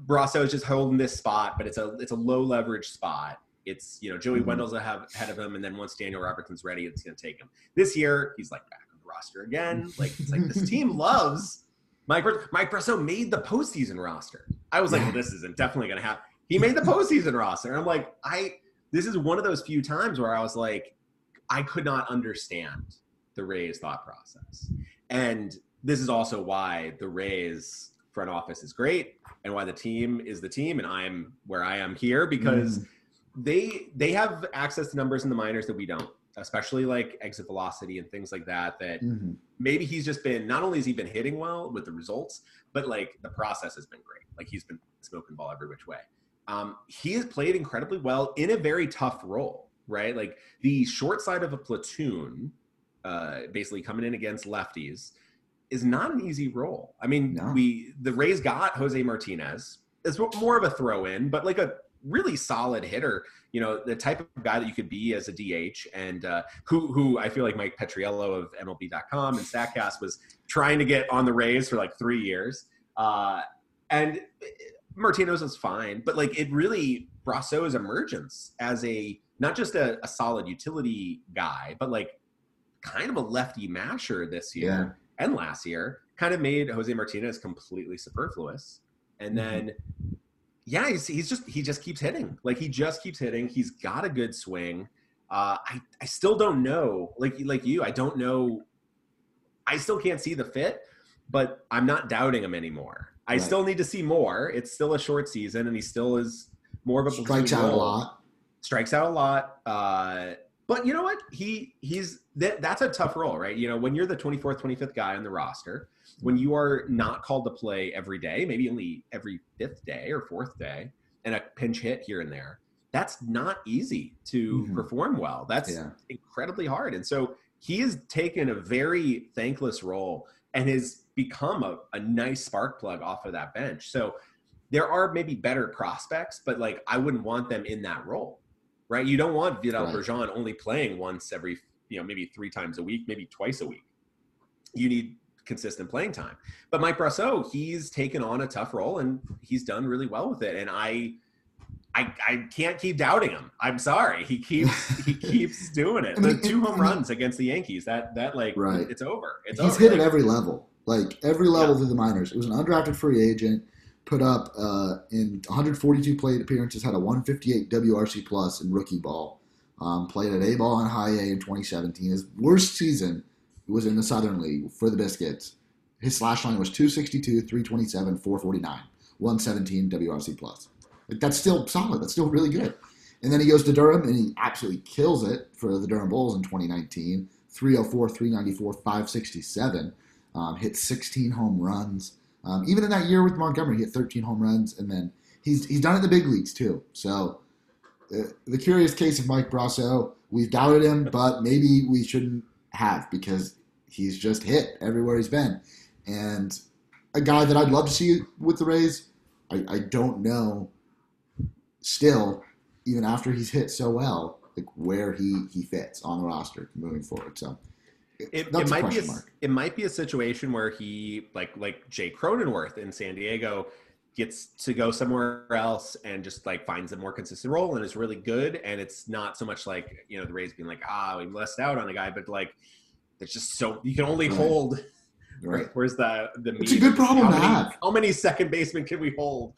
Brosseau 0.05 0.43
is 0.43 0.51
just 0.51 0.65
holding 0.65 0.97
this 0.97 1.15
spot, 1.15 1.55
but 1.57 1.67
it's 1.67 1.77
a 1.77 1.95
it's 1.99 2.11
a 2.11 2.15
low 2.15 2.41
leverage 2.41 2.87
spot. 2.89 3.39
It's 3.65 3.99
you 4.01 4.11
know 4.11 4.17
Joey 4.17 4.39
Mhm. 4.39 4.45
Wendle's 4.45 4.73
ahead 4.73 5.29
of 5.29 5.37
him, 5.37 5.55
and 5.55 5.63
then 5.63 5.75
once 5.77 5.95
Daniel 5.95 6.21
Robertson's 6.21 6.63
ready, 6.63 6.85
it's 6.85 7.03
going 7.03 7.15
to 7.15 7.21
take 7.21 7.39
him. 7.39 7.49
This 7.75 7.95
year, 7.95 8.33
he's 8.37 8.51
like 8.51 8.67
back 8.69 8.79
on 8.91 8.99
the 9.03 9.07
roster 9.07 9.41
again. 9.43 9.89
Like 9.97 10.11
it's 10.19 10.31
like 10.31 10.41
this 10.47 10.67
team 10.69 10.89
loves 10.97 11.65
Mike. 12.07 12.25
Mike 12.51 12.71
Brosseau 12.71 13.03
made 13.03 13.29
the 13.31 13.41
postseason 13.41 14.01
roster. 14.03 14.45
I 14.71 14.81
was 14.81 14.91
like, 14.91 15.01
well, 15.03 15.11
this 15.11 15.27
isn't 15.33 15.57
definitely 15.57 15.87
going 15.87 15.99
to 16.01 16.05
happen. 16.05 16.23
He 16.47 16.57
made 16.57 16.75
the 16.75 16.81
postseason 16.81 17.33
roster, 17.37 17.69
and 17.69 17.77
I'm 17.77 17.85
like, 17.85 18.11
I 18.23 18.55
this 18.91 19.05
is 19.05 19.17
one 19.17 19.37
of 19.37 19.43
those 19.43 19.61
few 19.61 19.81
times 19.81 20.19
where 20.19 20.35
I 20.35 20.41
was 20.41 20.55
like, 20.55 20.95
I 21.49 21.63
could 21.63 21.85
not 21.85 22.07
understand 22.09 22.95
the 23.35 23.43
Rays 23.43 23.79
thought 23.79 24.03
process, 24.05 24.71
and 25.09 25.55
this 25.83 25.99
is 26.01 26.09
also 26.09 26.41
why 26.41 26.93
the 26.99 27.07
Rays 27.07 27.91
front 28.11 28.29
office 28.29 28.63
is 28.63 28.73
great 28.73 29.15
and 29.43 29.53
why 29.53 29.63
the 29.63 29.71
team 29.71 30.19
is 30.25 30.41
the 30.41 30.49
team 30.49 30.79
and 30.79 30.87
I'm 30.87 31.31
where 31.47 31.63
I 31.63 31.77
am 31.77 31.95
here 31.95 32.25
because 32.25 32.85
they 33.35 33.87
they 33.95 34.11
have 34.11 34.45
access 34.53 34.89
to 34.89 34.97
numbers 34.97 35.23
in 35.23 35.29
the 35.29 35.35
minors 35.35 35.67
that 35.67 35.75
we 35.75 35.85
don't 35.85 36.09
especially 36.37 36.85
like 36.85 37.17
exit 37.21 37.45
velocity 37.45 37.99
and 37.99 38.09
things 38.11 38.31
like 38.31 38.45
that 38.45 38.79
that 38.79 39.01
Mhm. 39.03 39.35
maybe 39.59 39.85
he's 39.85 40.03
just 40.03 40.23
been 40.23 40.47
not 40.47 40.63
only 40.63 40.79
has 40.79 40.85
he 40.85 40.91
been 40.93 41.07
hitting 41.07 41.37
well 41.37 41.69
with 41.71 41.85
the 41.85 41.91
results 41.91 42.41
but 42.73 42.87
like 42.87 43.17
the 43.21 43.29
process 43.29 43.75
has 43.75 43.85
been 43.85 44.01
great. 44.03 44.23
Like 44.37 44.47
he's 44.47 44.63
been 44.63 44.79
smoking 45.01 45.35
ball 45.35 45.51
every 45.51 45.67
which 45.69 45.85
way 45.87 45.99
um, 46.49 46.75
he 46.87 47.13
has 47.13 47.25
played 47.25 47.55
incredibly 47.55 47.97
well 47.97 48.33
in 48.37 48.51
a 48.51 48.57
very 48.57 48.87
tough 48.87 49.21
role 49.23 49.69
right 49.87 50.15
like 50.15 50.37
the 50.61 50.85
short 50.85 51.21
side 51.21 51.43
of 51.43 51.53
a 51.53 51.57
platoon 51.57 52.51
uh, 53.05 53.41
basically 53.53 53.81
coming 53.81 54.05
in 54.05 54.13
against 54.13 54.45
lefties 54.45 55.11
is 55.69 55.83
not 55.83 56.11
an 56.11 56.21
easy 56.21 56.47
role. 56.47 56.95
I 57.01 57.07
mean, 57.07 57.35
No. 57.35 57.51
we 57.53 57.93
the 58.01 58.13
Rays 58.13 58.39
got 58.39 58.73
Jose 58.75 59.01
Martinez. 59.03 59.79
It's 60.03 60.19
more 60.39 60.57
of 60.57 60.63
a 60.63 60.69
throw 60.69 61.05
in, 61.05 61.29
but 61.29 61.45
like 61.45 61.57
a 61.57 61.73
really 62.03 62.35
solid 62.35 62.83
hitter. 62.83 63.25
You 63.51 63.61
know, 63.61 63.81
the 63.85 63.95
type 63.95 64.19
of 64.19 64.27
guy 64.43 64.59
that 64.59 64.67
you 64.67 64.73
could 64.73 64.89
be 64.89 65.13
as 65.13 65.27
a 65.27 65.31
DH, 65.31 65.87
and 65.93 66.25
uh, 66.25 66.43
who 66.65 66.87
who 66.91 67.19
I 67.19 67.29
feel 67.29 67.43
like 67.43 67.55
Mike 67.55 67.77
Petriello 67.77 68.43
of 68.43 68.51
MLB.com 68.61 69.37
and 69.37 69.45
Statcast 69.45 70.01
was 70.01 70.19
trying 70.47 70.79
to 70.79 70.85
get 70.85 71.09
on 71.11 71.25
the 71.25 71.33
Rays 71.33 71.69
for 71.69 71.75
like 71.75 71.97
three 71.97 72.21
years. 72.21 72.65
Uh, 72.97 73.41
and 73.91 74.21
Martinez 74.99 75.41
is 75.41 75.55
fine, 75.55 76.01
but 76.05 76.15
like 76.17 76.37
it 76.37 76.51
really 76.51 77.07
Brosseau's 77.25 77.75
emergence 77.75 78.53
as 78.59 78.83
a 78.85 79.19
not 79.39 79.55
just 79.55 79.75
a, 79.75 80.03
a 80.03 80.07
solid 80.07 80.47
utility 80.47 81.21
guy, 81.33 81.75
but 81.79 81.89
like 81.89 82.19
kind 82.81 83.09
of 83.09 83.15
a 83.15 83.21
lefty 83.21 83.67
masher 83.67 84.25
this 84.25 84.55
year 84.55 84.97
and 85.17 85.35
last 85.35 85.65
year 85.65 85.99
kind 86.17 86.33
of 86.33 86.41
made 86.41 86.69
Jose 86.69 86.93
Martinez 86.93 87.37
completely 87.37 87.97
superfluous. 87.97 88.81
And 89.21 89.37
then, 89.37 89.71
yeah, 90.65 90.89
he's, 90.89 91.07
he's 91.07 91.29
just 91.29 91.47
he 91.47 91.61
just 91.61 91.81
keeps 91.81 92.01
hitting. 92.01 92.37
Like 92.43 92.57
he 92.57 92.67
just 92.67 93.01
keeps 93.01 93.19
hitting. 93.19 93.47
He's 93.47 93.71
got 93.71 94.05
a 94.05 94.09
good 94.09 94.35
swing. 94.35 94.87
Uh, 95.31 95.57
I 95.65 95.81
I 96.01 96.05
still 96.05 96.37
don't 96.37 96.63
know. 96.63 97.13
Like 97.17 97.35
like 97.43 97.65
you, 97.65 97.83
I 97.83 97.91
don't 97.91 98.17
know. 98.17 98.63
I 99.67 99.77
still 99.77 99.97
can't 99.99 100.19
see 100.19 100.33
the 100.33 100.45
fit, 100.45 100.81
but 101.29 101.65
I'm 101.69 101.85
not 101.85 102.09
doubting 102.09 102.43
him 102.43 102.55
anymore. 102.55 103.09
I 103.29 103.33
Right. 103.33 103.41
still 103.41 103.63
need 103.63 103.77
to 103.77 103.83
see 103.83 104.01
more. 104.01 104.49
It's 104.49 104.71
still 104.71 104.95
a 104.95 104.99
short 104.99 105.29
season, 105.29 105.67
and 105.67 105.75
he 105.75 105.81
still 105.83 106.17
is 106.17 106.49
more 106.83 106.99
of 106.99 107.07
a 107.07 107.11
strikes 107.11 107.53
out 107.53 107.71
a 107.71 107.75
lot. 107.75 108.21
strikes 108.61 108.91
out 108.91 109.05
a 109.05 109.09
lot. 109.09 109.57
Uh, 109.67 110.33
but 110.65 110.85
you 110.85 110.93
know 110.93 111.03
what? 111.03 111.19
He 111.31 111.75
he's 111.81 112.21
that, 112.35 112.61
that's 112.61 112.81
a 112.81 112.89
tough 112.89 113.15
role, 113.15 113.37
right? 113.37 113.55
You 113.55 113.67
know, 113.69 113.77
when 113.77 113.93
you're 113.93 114.07
the 114.07 114.15
24th, 114.17 114.59
25th 114.59 114.95
guy 114.95 115.15
on 115.15 115.23
the 115.23 115.29
roster, 115.29 115.89
when 116.21 116.37
you 116.37 116.55
are 116.55 116.85
not 116.89 117.21
called 117.21 117.45
to 117.45 117.51
play 117.51 117.93
every 117.93 118.17
day, 118.17 118.45
maybe 118.45 118.67
only 118.67 119.03
every 119.11 119.39
fifth 119.59 119.85
day 119.85 120.11
or 120.11 120.21
fourth 120.21 120.57
day, 120.57 120.91
and 121.23 121.35
a 121.35 121.41
pinch 121.55 121.81
hit 121.81 122.01
here 122.05 122.21
and 122.21 122.31
there, 122.31 122.59
that's 122.91 123.21
not 123.21 123.57
easy 123.67 124.15
to 124.25 124.65
Mhm. 124.69 124.73
perform 124.75 125.17
well. 125.17 125.45
That's 125.47 125.71
Yeah. 125.71 125.91
incredibly 126.09 126.65
hard. 126.65 126.95
And 126.95 127.05
so 127.05 127.35
he 127.59 127.79
has 127.81 127.99
taken 128.07 128.49
a 128.49 128.55
very 128.55 129.29
thankless 129.35 129.83
role 129.83 130.27
and 130.55 130.67
has 130.67 131.03
become 131.23 131.63
a, 131.63 131.79
a 131.93 131.99
nice 131.99 132.45
spark 132.45 132.79
plug 132.79 133.01
off 133.01 133.25
of 133.25 133.33
that 133.33 133.53
bench. 133.53 133.89
So 133.91 134.15
there 134.71 134.87
are 134.87 135.11
maybe 135.11 135.35
better 135.35 135.67
prospects, 135.67 136.41
but 136.45 136.59
like 136.59 136.81
I 136.87 136.97
wouldn't 136.97 137.23
want 137.23 137.49
them 137.49 137.65
in 137.65 137.81
that 137.81 138.05
role, 138.05 138.39
right? 138.87 139.05
You 139.05 139.17
don't 139.17 139.33
want 139.33 139.61
Vidal 139.61 139.85
Right. 139.85 139.95
Bruján 139.95 140.29
only 140.35 140.53
playing 140.53 140.97
once 140.97 141.33
every, 141.33 141.57
you 141.89 141.97
know, 141.99 142.03
maybe 142.05 142.31
three 142.35 142.49
times 142.49 142.77
a 142.77 142.83
week, 142.83 143.01
maybe 143.07 143.25
twice 143.25 143.59
a 143.61 143.65
week. 143.67 143.83
You 144.73 144.87
need 144.87 145.15
consistent 145.45 145.89
playing 145.89 146.11
time. 146.13 146.37
But 146.71 146.79
Mike 146.79 146.97
Brosseau, 146.99 147.51
he's 147.51 147.89
taken 147.89 148.23
on 148.23 148.41
a 148.41 148.47
tough 148.47 148.73
role 148.73 148.99
and 148.99 149.19
he's 149.41 149.63
done 149.63 149.85
really 149.85 150.05
well 150.07 150.29
with 150.29 150.43
it. 150.43 150.55
And 150.55 150.69
I, 150.69 151.13
I, 151.95 152.13
I 152.27 152.45
can't 152.55 152.77
keep 152.77 152.97
doubting 152.97 153.31
him. 153.31 153.49
I'm 153.59 153.79
sorry. 153.79 154.23
He 154.23 154.37
keeps 154.37 155.03
he 155.03 155.13
keeps 155.31 155.71
doing 155.71 156.05
it. 156.05 156.19
I 156.19 156.21
mean, 156.21 156.39
the 156.39 156.47
two 156.47 156.61
home 156.61 156.73
I 156.73 156.75
mean- 156.75 156.81
runs 156.81 157.09
against 157.09 157.39
the 157.39 157.45
Yankees. 157.45 157.83
That 157.85 158.13
that 158.13 158.35
like 158.35 158.53
Right. 158.55 158.87
it's 158.91 159.01
over. 159.01 159.41
It's 159.45 159.59
He's 159.59 159.71
over. 159.71 159.79
hit 159.79 159.93
at 159.93 159.99
every 159.99 160.21
level, 160.21 160.68
like 160.89 161.19
every 161.23 161.47
level 161.47 161.77
through 161.77 161.85
the 161.85 161.93
minors. 161.93 162.31
It 162.31 162.37
was 162.37 162.47
an 162.47 162.51
undrafted 162.51 162.95
free 162.95 163.21
agent, 163.21 163.63
put 164.05 164.23
up 164.23 164.51
uh, 164.57 164.97
in 165.11 165.39
142 165.47 166.15
plate 166.17 166.41
appearances, 166.41 166.81
had 166.81 166.95
a 166.95 166.99
158 166.99 167.69
WRC 167.69 168.25
plus 168.25 168.61
in 168.61 168.71
rookie 168.71 168.97
ball. 168.97 169.39
Um, 169.79 170.07
played 170.07 170.33
at 170.33 170.41
A 170.41 170.55
ball 170.57 170.79
and 170.79 170.89
high 170.89 171.11
A 171.11 171.21
in 171.21 171.39
2017. 171.39 172.09
His 172.09 172.25
worst 172.37 172.75
season 172.75 173.23
was 173.67 173.85
in 173.85 173.95
the 173.95 174.03
Southern 174.03 174.41
League 174.41 174.71
for 174.71 174.89
the 174.89 174.97
Biscuits. 174.97 175.55
His 176.01 176.17
slash 176.17 176.43
line 176.43 176.57
was 176.57 176.71
262, 176.71 177.41
327, 177.41 178.17
449, 178.17 178.79
117 179.19 179.89
WRC 179.89 180.37
plus. 180.37 180.69
Like 181.07 181.19
that's 181.19 181.37
still 181.37 181.67
solid. 181.67 182.01
That's 182.01 182.13
still 182.13 182.29
really 182.29 182.49
good. 182.49 182.73
And 183.21 183.31
then 183.31 183.39
he 183.39 183.47
goes 183.47 183.63
to 183.63 183.73
Durham 183.73 184.03
and 184.03 184.15
he 184.15 184.33
absolutely 184.37 184.81
kills 184.81 185.29
it 185.29 185.49
for 185.53 185.77
the 185.77 185.87
Durham 185.87 186.09
Bulls 186.09 186.35
in 186.35 186.41
2019. 186.41 187.29
304, 187.51 188.09
394, 188.09 188.73
567. 188.73 189.93
Um, 190.35 190.55
hit 190.57 190.77
16 190.77 191.31
home 191.31 191.59
runs. 191.59 192.13
Um, 192.43 192.63
even 192.67 192.83
in 192.83 192.89
that 192.91 193.07
year 193.07 193.23
with 193.23 193.35
Montgomery, 193.35 193.77
he 193.77 193.83
hit 193.83 193.93
13 193.93 194.23
home 194.23 194.39
runs, 194.39 194.77
and 194.79 194.89
then 194.89 195.11
he's 195.41 195.65
he's 195.65 195.81
done 195.81 195.95
it 195.95 195.97
in 195.97 196.01
the 196.03 196.07
big 196.07 196.25
leagues 196.25 196.53
too. 196.53 196.83
So 196.93 197.41
uh, 198.13 198.23
the 198.45 198.57
curious 198.57 198.93
case 198.93 199.19
of 199.19 199.27
Mike 199.27 199.49
Brosseau, 199.49 200.13
we've 200.31 200.49
doubted 200.49 200.83
him, 200.83 201.09
but 201.11 201.43
maybe 201.43 201.85
we 201.89 202.03
shouldn't 202.03 202.43
have 202.71 203.09
because 203.11 203.55
he's 203.89 204.17
just 204.17 204.43
hit 204.43 204.77
everywhere 204.81 205.17
he's 205.17 205.27
been, 205.27 205.59
and 206.07 206.59
a 207.13 207.21
guy 207.21 207.45
that 207.45 207.57
I'd 207.57 207.69
love 207.69 207.87
to 207.87 207.91
see 207.91 208.21
with 208.39 208.59
the 208.59 208.65
Rays. 208.65 209.07
I, 209.51 209.65
I 209.67 209.79
don't 209.79 210.19
know 210.19 210.69
still, 211.81 212.43
even 212.85 213.03
after 213.03 213.31
he's 213.31 213.49
hit 213.49 213.71
so 213.71 213.89
well, 213.89 214.39
like 214.55 214.65
where 214.75 215.13
he 215.13 215.45
he 215.51 215.63
fits 215.63 216.01
on 216.03 216.21
the 216.21 216.27
roster 216.27 216.69
moving 216.75 217.01
forward. 217.01 217.37
So 217.37 217.57
it, 218.19 218.47
it 218.53 218.69
might 218.69 218.89
be 218.89 218.99
a, 218.99 219.03
mark. 219.05 219.31
it 219.41 219.49
might 219.49 219.75
be 219.75 219.83
a 219.83 219.89
situation 219.89 220.51
where 220.51 220.69
he 220.69 221.27
like 221.33 221.51
like 221.57 221.89
Jay 221.89 222.11
Cronenworth 222.11 222.77
in 222.77 222.91
San 222.91 223.15
Diego 223.15 223.67
gets 224.15 224.47
to 224.65 224.73
go 224.73 224.91
somewhere 224.91 225.45
else 225.53 225.95
and 226.03 226.23
just 226.23 226.45
like 226.45 226.65
finds 226.65 226.91
a 226.91 226.97
more 226.97 227.13
consistent 227.13 227.53
role 227.53 227.75
and 227.77 227.85
is 227.85 227.95
really 227.95 228.17
good 228.17 228.57
and 228.65 228.81
it's 228.81 229.07
not 229.07 229.37
so 229.37 229.45
much 229.45 229.65
like 229.65 230.05
you 230.09 230.19
know 230.19 230.25
the 230.25 230.33
Rays 230.33 230.51
being 230.53 230.67
like 230.67 230.81
ah 230.89 231.15
we 231.17 231.25
missed 231.25 231.59
out 231.59 231.77
on 231.77 231.87
a 231.87 231.93
guy 231.93 232.09
but 232.09 232.27
like 232.27 232.53
it's 233.21 233.31
just 233.31 233.57
so 233.57 233.79
you 233.83 233.95
can 233.95 234.05
only 234.05 234.27
Right. 234.27 234.37
hold 234.37 234.83
Right. 235.41 235.67
where's 235.73 235.95
the 235.95 236.29
the 236.39 236.53
It's 236.57 236.73
a 236.73 236.79
good 236.79 236.97
problem 236.97 237.27
how 237.27 237.31
to 237.31 237.39
many, 237.39 237.53
have. 237.53 237.77
how 237.81 237.91
many 237.91 238.11
second 238.11 238.51
basemen 238.51 238.83
can 238.83 238.99
we 238.99 239.13
hold 239.17 239.53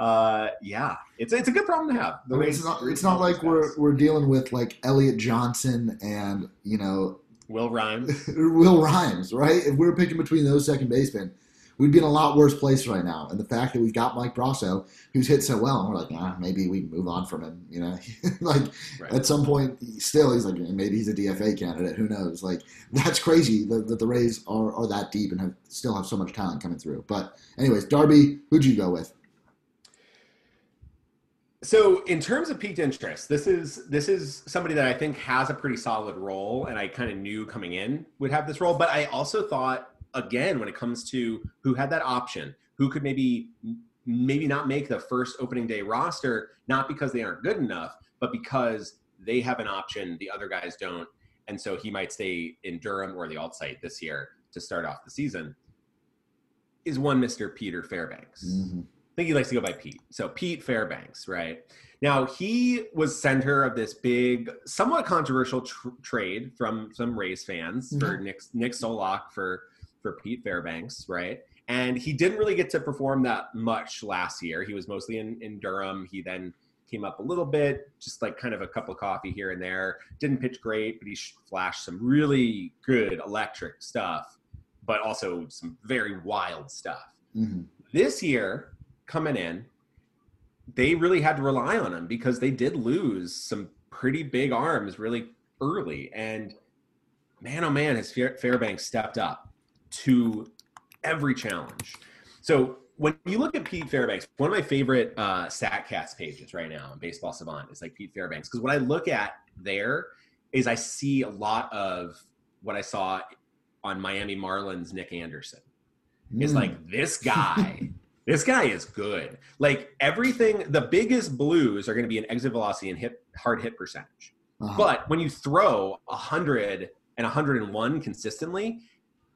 uh 0.00 0.48
yeah 0.60 0.96
it's 1.18 1.32
it's 1.32 1.46
a 1.46 1.52
good 1.52 1.66
problem 1.66 1.94
to 1.94 2.02
have 2.02 2.20
I 2.32 2.34
mean, 2.36 2.48
it's 2.48 2.64
not, 2.64 2.82
it's 2.82 3.04
not 3.04 3.20
like 3.20 3.40
we're, 3.44 3.76
we're 3.78 3.92
dealing 3.92 4.28
with 4.28 4.52
like 4.52 4.78
Elliot 4.82 5.18
Johnson 5.18 5.96
and 6.02 6.48
you 6.64 6.78
know 6.78 7.20
Will 7.50 7.70
Rhymes 7.70 8.26
Will 8.36 8.80
Rhymes, 8.80 9.32
right? 9.32 9.56
If 9.66 9.76
we 9.76 9.86
were 9.86 9.96
picking 9.96 10.16
between 10.16 10.44
those 10.44 10.64
second 10.66 10.88
basemen, 10.88 11.32
we'd 11.78 11.92
be 11.92 11.98
in 11.98 12.04
a 12.04 12.10
lot 12.10 12.36
worse 12.36 12.54
place 12.54 12.86
right 12.86 13.04
now. 13.04 13.26
And 13.30 13.40
the 13.40 13.44
fact 13.44 13.72
that 13.72 13.80
we've 13.80 13.92
got 13.94 14.14
Mike 14.14 14.34
Brosseau, 14.34 14.86
who's 15.14 15.26
hit 15.26 15.42
so 15.42 15.56
well, 15.56 15.80
and 15.80 15.88
we're 15.88 16.00
like, 16.00 16.10
ah, 16.12 16.36
maybe 16.38 16.68
we 16.68 16.82
move 16.82 17.08
on 17.08 17.26
from 17.26 17.42
him. 17.42 17.64
You 17.70 17.80
know, 17.80 17.98
like 18.40 18.62
Right. 19.00 19.12
at 19.12 19.26
some 19.26 19.44
point, 19.44 19.78
still 20.00 20.32
he's 20.32 20.44
like, 20.44 20.56
maybe 20.56 20.96
he's 20.96 21.08
a 21.08 21.14
DFA 21.14 21.58
candidate. 21.58 21.96
Who 21.96 22.08
knows? 22.08 22.42
Like 22.42 22.60
that's 22.92 23.18
crazy 23.18 23.64
that, 23.66 23.88
that 23.88 23.98
the 23.98 24.06
Rays 24.06 24.44
are, 24.46 24.72
are 24.74 24.86
that 24.88 25.10
deep 25.10 25.32
and 25.32 25.40
have 25.40 25.54
still 25.68 25.94
have 25.94 26.06
so 26.06 26.16
much 26.16 26.32
talent 26.32 26.62
coming 26.62 26.78
through. 26.78 27.04
But 27.08 27.36
anyways, 27.58 27.86
Darby, 27.86 28.40
who'd 28.50 28.64
you 28.64 28.76
go 28.76 28.90
with? 28.90 29.12
So 31.62 32.02
in 32.04 32.20
terms 32.20 32.48
of 32.48 32.58
peaked 32.58 32.78
interest, 32.78 33.28
this 33.28 33.46
is 33.46 33.86
this 33.88 34.08
is 34.08 34.42
somebody 34.46 34.74
that 34.74 34.86
I 34.86 34.94
think 34.94 35.18
has 35.18 35.50
a 35.50 35.54
pretty 35.54 35.76
solid 35.76 36.16
role, 36.16 36.66
and 36.66 36.78
I 36.78 36.88
kind 36.88 37.10
of 37.10 37.18
knew 37.18 37.44
coming 37.44 37.74
in 37.74 38.06
would 38.18 38.30
have 38.30 38.46
this 38.46 38.60
role. 38.62 38.74
But 38.74 38.88
I 38.88 39.04
also 39.06 39.46
thought 39.46 39.90
again 40.14 40.58
when 40.58 40.68
it 40.68 40.74
comes 40.74 41.08
to 41.10 41.42
who 41.60 41.74
had 41.74 41.90
that 41.90 42.02
option, 42.02 42.54
who 42.76 42.88
could 42.88 43.02
maybe 43.02 43.50
maybe 44.06 44.46
not 44.46 44.68
make 44.68 44.88
the 44.88 44.98
first 44.98 45.36
opening 45.38 45.66
day 45.66 45.82
roster, 45.82 46.52
not 46.66 46.88
because 46.88 47.12
they 47.12 47.22
aren't 47.22 47.42
good 47.42 47.58
enough, 47.58 47.94
but 48.20 48.32
because 48.32 48.94
they 49.18 49.40
have 49.42 49.60
an 49.60 49.68
option, 49.68 50.16
the 50.18 50.30
other 50.30 50.48
guys 50.48 50.76
don't, 50.76 51.06
and 51.48 51.60
so 51.60 51.76
he 51.76 51.90
might 51.90 52.10
stay 52.10 52.56
in 52.64 52.78
Durham 52.78 53.14
or 53.14 53.28
the 53.28 53.36
alt 53.36 53.54
site 53.54 53.82
this 53.82 54.00
year 54.00 54.30
to 54.52 54.60
start 54.62 54.86
off 54.86 55.04
the 55.04 55.10
season. 55.10 55.54
Is 56.86 56.98
one 56.98 57.20
Mister 57.20 57.50
Peter 57.50 57.82
Fairbanks? 57.82 58.46
Mhm. 58.46 58.86
Think 59.20 59.28
he 59.28 59.34
likes 59.34 59.50
to 59.50 59.54
go 59.56 59.60
by 59.60 59.74
Pete. 59.74 60.00
So 60.08 60.30
Pete 60.30 60.62
Fairbanks, 60.62 61.28
right? 61.28 61.62
Now 62.00 62.24
he 62.24 62.84
was 62.94 63.20
center 63.20 63.64
of 63.64 63.76
this 63.76 63.92
big, 63.92 64.50
somewhat 64.64 65.04
controversial 65.04 65.60
tr- 65.60 65.90
trade 66.00 66.52
from 66.56 66.88
some 66.94 67.18
Rays 67.18 67.44
fans 67.44 67.94
for 68.00 68.16
Nick 68.16 68.40
Nick 68.54 68.72
Solak 68.72 69.30
for 69.30 69.64
for 70.00 70.12
Pete 70.24 70.42
Fairbanks, 70.42 71.04
right? 71.06 71.40
And 71.68 71.98
he 71.98 72.14
didn't 72.14 72.38
really 72.38 72.54
get 72.54 72.70
to 72.70 72.80
perform 72.80 73.22
that 73.24 73.54
much 73.54 74.02
last 74.02 74.42
year. 74.42 74.64
He 74.64 74.72
was 74.72 74.88
mostly 74.88 75.18
in, 75.18 75.36
in 75.42 75.60
Durham. 75.60 76.08
He 76.10 76.22
then 76.22 76.54
came 76.90 77.04
up 77.04 77.18
a 77.18 77.22
little 77.22 77.44
bit, 77.44 77.90
just 78.00 78.22
like 78.22 78.38
kind 78.38 78.54
of 78.54 78.62
a 78.62 78.66
cup 78.66 78.88
of 78.88 78.96
coffee 78.96 79.32
here 79.32 79.50
and 79.50 79.60
there. 79.60 79.98
Didn't 80.18 80.38
pitch 80.38 80.62
great, 80.62 80.98
but 80.98 81.08
he 81.08 81.18
flashed 81.46 81.84
some 81.84 81.98
really 82.02 82.72
good 82.86 83.20
electric 83.26 83.82
stuff, 83.82 84.38
but 84.86 85.02
also 85.02 85.44
some 85.50 85.76
very 85.84 86.18
wild 86.20 86.70
stuff 86.70 87.04
Mhm. 87.36 87.66
this 87.92 88.22
year 88.22 88.72
coming 89.10 89.36
in 89.36 89.64
they 90.76 90.94
really 90.94 91.20
had 91.20 91.36
to 91.36 91.42
rely 91.42 91.76
on 91.78 91.92
him 91.92 92.06
because 92.06 92.38
they 92.38 92.50
did 92.50 92.76
lose 92.76 93.34
some 93.34 93.68
pretty 93.90 94.22
big 94.22 94.52
arms 94.52 94.98
really 95.00 95.30
early. 95.60 96.10
And 96.14 96.54
man 97.40 97.64
oh 97.64 97.70
man 97.70 97.96
has 97.96 98.12
fairbanks 98.12 98.86
stepped 98.86 99.18
up 99.18 99.48
to 100.04 100.50
every 101.02 101.34
challenge. 101.34 101.96
So 102.40 102.76
when 102.98 103.16
you 103.24 103.38
look 103.38 103.56
at 103.56 103.64
pete 103.64 103.88
fairbanks 103.88 104.28
one 104.36 104.50
of 104.50 104.56
my 104.56 104.62
favorite 104.62 105.14
uh 105.16 105.46
statcast 105.46 106.16
pages 106.18 106.54
right 106.54 106.68
now 106.68 106.90
on 106.92 106.98
baseball 106.98 107.32
savant 107.32 107.70
is 107.72 107.82
like 107.82 107.94
pete 107.94 108.12
fairbanks. 108.14 108.48
Because 108.48 108.60
what 108.60 108.72
i 108.72 108.76
look 108.76 109.08
at 109.08 109.32
there 109.56 110.06
is 110.52 110.66
i 110.66 110.74
see 110.74 111.22
a 111.22 111.28
lot 111.28 111.72
of 111.72 112.22
what 112.62 112.76
i 112.76 112.80
saw 112.80 113.20
on 113.82 114.00
miami 114.00 114.36
marlins 114.36 114.92
nick 114.92 115.12
anderson. 115.12 115.60
Is 116.38 116.52
Mm. 116.52 116.56
like 116.56 116.90
this 116.90 117.16
guy 117.16 117.90
this 118.30 118.44
guy 118.44 118.64
is 118.64 118.84
good. 118.84 119.38
Like 119.58 119.90
everything 120.00 120.64
the 120.70 120.82
biggest 120.82 121.36
blues 121.36 121.88
are 121.88 121.94
going 121.94 122.04
to 122.04 122.08
be 122.08 122.18
an 122.18 122.26
exit 122.30 122.52
velocity 122.52 122.90
and 122.90 122.98
hit 122.98 123.22
hard 123.36 123.62
hit 123.62 123.76
percentage. 123.76 124.34
Uh-huh. 124.62 124.74
but 124.76 125.08
when 125.08 125.18
you 125.18 125.30
throw 125.30 125.96
100 126.04 126.90
and 127.16 127.24
101 127.24 128.00
consistently 128.02 128.80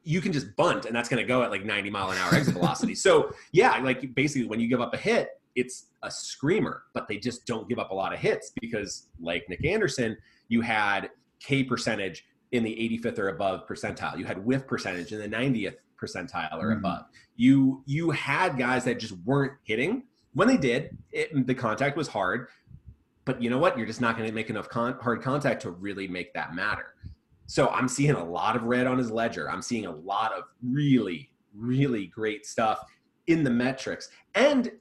you 0.03 0.21
can 0.21 0.31
just 0.31 0.55
bunt 0.55 0.85
and 0.85 0.95
that's 0.95 1.09
going 1.09 1.19
to 1.19 1.27
go 1.27 1.41
at 1.41 1.49
like 1.49 1.65
90 1.65 1.89
mile 1.89 2.11
an 2.11 2.17
hour 2.19 2.35
exit 2.35 2.53
velocity. 2.53 2.93
So 3.05 3.33
yeah 3.51 3.79
like 3.79 4.13
basically 4.13 4.47
when 4.47 4.59
you 4.59 4.67
give 4.67 4.81
up 4.81 4.93
a 4.93 4.97
hit 4.97 5.29
it's 5.55 5.87
a 6.03 6.11
screamer 6.11 6.83
but 6.93 7.07
they 7.07 7.17
just 7.17 7.47
don't 7.47 7.67
give 7.67 7.79
up 7.79 7.89
a 7.89 7.93
lot 7.95 8.13
of 8.13 8.19
hits 8.19 8.51
because 8.61 9.07
like 9.19 9.49
nick 9.49 9.65
anderson 9.65 10.15
you 10.47 10.61
had 10.61 11.09
k 11.39 11.63
percentage 11.63 12.23
in 12.51 12.63
the 12.63 13.01
85th 13.03 13.19
or 13.19 13.29
above 13.29 13.67
percentile. 13.67 14.17
You 14.17 14.25
had 14.25 14.43
whiff 14.43 14.65
percentage 14.65 15.11
in 15.11 15.19
the 15.19 15.27
90th 15.27 15.75
percentile 16.01 16.53
or 16.61 16.71
Mhm. 16.73 16.77
above. 16.77 17.05
You 17.35 17.83
you 17.85 18.11
had 18.11 18.57
guys 18.57 18.83
that 18.85 18.99
just 18.99 19.13
weren't 19.25 19.53
hitting. 19.63 20.03
When 20.33 20.47
they 20.47 20.57
did 20.57 20.97
it, 21.11 21.45
the 21.47 21.55
contact 21.55 21.95
was 21.97 22.07
hard 22.09 22.47
but 23.25 23.41
you 23.41 23.49
know 23.49 23.57
what? 23.57 23.75
You're 23.75 23.87
just 23.87 24.01
not 24.01 24.15
going 24.17 24.29
to 24.29 24.35
make 24.35 24.51
enough 24.51 24.69
con- 24.69 24.99
hard 25.01 25.23
contact 25.23 25.63
to 25.63 25.71
really 25.71 26.07
make 26.07 26.31
that 26.35 26.53
matter. 26.53 26.93
So 27.47 27.69
i'm 27.69 27.87
seeing 27.87 28.11
a 28.11 28.23
lot 28.23 28.55
of 28.55 28.65
red 28.65 28.85
on 28.85 28.99
his 28.99 29.09
ledger. 29.09 29.49
I'm 29.49 29.63
seeing 29.63 29.87
a 29.87 29.91
lot 29.91 30.31
of 30.33 30.43
really 30.61 31.31
really 31.55 32.05
great 32.05 32.45
stuff 32.45 32.79
in 33.25 33.43
the 33.43 33.49
metrics. 33.49 34.09
And 34.35 34.71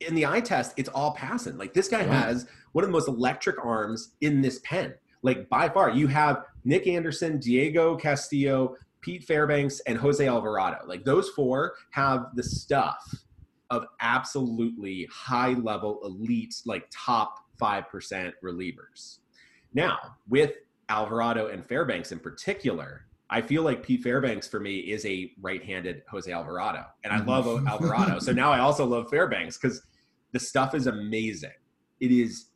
in 0.00 0.14
the 0.14 0.24
eye 0.24 0.40
test 0.40 0.72
it's 0.78 0.88
all 0.88 1.12
passing. 1.12 1.58
Like 1.58 1.74
this 1.74 1.88
guy 1.88 1.98
Right. 1.98 2.08
has 2.08 2.46
one 2.72 2.82
of 2.82 2.88
the 2.88 2.92
most 2.92 3.08
electric 3.08 3.62
arms 3.62 4.14
in 4.22 4.40
this 4.40 4.58
pen. 4.64 4.94
Like 5.22 5.48
by 5.50 5.68
far 5.68 5.90
you 5.90 6.06
have 6.06 6.44
nick 6.64 6.86
anderson 6.86 7.38
diego 7.38 7.94
castillo 7.96 8.74
pete 9.00 9.24
fairbanks 9.24 9.80
and 9.80 9.98
jose 9.98 10.26
alvarado. 10.26 10.78
Like 10.86 11.04
those 11.04 11.30
four 11.30 11.74
have 11.90 12.26
the 12.34 12.42
stuff 12.42 13.02
of 13.70 13.84
absolutely 14.00 15.08
high 15.10 15.54
level 15.54 16.00
elite 16.04 16.54
like 16.66 16.88
top 16.92 17.38
5% 17.60 18.32
relievers. 18.44 19.18
Now 19.74 19.98
with 20.28 20.52
alvarado 20.88 21.48
and 21.48 21.66
fairbanks 21.66 22.12
in 22.12 22.18
particular 22.20 23.06
i 23.28 23.40
feel 23.40 23.64
like 23.64 23.82
pete 23.82 24.04
fairbanks 24.04 24.46
for 24.46 24.60
me 24.60 24.76
is 24.76 25.04
a 25.04 25.32
right-handed 25.40 26.00
jose 26.08 26.30
alvarado 26.30 26.84
and 27.02 27.12
i 27.12 27.18
love 27.24 27.46
alvarado. 27.66 28.18
So 28.20 28.32
now 28.32 28.52
i 28.52 28.60
also 28.60 28.84
love 28.84 29.10
fairbanks 29.10 29.58
because 29.58 29.82
the 30.32 30.40
stuff 30.40 30.74
is 30.74 30.86
amazing. 30.86 31.50
It 32.00 32.10
is 32.10 32.50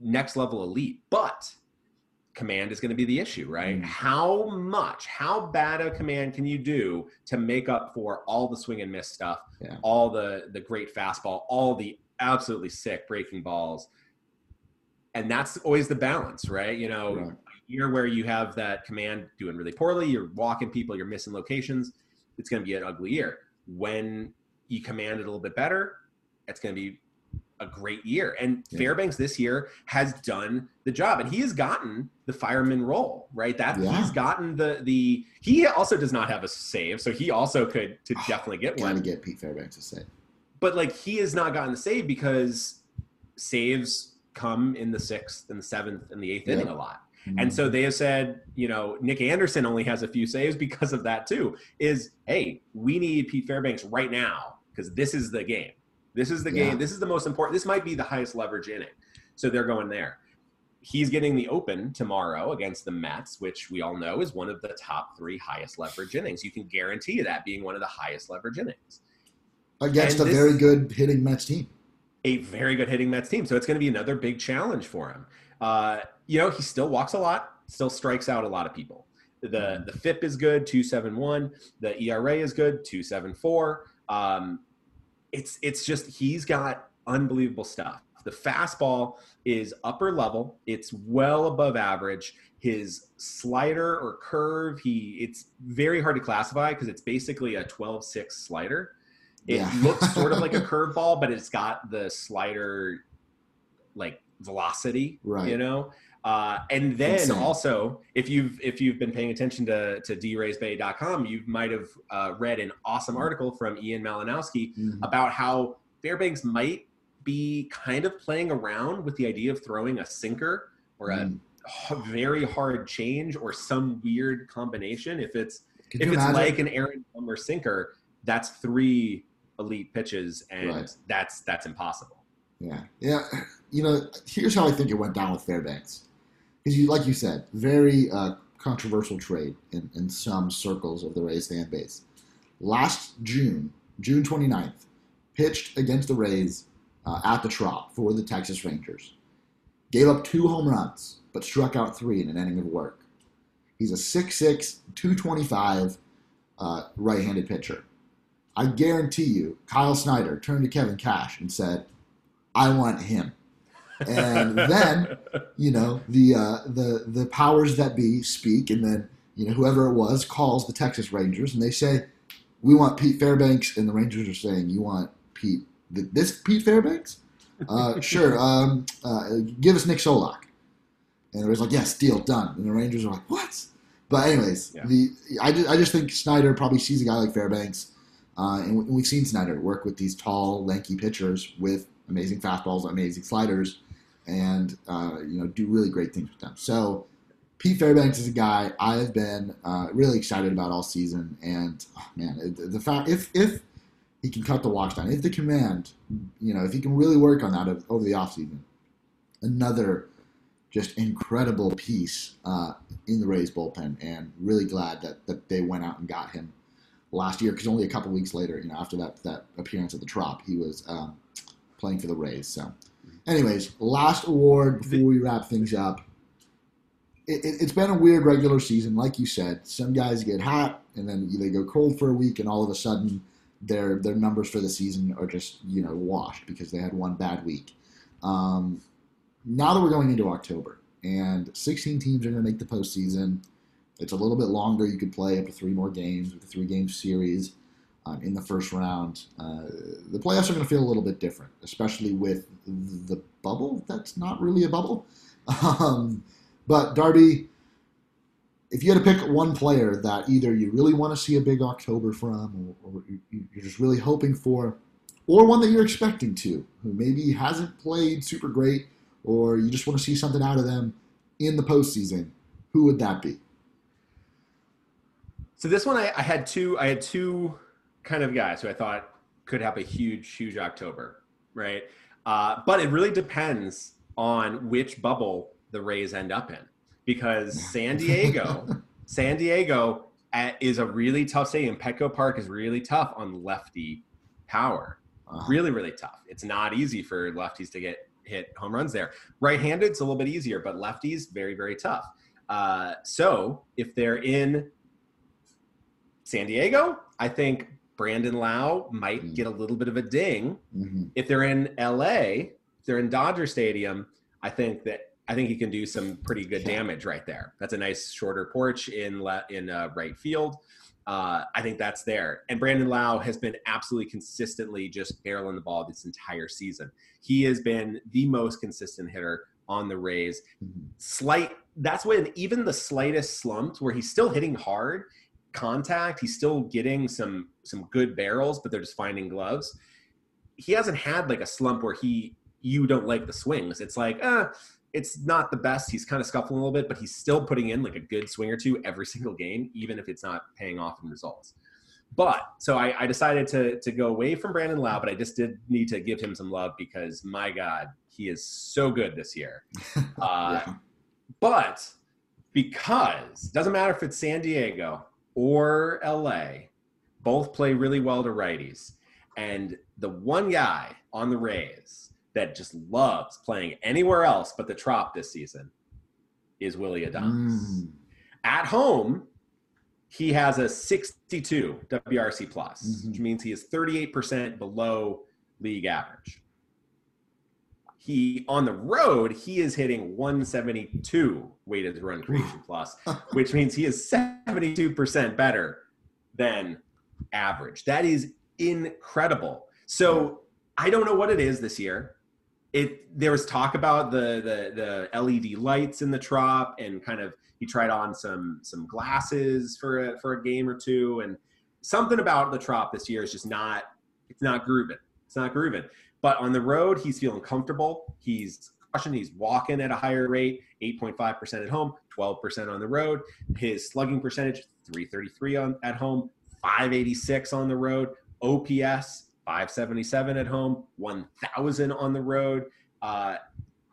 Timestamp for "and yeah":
28.40-28.78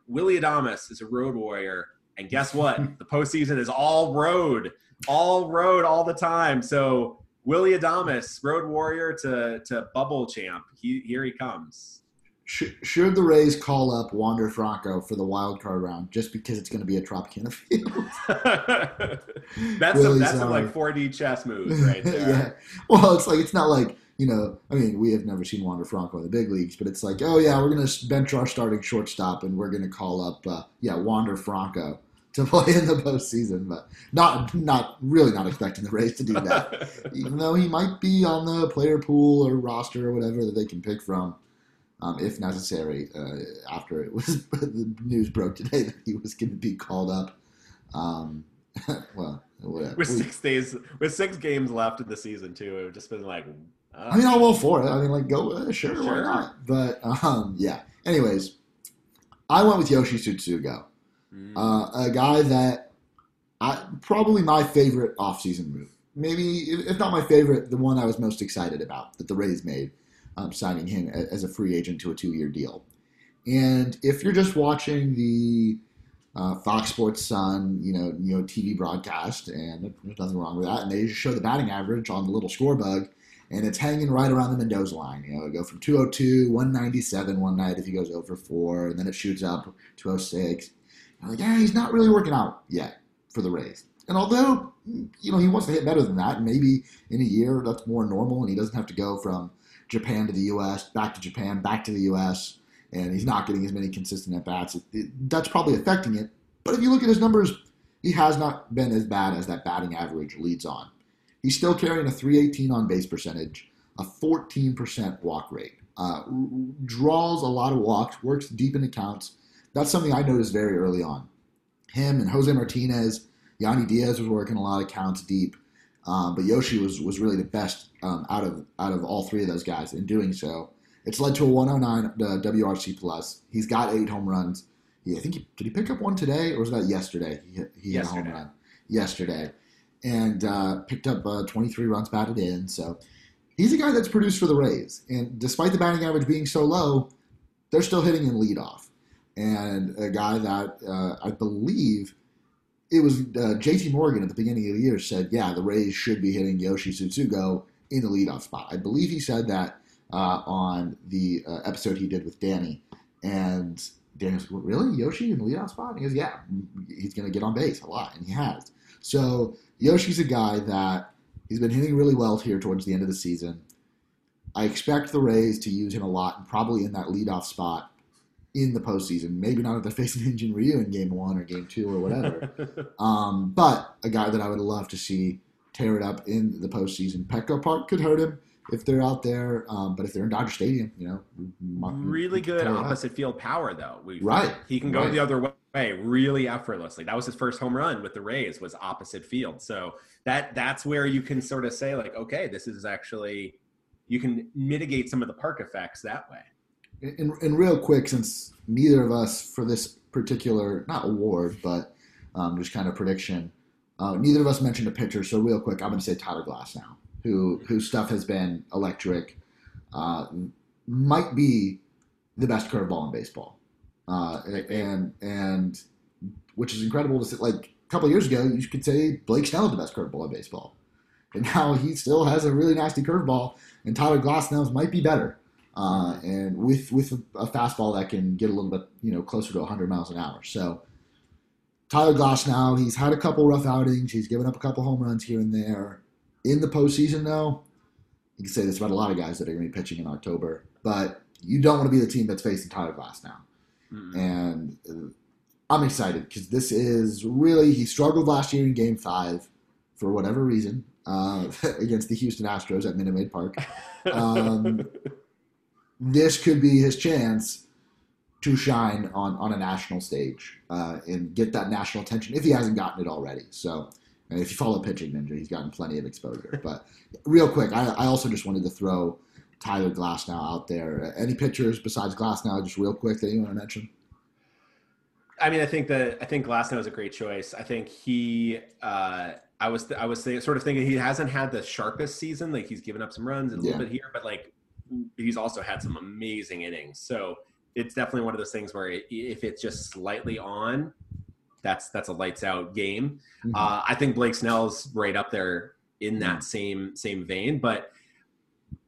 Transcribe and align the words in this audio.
Willie 0.08 0.40
Adames 0.40 0.92
is 0.92 1.02
a 1.02 1.06
road 1.06 1.36
warrior. 1.36 1.88
And 2.18 2.30
guess 2.30 2.54
what? 2.54 2.78
the 3.00 3.06
postseason 3.06 3.58
is 3.58 3.70
all 3.70 4.14
road, 4.14 4.72
all 5.08 5.50
road 5.50 5.86
all 5.86 6.04
the 6.04 6.14
time. 6.14 6.62
So 6.62 7.24
Willie 7.46 7.78
Adames, 7.78 8.44
road 8.44 8.68
warrior 8.68 9.14
to, 9.22 9.62
to 9.66 9.88
bubble 9.94 10.28
champ, 10.28 10.64
he, 10.80 11.02
here 11.06 11.24
he 11.24 11.32
comes. 11.32 12.02
Sh- 12.50 12.74
should 12.82 13.14
the 13.14 13.22
Rays 13.22 13.56
call 13.56 13.94
up 13.94 14.12
Wander 14.12 14.50
Franco 14.50 15.02
for 15.02 15.16
the 15.16 15.24
wild 15.24 15.62
card 15.62 15.84
round 15.84 16.10
just 16.10 16.34
because 16.34 16.58
it's 16.58 16.68
going 16.68 16.80
to 16.80 16.86
be 16.86 16.98
a 16.98 17.02
Tropicana 17.02 17.54
field? 17.54 17.94
that's 19.80 20.00
Really 20.00 20.14
some, 20.14 20.20
that's 20.20 20.40
some 20.40 20.50
like 20.50 20.74
4D 20.74 21.16
chess 21.16 21.46
moves 21.46 21.80
right 21.86 22.04
there. 22.04 22.28
yeah. 22.28 22.52
Well, 22.90 23.16
it's 23.16 23.28
like 23.28 23.38
it's 23.38 23.54
not 23.54 23.70
like 23.70 23.96
you 24.18 24.26
know. 24.26 24.58
I 24.72 24.74
mean, 24.74 25.00
we 25.00 25.12
have 25.12 25.28
never 25.28 25.46
seen 25.46 25.64
Wander 25.64 25.86
Franco 25.86 26.18
in 26.18 26.24
the 26.24 26.30
big 26.30 26.50
leagues, 26.50 26.76
but 26.76 26.88
it's 26.88 27.04
like, 27.04 27.22
oh 27.22 27.38
yeah, 27.38 27.62
we're 27.62 27.70
going 27.70 27.86
to 27.86 28.06
bench 28.08 28.34
our 28.34 28.48
starting 28.48 28.82
shortstop 28.82 29.44
and 29.44 29.56
we're 29.56 29.70
going 29.70 29.84
to 29.84 29.88
call 29.88 30.28
up, 30.28 30.48
uh, 30.48 30.64
yeah, 30.82 30.96
Wander 30.96 31.38
Franco 31.38 32.00
to 32.34 32.46
play 32.46 32.74
in 32.74 32.88
the 32.88 32.96
postseason. 32.96 33.70
But 33.70 33.90
not, 34.12 34.56
not 34.56 34.98
really, 35.04 35.34
not 35.34 35.46
expecting 35.46 35.84
the 35.84 35.92
Rays 35.92 36.18
to 36.18 36.24
do 36.24 36.34
that. 36.34 36.90
even 37.14 37.38
though 37.38 37.54
he 37.54 37.68
might 37.68 38.02
be 38.02 38.26
on 38.26 38.46
the 38.46 38.70
player 38.70 38.98
pool 38.98 39.48
or 39.48 39.56
roster 39.58 40.10
or 40.10 40.14
whatever 40.14 40.44
that 40.44 40.56
they 40.56 40.66
can 40.66 40.82
pick 40.82 41.04
from, 41.04 41.36
um, 42.02 42.18
if 42.20 42.40
necessary. 42.40 43.10
Uh, 43.16 43.38
after 43.72 44.04
it 44.04 44.14
was 44.14 44.46
the 44.52 44.94
news 45.04 45.30
broke 45.30 45.56
today 45.56 45.84
that 45.84 45.96
he 46.06 46.16
was 46.18 46.34
going 46.34 46.50
to 46.50 46.56
be 46.56 46.76
called 46.76 47.12
up. 47.12 47.38
Um, 47.94 48.44
well, 49.16 49.44
whatever. 49.62 49.96
with 49.96 50.08
six 50.08 50.40
days, 50.40 50.76
with 51.00 51.14
six 51.14 51.38
games 51.38 51.72
left 51.72 52.00
in 52.00 52.08
the 52.08 52.18
season 52.18 52.54
too, 52.54 52.78
it 52.78 52.84
would 52.86 52.94
just 52.94 53.10
been 53.10 53.24
like, 53.24 53.46
uh, 53.96 54.10
I 54.12 54.18
mean, 54.18 54.28
I'm 54.28 54.42
all 54.42 54.54
for 54.54 54.84
it. 54.84 54.90
I 54.90 55.02
mean, 55.02 55.12
like, 55.12 55.28
go 55.28 55.52
uh, 55.52 55.72
sure, 55.72 56.04
why 56.04 56.22
not? 56.22 56.66
But 56.66 57.00
um, 57.04 57.56
yeah. 57.58 57.82
Anyways, 58.06 58.58
I 59.50 59.64
went 59.64 59.78
with 59.80 59.92
Yoshi 59.92 60.18
Tsutsugo, 60.18 60.86
mm, 61.34 61.54
uh, 61.56 62.08
a 62.08 62.12
guy 62.12 62.44
that 62.44 62.92
I 63.60 63.86
probably 64.02 64.42
my 64.42 64.64
favorite 64.64 65.18
offseason 65.18 65.72
move. 65.74 65.90
Maybe 66.16 66.60
if 66.72 67.00
not 67.00 67.12
my 67.12 67.22
favorite, 67.22 67.70
the 67.70 67.78
one 67.78 67.98
I 67.98 68.06
was 68.06 68.20
most 68.20 68.42
excited 68.42 68.82
about 68.82 69.18
that 69.18 69.28
the 69.28 69.36
Rays 69.36 69.64
made, 69.64 69.92
um, 70.40 70.54
signing 70.54 70.88
him 70.88 71.10
as 71.10 71.44
a 71.44 71.48
free 71.48 71.76
agent 71.76 72.00
to 72.02 72.12
a 72.12 72.16
two-year 72.16 72.50
deal. 72.50 72.84
And 73.46 73.98
if 74.04 74.24
you're 74.24 74.34
just 74.34 74.56
watching 74.56 75.16
the 75.16 75.78
uh, 76.36 76.56
Fox 76.60 76.90
Sports 76.90 77.26
Sun, 77.26 77.80
you 77.82 77.94
know, 77.94 78.14
you 78.20 78.38
know, 78.38 78.44
TV 78.44 78.78
broadcast, 78.78 79.50
and 79.50 79.94
there's 80.04 80.20
nothing 80.20 80.38
wrong 80.38 80.58
with 80.58 80.66
that, 80.66 80.84
and 80.84 80.92
they 80.92 81.06
just 81.06 81.20
show 81.20 81.32
the 81.32 81.42
batting 81.42 81.70
average 81.70 82.10
on 82.10 82.26
the 82.26 82.32
little 82.32 82.50
score 82.50 82.76
bug, 82.76 83.10
and 83.52 83.66
it's 83.66 83.78
hanging 83.78 84.12
right 84.12 84.32
around 84.32 84.52
the 84.52 84.58
Mendoza 84.58 84.96
line. 84.96 85.24
You 85.28 85.40
know, 85.40 85.46
it 85.48 85.54
go 85.54 85.64
from 85.64 85.80
202, 85.80 86.52
197 86.52 87.40
one 87.40 87.58
night 87.58 87.78
if 87.78 87.86
he 87.86 87.92
goes 87.92 88.12
over 88.12 88.36
four, 88.36 88.88
and 88.88 89.00
then 89.00 89.08
it 89.08 89.16
shoots 89.16 89.44
up 89.44 89.66
206. 89.98 90.72
I'm 91.22 91.30
like, 91.30 91.40
yeah, 91.40 91.58
he's 91.58 91.74
not 91.74 91.92
really 91.92 92.10
working 92.10 92.34
out 92.34 92.64
yet 92.70 93.00
for 93.30 93.42
the 93.42 93.52
Rays. 93.52 93.86
And 94.08 94.18
although, 94.18 94.74
you 94.86 95.32
know, 95.32 95.38
he 95.38 95.48
wants 95.48 95.68
to 95.68 95.74
hit 95.74 95.86
better 95.86 96.02
than 96.02 96.16
that, 96.18 96.38
and 96.38 96.46
maybe 96.46 96.84
in 97.10 97.22
a 97.22 97.26
year 97.26 97.62
that's 97.66 97.86
more 97.86 98.06
normal, 98.06 98.42
and 98.42 98.50
he 98.50 98.56
doesn't 98.56 98.76
have 98.76 98.88
to 98.88 98.94
go 98.94 99.18
from 99.18 99.52
Japan 99.90 100.28
to 100.28 100.34
the 100.34 100.42
U.S., 100.42 100.90
back 100.90 101.14
to 101.16 101.22
Japan, 101.22 101.62
back 101.62 101.84
to 101.86 101.92
the 101.92 102.02
U.S., 102.02 102.60
and 102.92 103.14
he's 103.14 103.26
not 103.26 103.46
getting 103.46 103.66
as 103.66 103.74
many 103.74 103.90
consistent 103.90 104.36
at 104.36 104.46
bats. 104.46 104.78
That's 104.94 105.48
probably 105.48 105.76
affecting 105.76 106.16
it. 106.16 106.30
But 106.64 106.76
if 106.76 106.82
you 106.82 106.90
look 106.92 107.04
at 107.04 107.10
his 107.10 107.20
numbers, 107.20 107.54
he 108.02 108.12
has 108.14 108.38
not 108.38 108.74
been 108.74 108.92
as 108.92 109.04
bad 109.04 109.36
as 109.36 109.48
that 109.48 109.66
batting 109.66 109.96
average 109.96 110.38
leads 110.38 110.66
on. 110.66 110.90
He's 111.44 111.58
still 111.58 111.74
carrying 111.74 112.08
a 112.08 112.12
318 112.12 112.72
on 112.72 112.88
base 112.88 113.06
percentage, 113.06 113.70
a 113.98 114.04
14% 114.04 115.22
walk 115.22 115.52
rate, 115.52 115.76
uh, 115.98 116.24
draws 116.86 117.42
a 117.42 117.48
lot 117.48 117.74
of 117.74 117.80
walks, 117.80 118.22
works 118.24 118.48
deep 118.48 118.76
into 118.76 118.88
counts. 118.88 119.34
That's 119.74 119.92
something 119.92 120.14
I 120.14 120.22
noticed 120.22 120.54
very 120.54 120.78
early 120.78 121.04
on. 121.04 121.28
Him 121.92 122.22
and 122.22 122.30
Jose 122.30 122.52
Martinez, 122.52 123.28
Yandy 123.62 123.88
Diaz 123.88 124.20
was 124.20 124.30
working 124.30 124.58
a 124.58 124.62
lot 124.62 124.82
of 124.82 124.88
counts 124.88 125.22
deep, 125.22 125.56
um, 126.08 126.36
but 126.36 126.46
Yoshi 126.46 126.80
was 126.80 127.02
was 127.02 127.20
really 127.20 127.36
the 127.36 127.44
best 127.44 127.90
um, 128.04 128.26
out 128.30 128.44
of 128.44 128.66
out 128.80 128.92
of 128.94 129.04
all 129.04 129.24
three 129.28 129.42
of 129.42 129.48
those 129.48 129.64
guys 129.64 129.94
in 129.94 130.06
doing 130.06 130.34
so. 130.34 130.72
It's 131.06 131.20
led 131.20 131.34
to 131.36 131.44
a 131.46 131.48
109 131.48 132.06
uh, 132.22 132.42
WRC 132.42 133.00
plus. 133.00 133.42
He's 133.52 133.66
got 133.66 133.94
eight 133.94 134.10
home 134.10 134.28
runs. 134.28 134.66
Yeah, 135.06 135.18
I 135.18 135.22
think 135.22 135.36
he, 135.36 135.48
did 135.56 135.64
he 135.64 135.70
pick 135.70 135.90
up 135.90 136.02
one 136.02 136.16
today 136.16 136.54
or 136.54 136.60
was 136.60 136.72
that 136.72 136.86
yesterday? 136.86 137.42
He 137.46 137.56
hit, 137.58 137.72
he 137.76 137.94
hit 137.94 138.04
a 138.04 138.08
home 138.08 138.18
Yesterday. 138.18 138.32
run 138.38 138.52
yesterday, 138.90 139.52
and 140.04 140.44
uh, 140.44 140.80
picked 140.82 141.08
up 141.08 141.26
uh, 141.26 141.46
23 141.46 141.86
runs 141.86 142.10
batted 142.10 142.38
in. 142.38 142.68
So 142.68 143.00
he's 143.56 143.72
a 143.74 143.78
guy 143.78 143.92
that's 143.92 144.08
produced 144.08 144.40
for 144.40 144.48
the 144.48 144.56
Rays, 144.56 145.04
and 145.10 145.40
despite 145.40 145.72
the 145.72 145.78
batting 145.78 146.04
average 146.06 146.28
being 146.28 146.46
so 146.46 146.64
low, 146.64 147.10
they're 147.72 147.82
still 147.82 148.02
hitting 148.02 148.28
in 148.28 148.34
leadoff. 148.34 148.90
And 149.38 149.98
a 149.98 150.10
guy 150.10 150.38
that 150.40 150.78
uh, 150.86 151.16
I 151.26 151.32
believe 151.32 152.14
it 152.92 153.02
was 153.02 153.22
uh, 153.22 153.56
JT 153.60 153.92
Morgan 153.92 154.24
at 154.24 154.30
the 154.30 154.36
beginning 154.36 154.70
of 154.70 154.76
the 154.76 154.82
year 154.82 154.98
said, 154.98 155.30
yeah, 155.32 155.54
the 155.54 155.62
Rays 155.62 155.94
should 155.94 156.22
be 156.22 156.32
hitting 156.32 156.60
Yoshi 156.60 156.92
Tsutsugo 156.92 157.64
in 157.92 158.02
the 158.02 158.08
leadoff 158.08 158.42
spot. 158.42 158.68
I 158.72 158.78
believe 158.78 159.10
he 159.10 159.20
said 159.20 159.48
that 159.48 159.78
uh, 160.12 160.42
on 160.46 160.98
the 161.08 161.44
uh, 161.48 161.60
episode 161.66 161.98
he 161.98 162.08
did 162.08 162.26
with 162.26 162.40
Danny. 162.40 162.82
And 163.24 163.82
Danny 164.18 164.36
was 164.36 164.50
like, 164.50 164.64
really? 164.66 164.98
Yoshi 164.98 165.32
in 165.32 165.38
the 165.38 165.44
leadoff 165.44 165.70
spot? 165.70 165.92
And 165.92 166.00
he 166.00 166.06
goes, 166.06 166.16
yeah, 166.16 166.40
he's 166.88 167.14
going 167.14 167.32
to 167.32 167.32
get 167.32 167.44
on 167.44 167.54
base 167.54 167.82
a 167.82 167.88
lot. 167.88 168.16
And 168.16 168.26
he 168.26 168.34
has. 168.34 168.72
So 169.02 169.56
Yoshi's 169.78 170.20
a 170.20 170.24
guy 170.24 170.60
that 170.60 171.12
he's 171.48 171.60
been 171.60 171.70
hitting 171.70 171.96
really 171.96 172.16
well 172.16 172.38
here 172.38 172.60
towards 172.60 172.86
the 172.86 172.94
end 172.94 173.02
of 173.04 173.08
the 173.08 173.14
season. 173.14 173.62
I 174.56 174.66
expect 174.66 175.12
the 175.12 175.20
Rays 175.20 175.60
to 175.60 175.70
use 175.70 175.94
him 175.94 176.02
a 176.02 176.10
lot 176.10 176.40
and 176.40 176.48
probably 176.48 176.86
in 176.86 176.92
that 176.94 177.06
leadoff 177.06 177.44
spot 177.44 177.89
in 178.64 178.74
the 178.74 178.80
postseason. 178.80 179.38
Maybe 179.40 179.62
not 179.62 179.78
if 179.78 179.84
they're 179.84 179.92
facing 180.06 180.24
Hyun-Jin 180.24 180.54
Ryu 180.54 180.80
in 180.80 180.92
game 180.92 181.10
one 181.10 181.38
or 181.38 181.44
game 181.44 181.68
two 181.68 181.90
or 181.90 182.00
whatever. 182.00 182.94
um, 183.00 183.52
but 183.52 183.96
a 184.04 184.10
guy 184.10 184.30
that 184.30 184.42
I 184.42 184.50
would 184.50 184.60
love 184.60 184.88
to 184.90 184.98
see 184.98 185.40
tear 185.74 185.96
it 185.96 186.04
up 186.04 186.28
in 186.28 186.60
the 186.60 186.68
postseason. 186.68 187.26
Petco 187.26 187.62
Park 187.62 187.88
could 187.88 188.02
hurt 188.02 188.20
him 188.20 188.40
if 188.72 188.86
they're 188.86 189.02
out 189.02 189.24
there, 189.24 189.66
um, 189.70 189.96
but 189.96 190.06
if 190.06 190.14
they're 190.14 190.24
in 190.24 190.30
Dodger 190.30 190.52
Stadium, 190.52 190.92
you 190.98 191.08
know, 191.08 191.22
really 191.62 192.42
good 192.42 192.68
opposite 192.68 193.14
field 193.14 193.38
power 193.38 193.74
though. 193.74 194.00
We, 194.04 194.20
Right, 194.20 194.54
He 194.68 194.80
can 194.80 194.92
go 194.92 195.04
right. 195.04 195.12
the 195.12 195.20
other 195.20 195.54
way 195.74 195.92
really 195.94 196.48
effortlessly. 196.48 197.04
That 197.04 197.16
was 197.16 197.26
his 197.26 197.36
first 197.36 197.60
home 197.60 197.76
run 197.76 198.02
with 198.02 198.14
the 198.14 198.22
Rays 198.22 198.60
was 198.60 198.76
opposite 198.82 199.24
field. 199.26 199.62
So 199.62 199.96
that 200.26 200.54
that's 200.56 200.86
where 200.86 201.06
you 201.06 201.22
can 201.22 201.42
sort 201.42 201.66
of 201.66 201.74
say 201.74 201.96
like, 201.96 202.16
okay, 202.16 202.48
this 202.48 202.68
is 202.68 202.86
actually 202.86 203.56
you 204.08 204.20
can 204.20 204.50
mitigate 204.56 205.10
some 205.10 205.22
of 205.22 205.28
the 205.28 205.34
park 205.34 205.62
effects 205.62 206.02
that 206.02 206.30
way. 206.30 206.40
And, 207.02 207.32
and 207.42 207.58
real 207.58 207.78
quick, 207.78 208.08
since 208.08 208.54
neither 208.68 209.04
of 209.04 209.12
us 209.12 209.54
for 209.54 209.66
this 209.66 209.88
particular 210.12 210.86
not 210.88 211.06
award, 211.06 211.58
but 211.64 211.96
um, 212.36 212.58
just 212.58 212.74
kind 212.74 212.88
of 212.88 212.96
prediction, 212.96 213.52
uh, 214.00 214.16
neither 214.16 214.42
of 214.42 214.48
us 214.48 214.62
mentioned 214.62 214.88
a 214.88 214.92
pitcher. 214.92 215.24
So 215.24 215.40
real 215.40 215.60
quick, 215.60 215.82
I'm 215.82 215.90
going 215.90 216.00
to 216.00 216.06
say 216.06 216.16
Tyler 216.16 216.44
Glasnow, 216.44 216.96
who 217.24 217.62
whose 217.68 217.88
stuff 217.88 218.10
has 218.10 218.26
been 218.26 218.64
electric, 218.74 219.38
uh, 219.94 220.28
might 220.88 221.36
be 221.36 221.80
the 222.38 222.48
best 222.48 222.70
curveball 222.70 223.08
in 223.08 223.12
baseball, 223.12 223.60
uh, 224.08 224.42
and 224.70 225.14
and 225.22 225.82
which 226.56 226.74
is 226.74 226.84
incredible 226.84 227.20
to 227.20 227.26
see. 227.26 227.36
Like 227.38 227.56
a 227.56 227.90
couple 227.90 228.10
years 228.10 228.28
ago, 228.28 228.44
you 228.44 228.68
could 228.68 228.86
say 228.86 229.18
Blake 229.26 229.48
Snell 229.48 229.70
the 229.70 229.78
best 229.78 229.94
curveball 229.94 230.28
in 230.28 230.34
baseball, 230.34 230.78
and 231.34 231.44
now 231.44 231.74
he 231.74 231.96
still 231.96 232.26
has 232.26 232.46
a 232.46 232.54
really 232.54 232.76
nasty 232.76 233.02
curveball, 233.02 233.58
and 233.86 233.96
Tyler 233.96 234.20
Glasnow 234.20 234.72
might 234.74 234.92
be 234.92 235.02
better 235.02 235.39
uh, 235.80 236.20
and 236.24 236.58
with 236.58 236.92
with 236.92 237.14
a 237.36 237.48
fastball 237.48 237.98
that 237.98 238.10
can 238.10 238.36
get 238.36 238.50
a 238.50 238.54
little 238.54 238.70
bit 238.70 238.82
you 239.02 239.14
know 239.14 239.22
closer 239.22 239.54
to 239.54 239.60
100 239.60 239.88
miles 239.88 240.12
an 240.12 240.18
hour. 240.18 240.44
So 240.44 240.82
Tyler 241.88 242.14
Glasnow 242.14 242.78
he's 242.78 242.98
had 242.98 243.14
a 243.14 243.18
couple 243.18 243.48
rough 243.48 243.66
outings. 243.66 244.12
He's 244.12 244.28
given 244.28 244.46
up 244.46 244.58
a 244.58 244.60
couple 244.60 244.84
home 244.84 245.02
runs 245.02 245.24
here 245.24 245.40
and 245.40 245.56
there. 245.56 246.02
In 246.44 246.60
the 246.60 246.68
postseason, 246.68 247.24
though, 247.24 247.64
you 248.38 248.44
can 248.44 248.54
say 248.54 248.66
this 248.66 248.78
about 248.78 248.92
a 248.92 248.94
lot 248.94 249.10
of 249.10 249.18
guys 249.18 249.40
that 249.40 249.48
are 249.48 249.54
going 249.54 249.64
to 249.64 249.72
be 249.72 249.74
pitching 249.74 250.00
in 250.00 250.08
October, 250.08 250.66
but 250.84 251.22
you 251.42 251.62
don't 251.62 251.78
want 251.78 251.90
to 251.90 251.98
be 251.98 252.04
the 252.04 252.12
team 252.12 252.28
that's 252.28 252.44
facing 252.44 252.70
Tyler 252.70 252.94
Glasnow. 252.94 253.38
Mm-mm. 253.94 254.16
And 254.16 254.78
uh, 254.90 255.74
I'm 255.74 255.86
excited 255.86 256.28
because 256.28 256.50
this 256.50 256.74
is 256.74 257.24
really 257.24 257.72
he 257.74 257.86
struggled 257.86 258.28
last 258.28 258.52
year 258.52 258.66
in 258.66 258.74
Game 258.74 258.98
Five 258.98 259.48
for 259.96 260.12
whatever 260.12 260.44
reason 260.44 260.84
uh, 261.06 261.48
against 261.80 262.10
the 262.10 262.16
Houston 262.16 262.46
Astros 262.46 262.86
at 262.86 262.98
Minute 262.98 263.14
Maid 263.14 263.32
Park 263.32 263.56
um, 264.12 264.86
this 266.00 266.42
could 266.42 266.62
be 266.62 266.80
his 266.80 266.96
chance 266.96 267.68
to 268.42 268.56
shine 268.56 269.10
on, 269.14 269.36
on 269.36 269.54
a 269.54 269.58
national 269.58 270.00
stage 270.00 270.60
uh, 270.70 271.00
and 271.08 271.36
get 271.36 271.52
that 271.52 271.70
national 271.70 272.04
attention 272.04 272.36
if 272.36 272.44
he 272.44 272.52
hasn't 272.52 272.78
gotten 272.78 273.06
it 273.06 273.08
already. 273.08 273.42
So, 273.50 273.90
and 274.30 274.40
if 274.40 274.52
you 274.52 274.58
follow 274.58 274.80
Pitching 274.80 275.12
Ninja, 275.12 275.38
he's 275.38 275.50
gotten 275.50 275.70
plenty 275.72 275.98
of 275.98 276.06
exposure. 276.06 276.60
But 276.64 276.86
real 277.26 277.50
quick, 277.50 277.74
I, 277.74 277.88
I 277.88 278.06
also 278.06 278.30
just 278.30 278.46
wanted 278.46 278.64
to 278.64 278.70
throw 278.70 279.20
Tyler 279.60 279.90
Glasnow 279.90 280.56
out 280.56 280.68
there. 280.68 281.14
Any 281.18 281.36
pitchers 281.36 281.80
besides 281.80 282.16
Glasnow, 282.16 282.64
just 282.64 282.78
real 282.78 282.94
quick, 282.94 283.20
that 283.20 283.30
you 283.30 283.42
want 283.42 283.52
to 283.52 283.60
mention? 283.60 283.90
I 285.42 285.50
mean, 285.50 285.62
I 285.62 285.66
think 285.66 285.88
that 285.88 286.18
I 286.22 286.26
think 286.26 286.46
Glasnow 286.46 286.80
is 286.80 286.88
a 286.88 286.92
great 286.92 287.12
choice. 287.12 287.54
I 287.54 287.64
think 287.64 287.88
he, 287.88 288.60
uh, 288.82 289.32
I 289.60 289.70
was, 289.70 289.92
I 289.92 290.06
was 290.06 290.24
th- 290.24 290.44
sort 290.44 290.58
of 290.58 290.64
thinking 290.64 290.86
he 290.86 290.96
hasn't 290.96 291.30
had 291.30 291.52
the 291.52 291.64
sharpest 291.64 292.18
season. 292.18 292.52
Like 292.52 292.68
he's 292.68 292.82
given 292.82 293.02
up 293.02 293.12
some 293.12 293.28
runs 293.28 293.52
and 293.54 293.62
a 293.62 293.66
little 293.66 293.80
bit 293.80 293.90
here, 293.90 294.12
but 294.14 294.24
like 294.24 294.54
he's 295.18 295.38
also 295.38 295.62
had 295.62 295.82
some 295.82 295.98
amazing 295.98 296.64
innings. 296.64 297.00
So 297.00 297.36
it's 297.76 297.94
definitely 297.94 298.22
one 298.22 298.34
of 298.34 298.38
those 298.40 298.52
things 298.52 298.74
where 298.74 298.90
if 298.90 299.44
it's 299.44 299.62
just 299.62 299.92
slightly 299.92 300.40
on, 300.40 300.94
that's 301.62 301.90
that's 301.90 302.10
a 302.10 302.14
lights 302.14 302.44
out 302.44 302.74
game. 302.74 303.20
Mhm. 303.46 303.52
Uh, 303.54 303.84
I 303.88 303.96
think 303.96 304.16
Blake 304.16 304.34
Snell's 304.36 304.90
right 304.94 305.16
up 305.16 305.30
there 305.32 305.74
in 306.00 306.20
that 306.20 306.44
same 306.44 306.96
same 306.96 307.26
vein, 307.26 307.60
but 307.60 307.92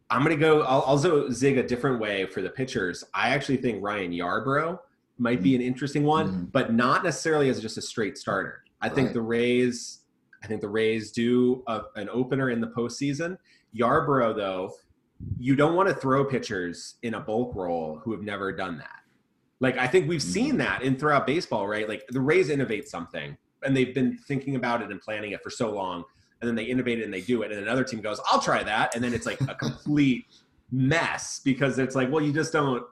I'm 0.09 0.23
gonna 0.23 0.35
go. 0.35 0.61
I'll 0.63 0.81
also 0.81 1.29
zig 1.29 1.57
a 1.57 1.63
different 1.63 1.99
way 1.99 2.25
for 2.25 2.41
the 2.41 2.49
pitchers. 2.49 3.03
I 3.13 3.29
actually 3.29 3.57
think 3.57 3.81
Ryan 3.83 4.11
Yarbrough 4.11 4.79
might 5.17 5.41
be 5.43 5.55
an 5.55 5.61
interesting 5.61 6.03
one, 6.03 6.27
Mhm. 6.47 6.51
but 6.51 6.73
not 6.73 7.03
necessarily 7.03 7.49
as 7.49 7.61
just 7.61 7.77
a 7.77 7.81
straight 7.81 8.17
starter. 8.17 8.63
I 8.81 8.89
think 8.89 9.13
the 9.13 9.21
Rays. 9.21 9.99
I 10.43 10.47
think 10.47 10.61
the 10.61 10.69
Rays 10.69 11.11
do 11.11 11.63
a, 11.67 11.83
an 11.95 12.09
opener 12.09 12.49
in 12.49 12.59
the 12.61 12.67
postseason. 12.67 13.37
Yarbrough, 13.75 14.35
though, 14.35 14.73
you 15.39 15.55
don't 15.55 15.75
want 15.75 15.89
to 15.89 15.95
throw 15.95 16.25
pitchers 16.25 16.95
in 17.03 17.15
a 17.15 17.19
bulk 17.19 17.55
role 17.55 17.99
who 18.03 18.11
have 18.11 18.21
never 18.21 18.51
done 18.51 18.77
that. 18.77 19.01
Like 19.59 19.77
I 19.77 19.87
think 19.87 20.07
we've 20.07 20.21
seen 20.21 20.49
mm-hmm. 20.49 20.57
that 20.59 20.81
in 20.81 20.97
throughout 20.97 21.27
baseball, 21.27 21.67
right? 21.67 21.87
Like 21.87 22.05
the 22.09 22.21
Rays 22.21 22.49
innovate 22.49 22.87
something, 22.87 23.37
and 23.63 23.75
they've 23.75 23.93
been 23.93 24.17
thinking 24.17 24.55
about 24.55 24.81
it 24.81 24.89
and 24.89 24.99
planning 24.99 25.31
it 25.31 25.43
for 25.43 25.49
so 25.49 25.71
long, 25.71 26.03
and 26.41 26.47
then 26.47 26.55
they 26.55 26.63
innovate 26.63 26.99
it 26.99 27.05
and 27.05 27.13
they 27.13 27.21
do 27.21 27.43
it, 27.43 27.51
and 27.51 27.61
another 27.61 27.83
team 27.83 28.01
goes, 28.01 28.19
"I'll 28.31 28.41
try 28.41 28.63
that," 28.63 28.95
and 28.95 29.03
then 29.03 29.13
it's 29.13 29.25
like 29.25 29.39
a 29.41 29.55
complete 29.55 30.25
mess 30.71 31.41
because 31.43 31.77
it's 31.77 31.95
like, 31.95 32.09
well, 32.11 32.23
you 32.23 32.33
just 32.33 32.53
don't 32.53 32.83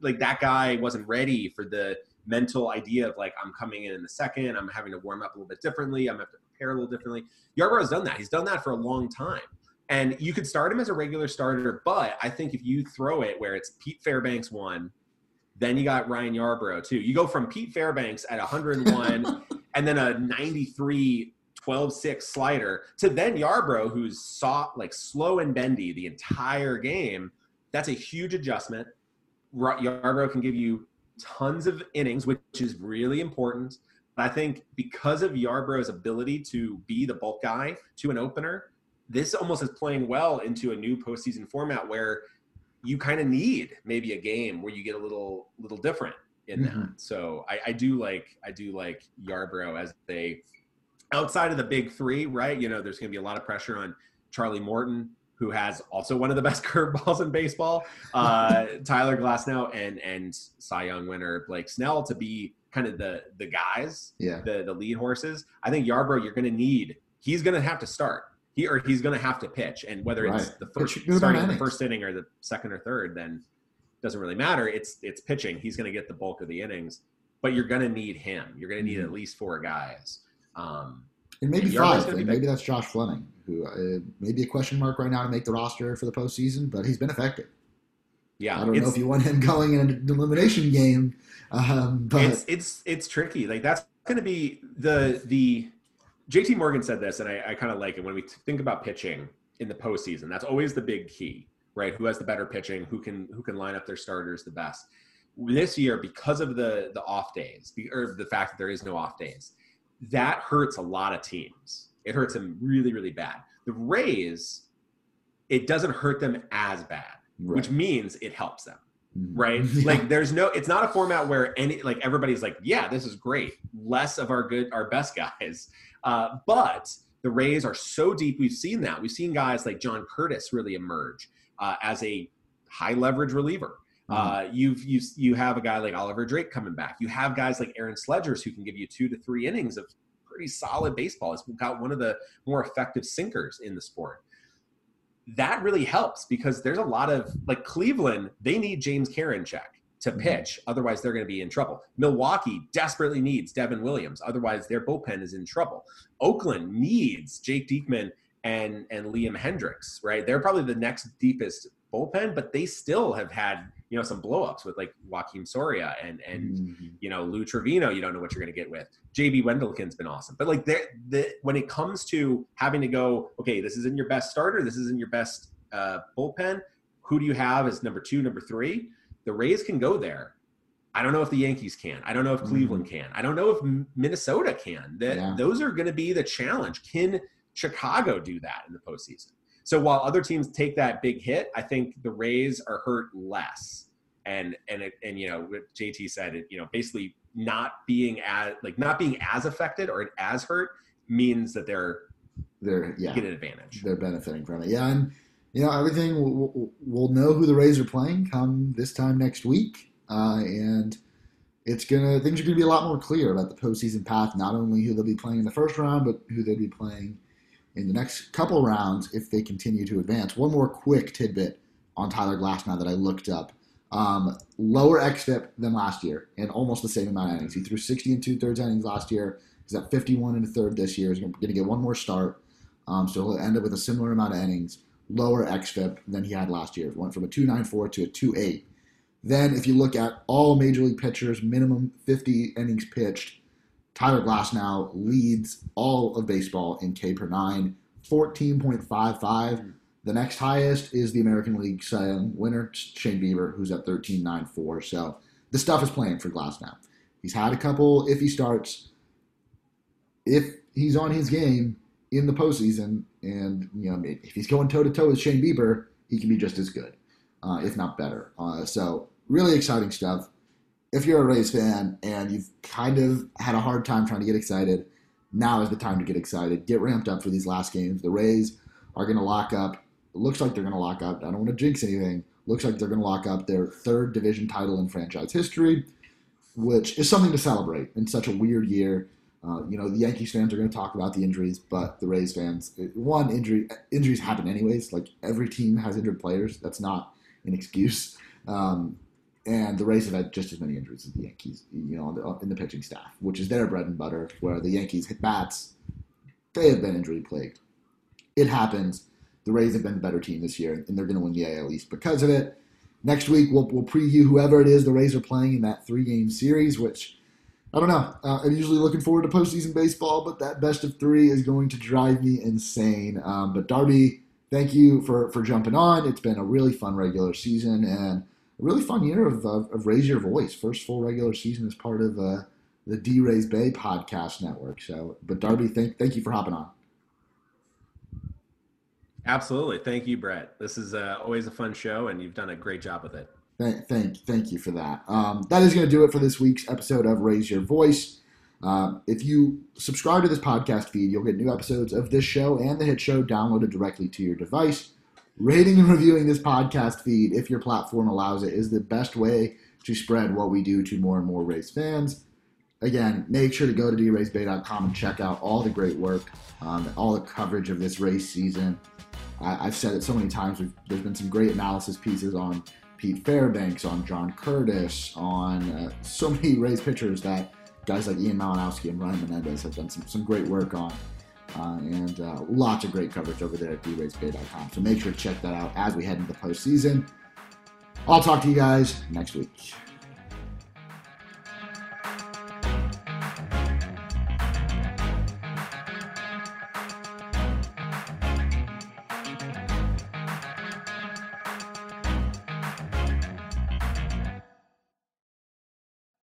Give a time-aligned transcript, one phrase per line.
[0.00, 1.96] like that guy wasn't ready for the
[2.26, 5.34] mental idea of like I'm coming in in the second, I'm having to warm up
[5.34, 7.24] a little bit differently, I'm have to prepare a little differently.
[7.58, 8.16] Yarbrough's done that.
[8.16, 9.40] He's done that for a long time.
[9.88, 13.22] And you could start him as a regular starter, but I think if you throw
[13.22, 14.90] it where it's Pete Fairbanks one,
[15.58, 16.98] then you got Ryan Yarbrough too.
[16.98, 19.42] You go from Pete Fairbanks at 101
[19.74, 21.32] and then a 93
[21.66, 27.32] 12-6 slider to then Yarbrough who's soft like slow and bendy the entire game.
[27.72, 28.86] That's a huge adjustment.
[29.54, 30.86] Yarbrough can give you
[31.20, 33.78] tons of innings, which is really important.
[34.16, 38.70] But I think because of Yarbrough's ability to be the bulk guy to an opener,
[39.08, 42.22] this almost is playing well into a new postseason format where
[42.82, 46.14] you kind of need maybe a game where you get a little little different
[46.48, 46.72] in that.
[46.74, 46.92] Mhm.
[46.96, 50.42] So I, I do like I do like Yarbrough as they
[51.12, 52.58] outside of the big three, right?
[52.60, 53.94] You know, there's going to be a lot of pressure on
[54.32, 57.84] Charlie Morton, who has also one of the best curveballs in baseball,
[58.14, 63.22] uh, Tyler Glasnow, and and Cy Young winner Blake Snell to be kind of the
[63.38, 64.40] the guys, Yeah.
[64.42, 65.46] the the lead horses.
[65.62, 66.96] I think Yarbrough, you're going to need.
[67.20, 68.24] He's going to have to start.
[68.56, 71.36] He or he's going to have to pitch, and whether it's the first starting amount
[71.36, 73.42] in of the first inning or the second or third, then
[74.02, 74.66] doesn't really matter.
[74.66, 75.58] It's it's pitching.
[75.58, 77.02] He's going to get the bulk of the innings,
[77.42, 78.54] but you're going to need him.
[78.58, 79.04] You're going to need Mhm.
[79.04, 80.20] at least four guys.
[80.54, 81.04] Um,
[81.42, 82.08] And maybe And five.
[82.08, 85.28] And maybe that's Josh Fleming, who uh, may be a question mark right now to
[85.28, 87.48] make the roster for the postseason, but he's been effective.
[88.38, 91.14] yeah, I don't know if you want him going in an elimination game,
[91.50, 93.46] um, but it's it's it's tricky.
[93.46, 95.68] Like that's going to be the the
[96.30, 98.82] JT Morgan said this, and I, I kind of like it when we think about
[98.84, 99.28] pitching
[99.60, 100.28] in the postseason.
[100.28, 101.94] That's always the big key, right?
[101.94, 102.84] Who has the better pitching?
[102.86, 104.86] Who can who can line up their starters the best?
[105.36, 108.84] This year, because of the the off days, the, or the fact that there is
[108.84, 109.52] no off days,
[110.10, 111.88] that hurts a lot of teams.
[112.04, 113.36] It hurts them really really bad.
[113.66, 114.62] The Rays,
[115.48, 117.04] it doesn't hurt them as bad,
[117.38, 118.78] which means it helps them
[119.18, 119.32] Mhm.
[119.34, 119.62] right?
[119.64, 119.84] Yeah.
[119.84, 123.14] Like there's no it's not a format where any like everybody's like, yeah, this is
[123.16, 123.54] great.
[123.78, 125.68] Less of our good our best guys.
[126.04, 126.92] Uh, but
[127.22, 128.38] the Rays are so deep.
[128.38, 129.00] We've seen that.
[129.00, 131.28] We've seen guys like John Curtis really emerge
[131.58, 132.30] uh, as a
[132.70, 133.78] high leverage reliever.
[134.08, 136.98] Uh, you've you you have a guy like Oliver Drake coming back.
[137.00, 139.84] You have guys like Aaron Slegers who can give you two to three innings of
[140.24, 141.32] pretty solid baseball.
[141.32, 142.16] He's got one of the
[142.46, 144.22] more effective sinkers in the sport
[145.34, 149.60] that really helps because there's a lot of like Cleveland, they need James Karinchak
[150.00, 150.18] to Mhm.
[150.20, 151.82] pitch, otherwise they're going to be in trouble.
[151.96, 155.84] Milwaukee desperately needs Devin Williams, otherwise their bullpen is in trouble.
[156.20, 158.12] Oakland needs Jake Diekman
[158.44, 160.24] and and Liam Hendriks, right?
[160.26, 164.64] They're probably the next deepest bullpen, but they still have had you know some blowups
[164.64, 166.90] with like Joaquin Soria and and Mhm.
[167.00, 168.88] you know, Lou Trevino, you don't know what you're going to get with.
[169.14, 170.34] JB Wendelken's been awesome.
[170.38, 174.30] But like the when it comes to having to go, okay, this isn't your best
[174.30, 176.60] starter, this isn't your best uh, bullpen.
[177.02, 178.90] Who do you have as number two, number three?
[179.26, 180.32] The Rays can go there.
[180.94, 182.00] I don't know if the Yankees can.
[182.04, 182.48] I don't know if mm-hmm.
[182.48, 183.10] Cleveland can.
[183.12, 183.58] I don't know if
[183.94, 184.96] Minnesota can.
[184.98, 185.34] That Yeah.
[185.36, 186.82] those are going to be the challenge.
[186.90, 187.20] Can
[187.52, 189.32] Chicago do that in the postseason?
[189.64, 193.88] So while other teams take that big hit, I think the Rays are hurt less.
[194.24, 198.20] And and it, and you know what JT said, it, you know, basically not being
[198.22, 200.70] as like not being as affected or as hurt
[201.08, 202.00] means that they're
[202.62, 203.82] They're yeah, get an advantage.
[203.84, 204.68] they're benefiting from it.
[204.68, 205.12] Yeah, and
[205.56, 206.14] you know everything.
[206.16, 210.94] We'll, we'll, know who the Rays are playing come this time next week, uh, and
[211.64, 214.36] it's gonna things are gonna be a lot more clear about the postseason path.
[214.36, 217.16] Not only who they'll be playing in the first round, but who they'll be playing
[217.74, 220.36] in the next couple rounds if they continue to advance.
[220.36, 221.58] One more quick tidbit
[221.96, 223.52] on Tyler Glasnow that I looked up.
[223.92, 227.54] Um, lower xFIP than last year, and almost the same amount of innings.
[227.54, 229.38] He threw 60 and two thirds innings last year.
[229.66, 231.14] He's at 51 and a third this year.
[231.14, 232.42] He's going to get one more start.
[232.88, 234.78] Um, so he'll end up with a similar amount of innings,
[235.08, 236.88] lower xFIP than he had last year.
[236.88, 238.66] It went from a 294 to a 28.
[239.22, 243.40] Then, if you look at all major league pitchers, minimum 50 innings pitched,
[243.94, 247.76] Tyler Glasnow leads all of baseball in K per nine,
[248.08, 249.72] 14.55.
[250.04, 251.82] The next highest is the American League
[252.36, 254.84] winner, Shane Bieber, who's at 13.94.
[254.84, 255.18] So
[255.50, 256.76] the stuff is playing for Glasnow.
[257.22, 258.90] He's had a couple if he starts.
[260.24, 261.76] If he's on his game
[262.12, 265.86] in the postseason, and you know if he's going toe to toe with Shane Bieber,
[266.08, 266.96] he can be just as good,
[267.42, 268.32] uh, if not better.
[268.38, 270.28] Uh, so really exciting stuff.
[270.92, 274.26] If you're a Rays fan and you've kind of had a hard time trying to
[274.26, 274.86] get excited,
[275.32, 276.66] now is the time to get excited.
[276.66, 278.02] Get ramped up for these last games.
[278.02, 278.58] The Rays
[278.94, 279.82] are going to lock up.
[280.14, 281.18] Looks like they're going to lock up.
[281.18, 282.24] I don't want to jinx anything.
[282.46, 285.84] Looks like they're going to lock up their third division title in franchise history,
[286.54, 289.08] which is something to celebrate in such a weird year.
[289.46, 292.06] Uh, you know, the Yankees fans are going to talk about the injuries, but the
[292.06, 294.92] Rays fans, one injury injuries happen anyways.
[294.92, 296.58] Like every team has injured players.
[296.58, 297.14] That's not
[297.44, 298.16] an excuse.
[298.48, 298.98] Um,
[299.46, 302.48] and the Rays have had just as many injuries as the Yankees, you know, in
[302.48, 304.28] the pitching staff, which is their bread and butter.
[304.40, 305.74] Where the Yankees hit bats,
[306.54, 307.60] they have been injury plagued.
[308.34, 309.04] It happens.
[309.44, 311.46] The Rays have been the better team this year, and they're going to win the
[311.46, 312.58] AL East because of it.
[313.04, 316.02] Next week, we'll, we'll preview whoever it is the Rays are playing in that three
[316.02, 317.15] game series, which
[317.76, 318.16] I don't know.
[318.24, 321.68] Uh, I'm usually looking forward to postseason baseball, but that best of three is going
[321.68, 323.20] to drive me insane.
[323.22, 326.08] Um, but Darby, thank you for, for jumping on.
[326.08, 328.24] It's been a really fun regular season and a
[328.56, 330.54] really fun year of, of, of Raise Your Voice.
[330.54, 332.44] First full regular season as part of uh,
[332.86, 334.80] the DRaysBay podcast network.
[334.80, 336.70] So, but Darby, thank thank you for hopping on.
[339.26, 340.58] Absolutely, thank you, Brett.
[340.58, 343.28] This is uh, always a fun show, and you've done a great job with it.
[343.58, 345.02] Thank, thank, thank you for that.
[345.08, 348.20] Um, that is going to do it for this week's episode of Raise Your Voice.
[348.62, 352.58] Uh, if you subscribe to this podcast feed, you'll get new episodes of this show
[352.58, 354.90] and the hit show downloaded directly to your device.
[355.38, 359.56] Rating and reviewing this podcast feed, if your platform allows it, is the best way
[359.84, 362.24] to spread what we do to more and more Rays fans.
[362.82, 366.30] Again, make sure to go to draysbay.com and check out all the great work,
[366.60, 368.78] um, all the coverage of this race season.
[369.40, 370.60] I, have said it so many times.
[370.88, 372.62] there's been some great analysis pieces on
[372.96, 377.52] Pete Fairbanks, on John Curtis, on uh, so many Rays pitchers that
[377.84, 380.92] guys like Ian Malinowski and Ryan Menendez have done some, some great work on.
[381.56, 384.70] Uh, and uh, lots of great coverage over there at draysbay.com.
[384.74, 387.08] So make sure to check that out as we head into the postseason.
[388.08, 389.72] I'll talk to you guys next week.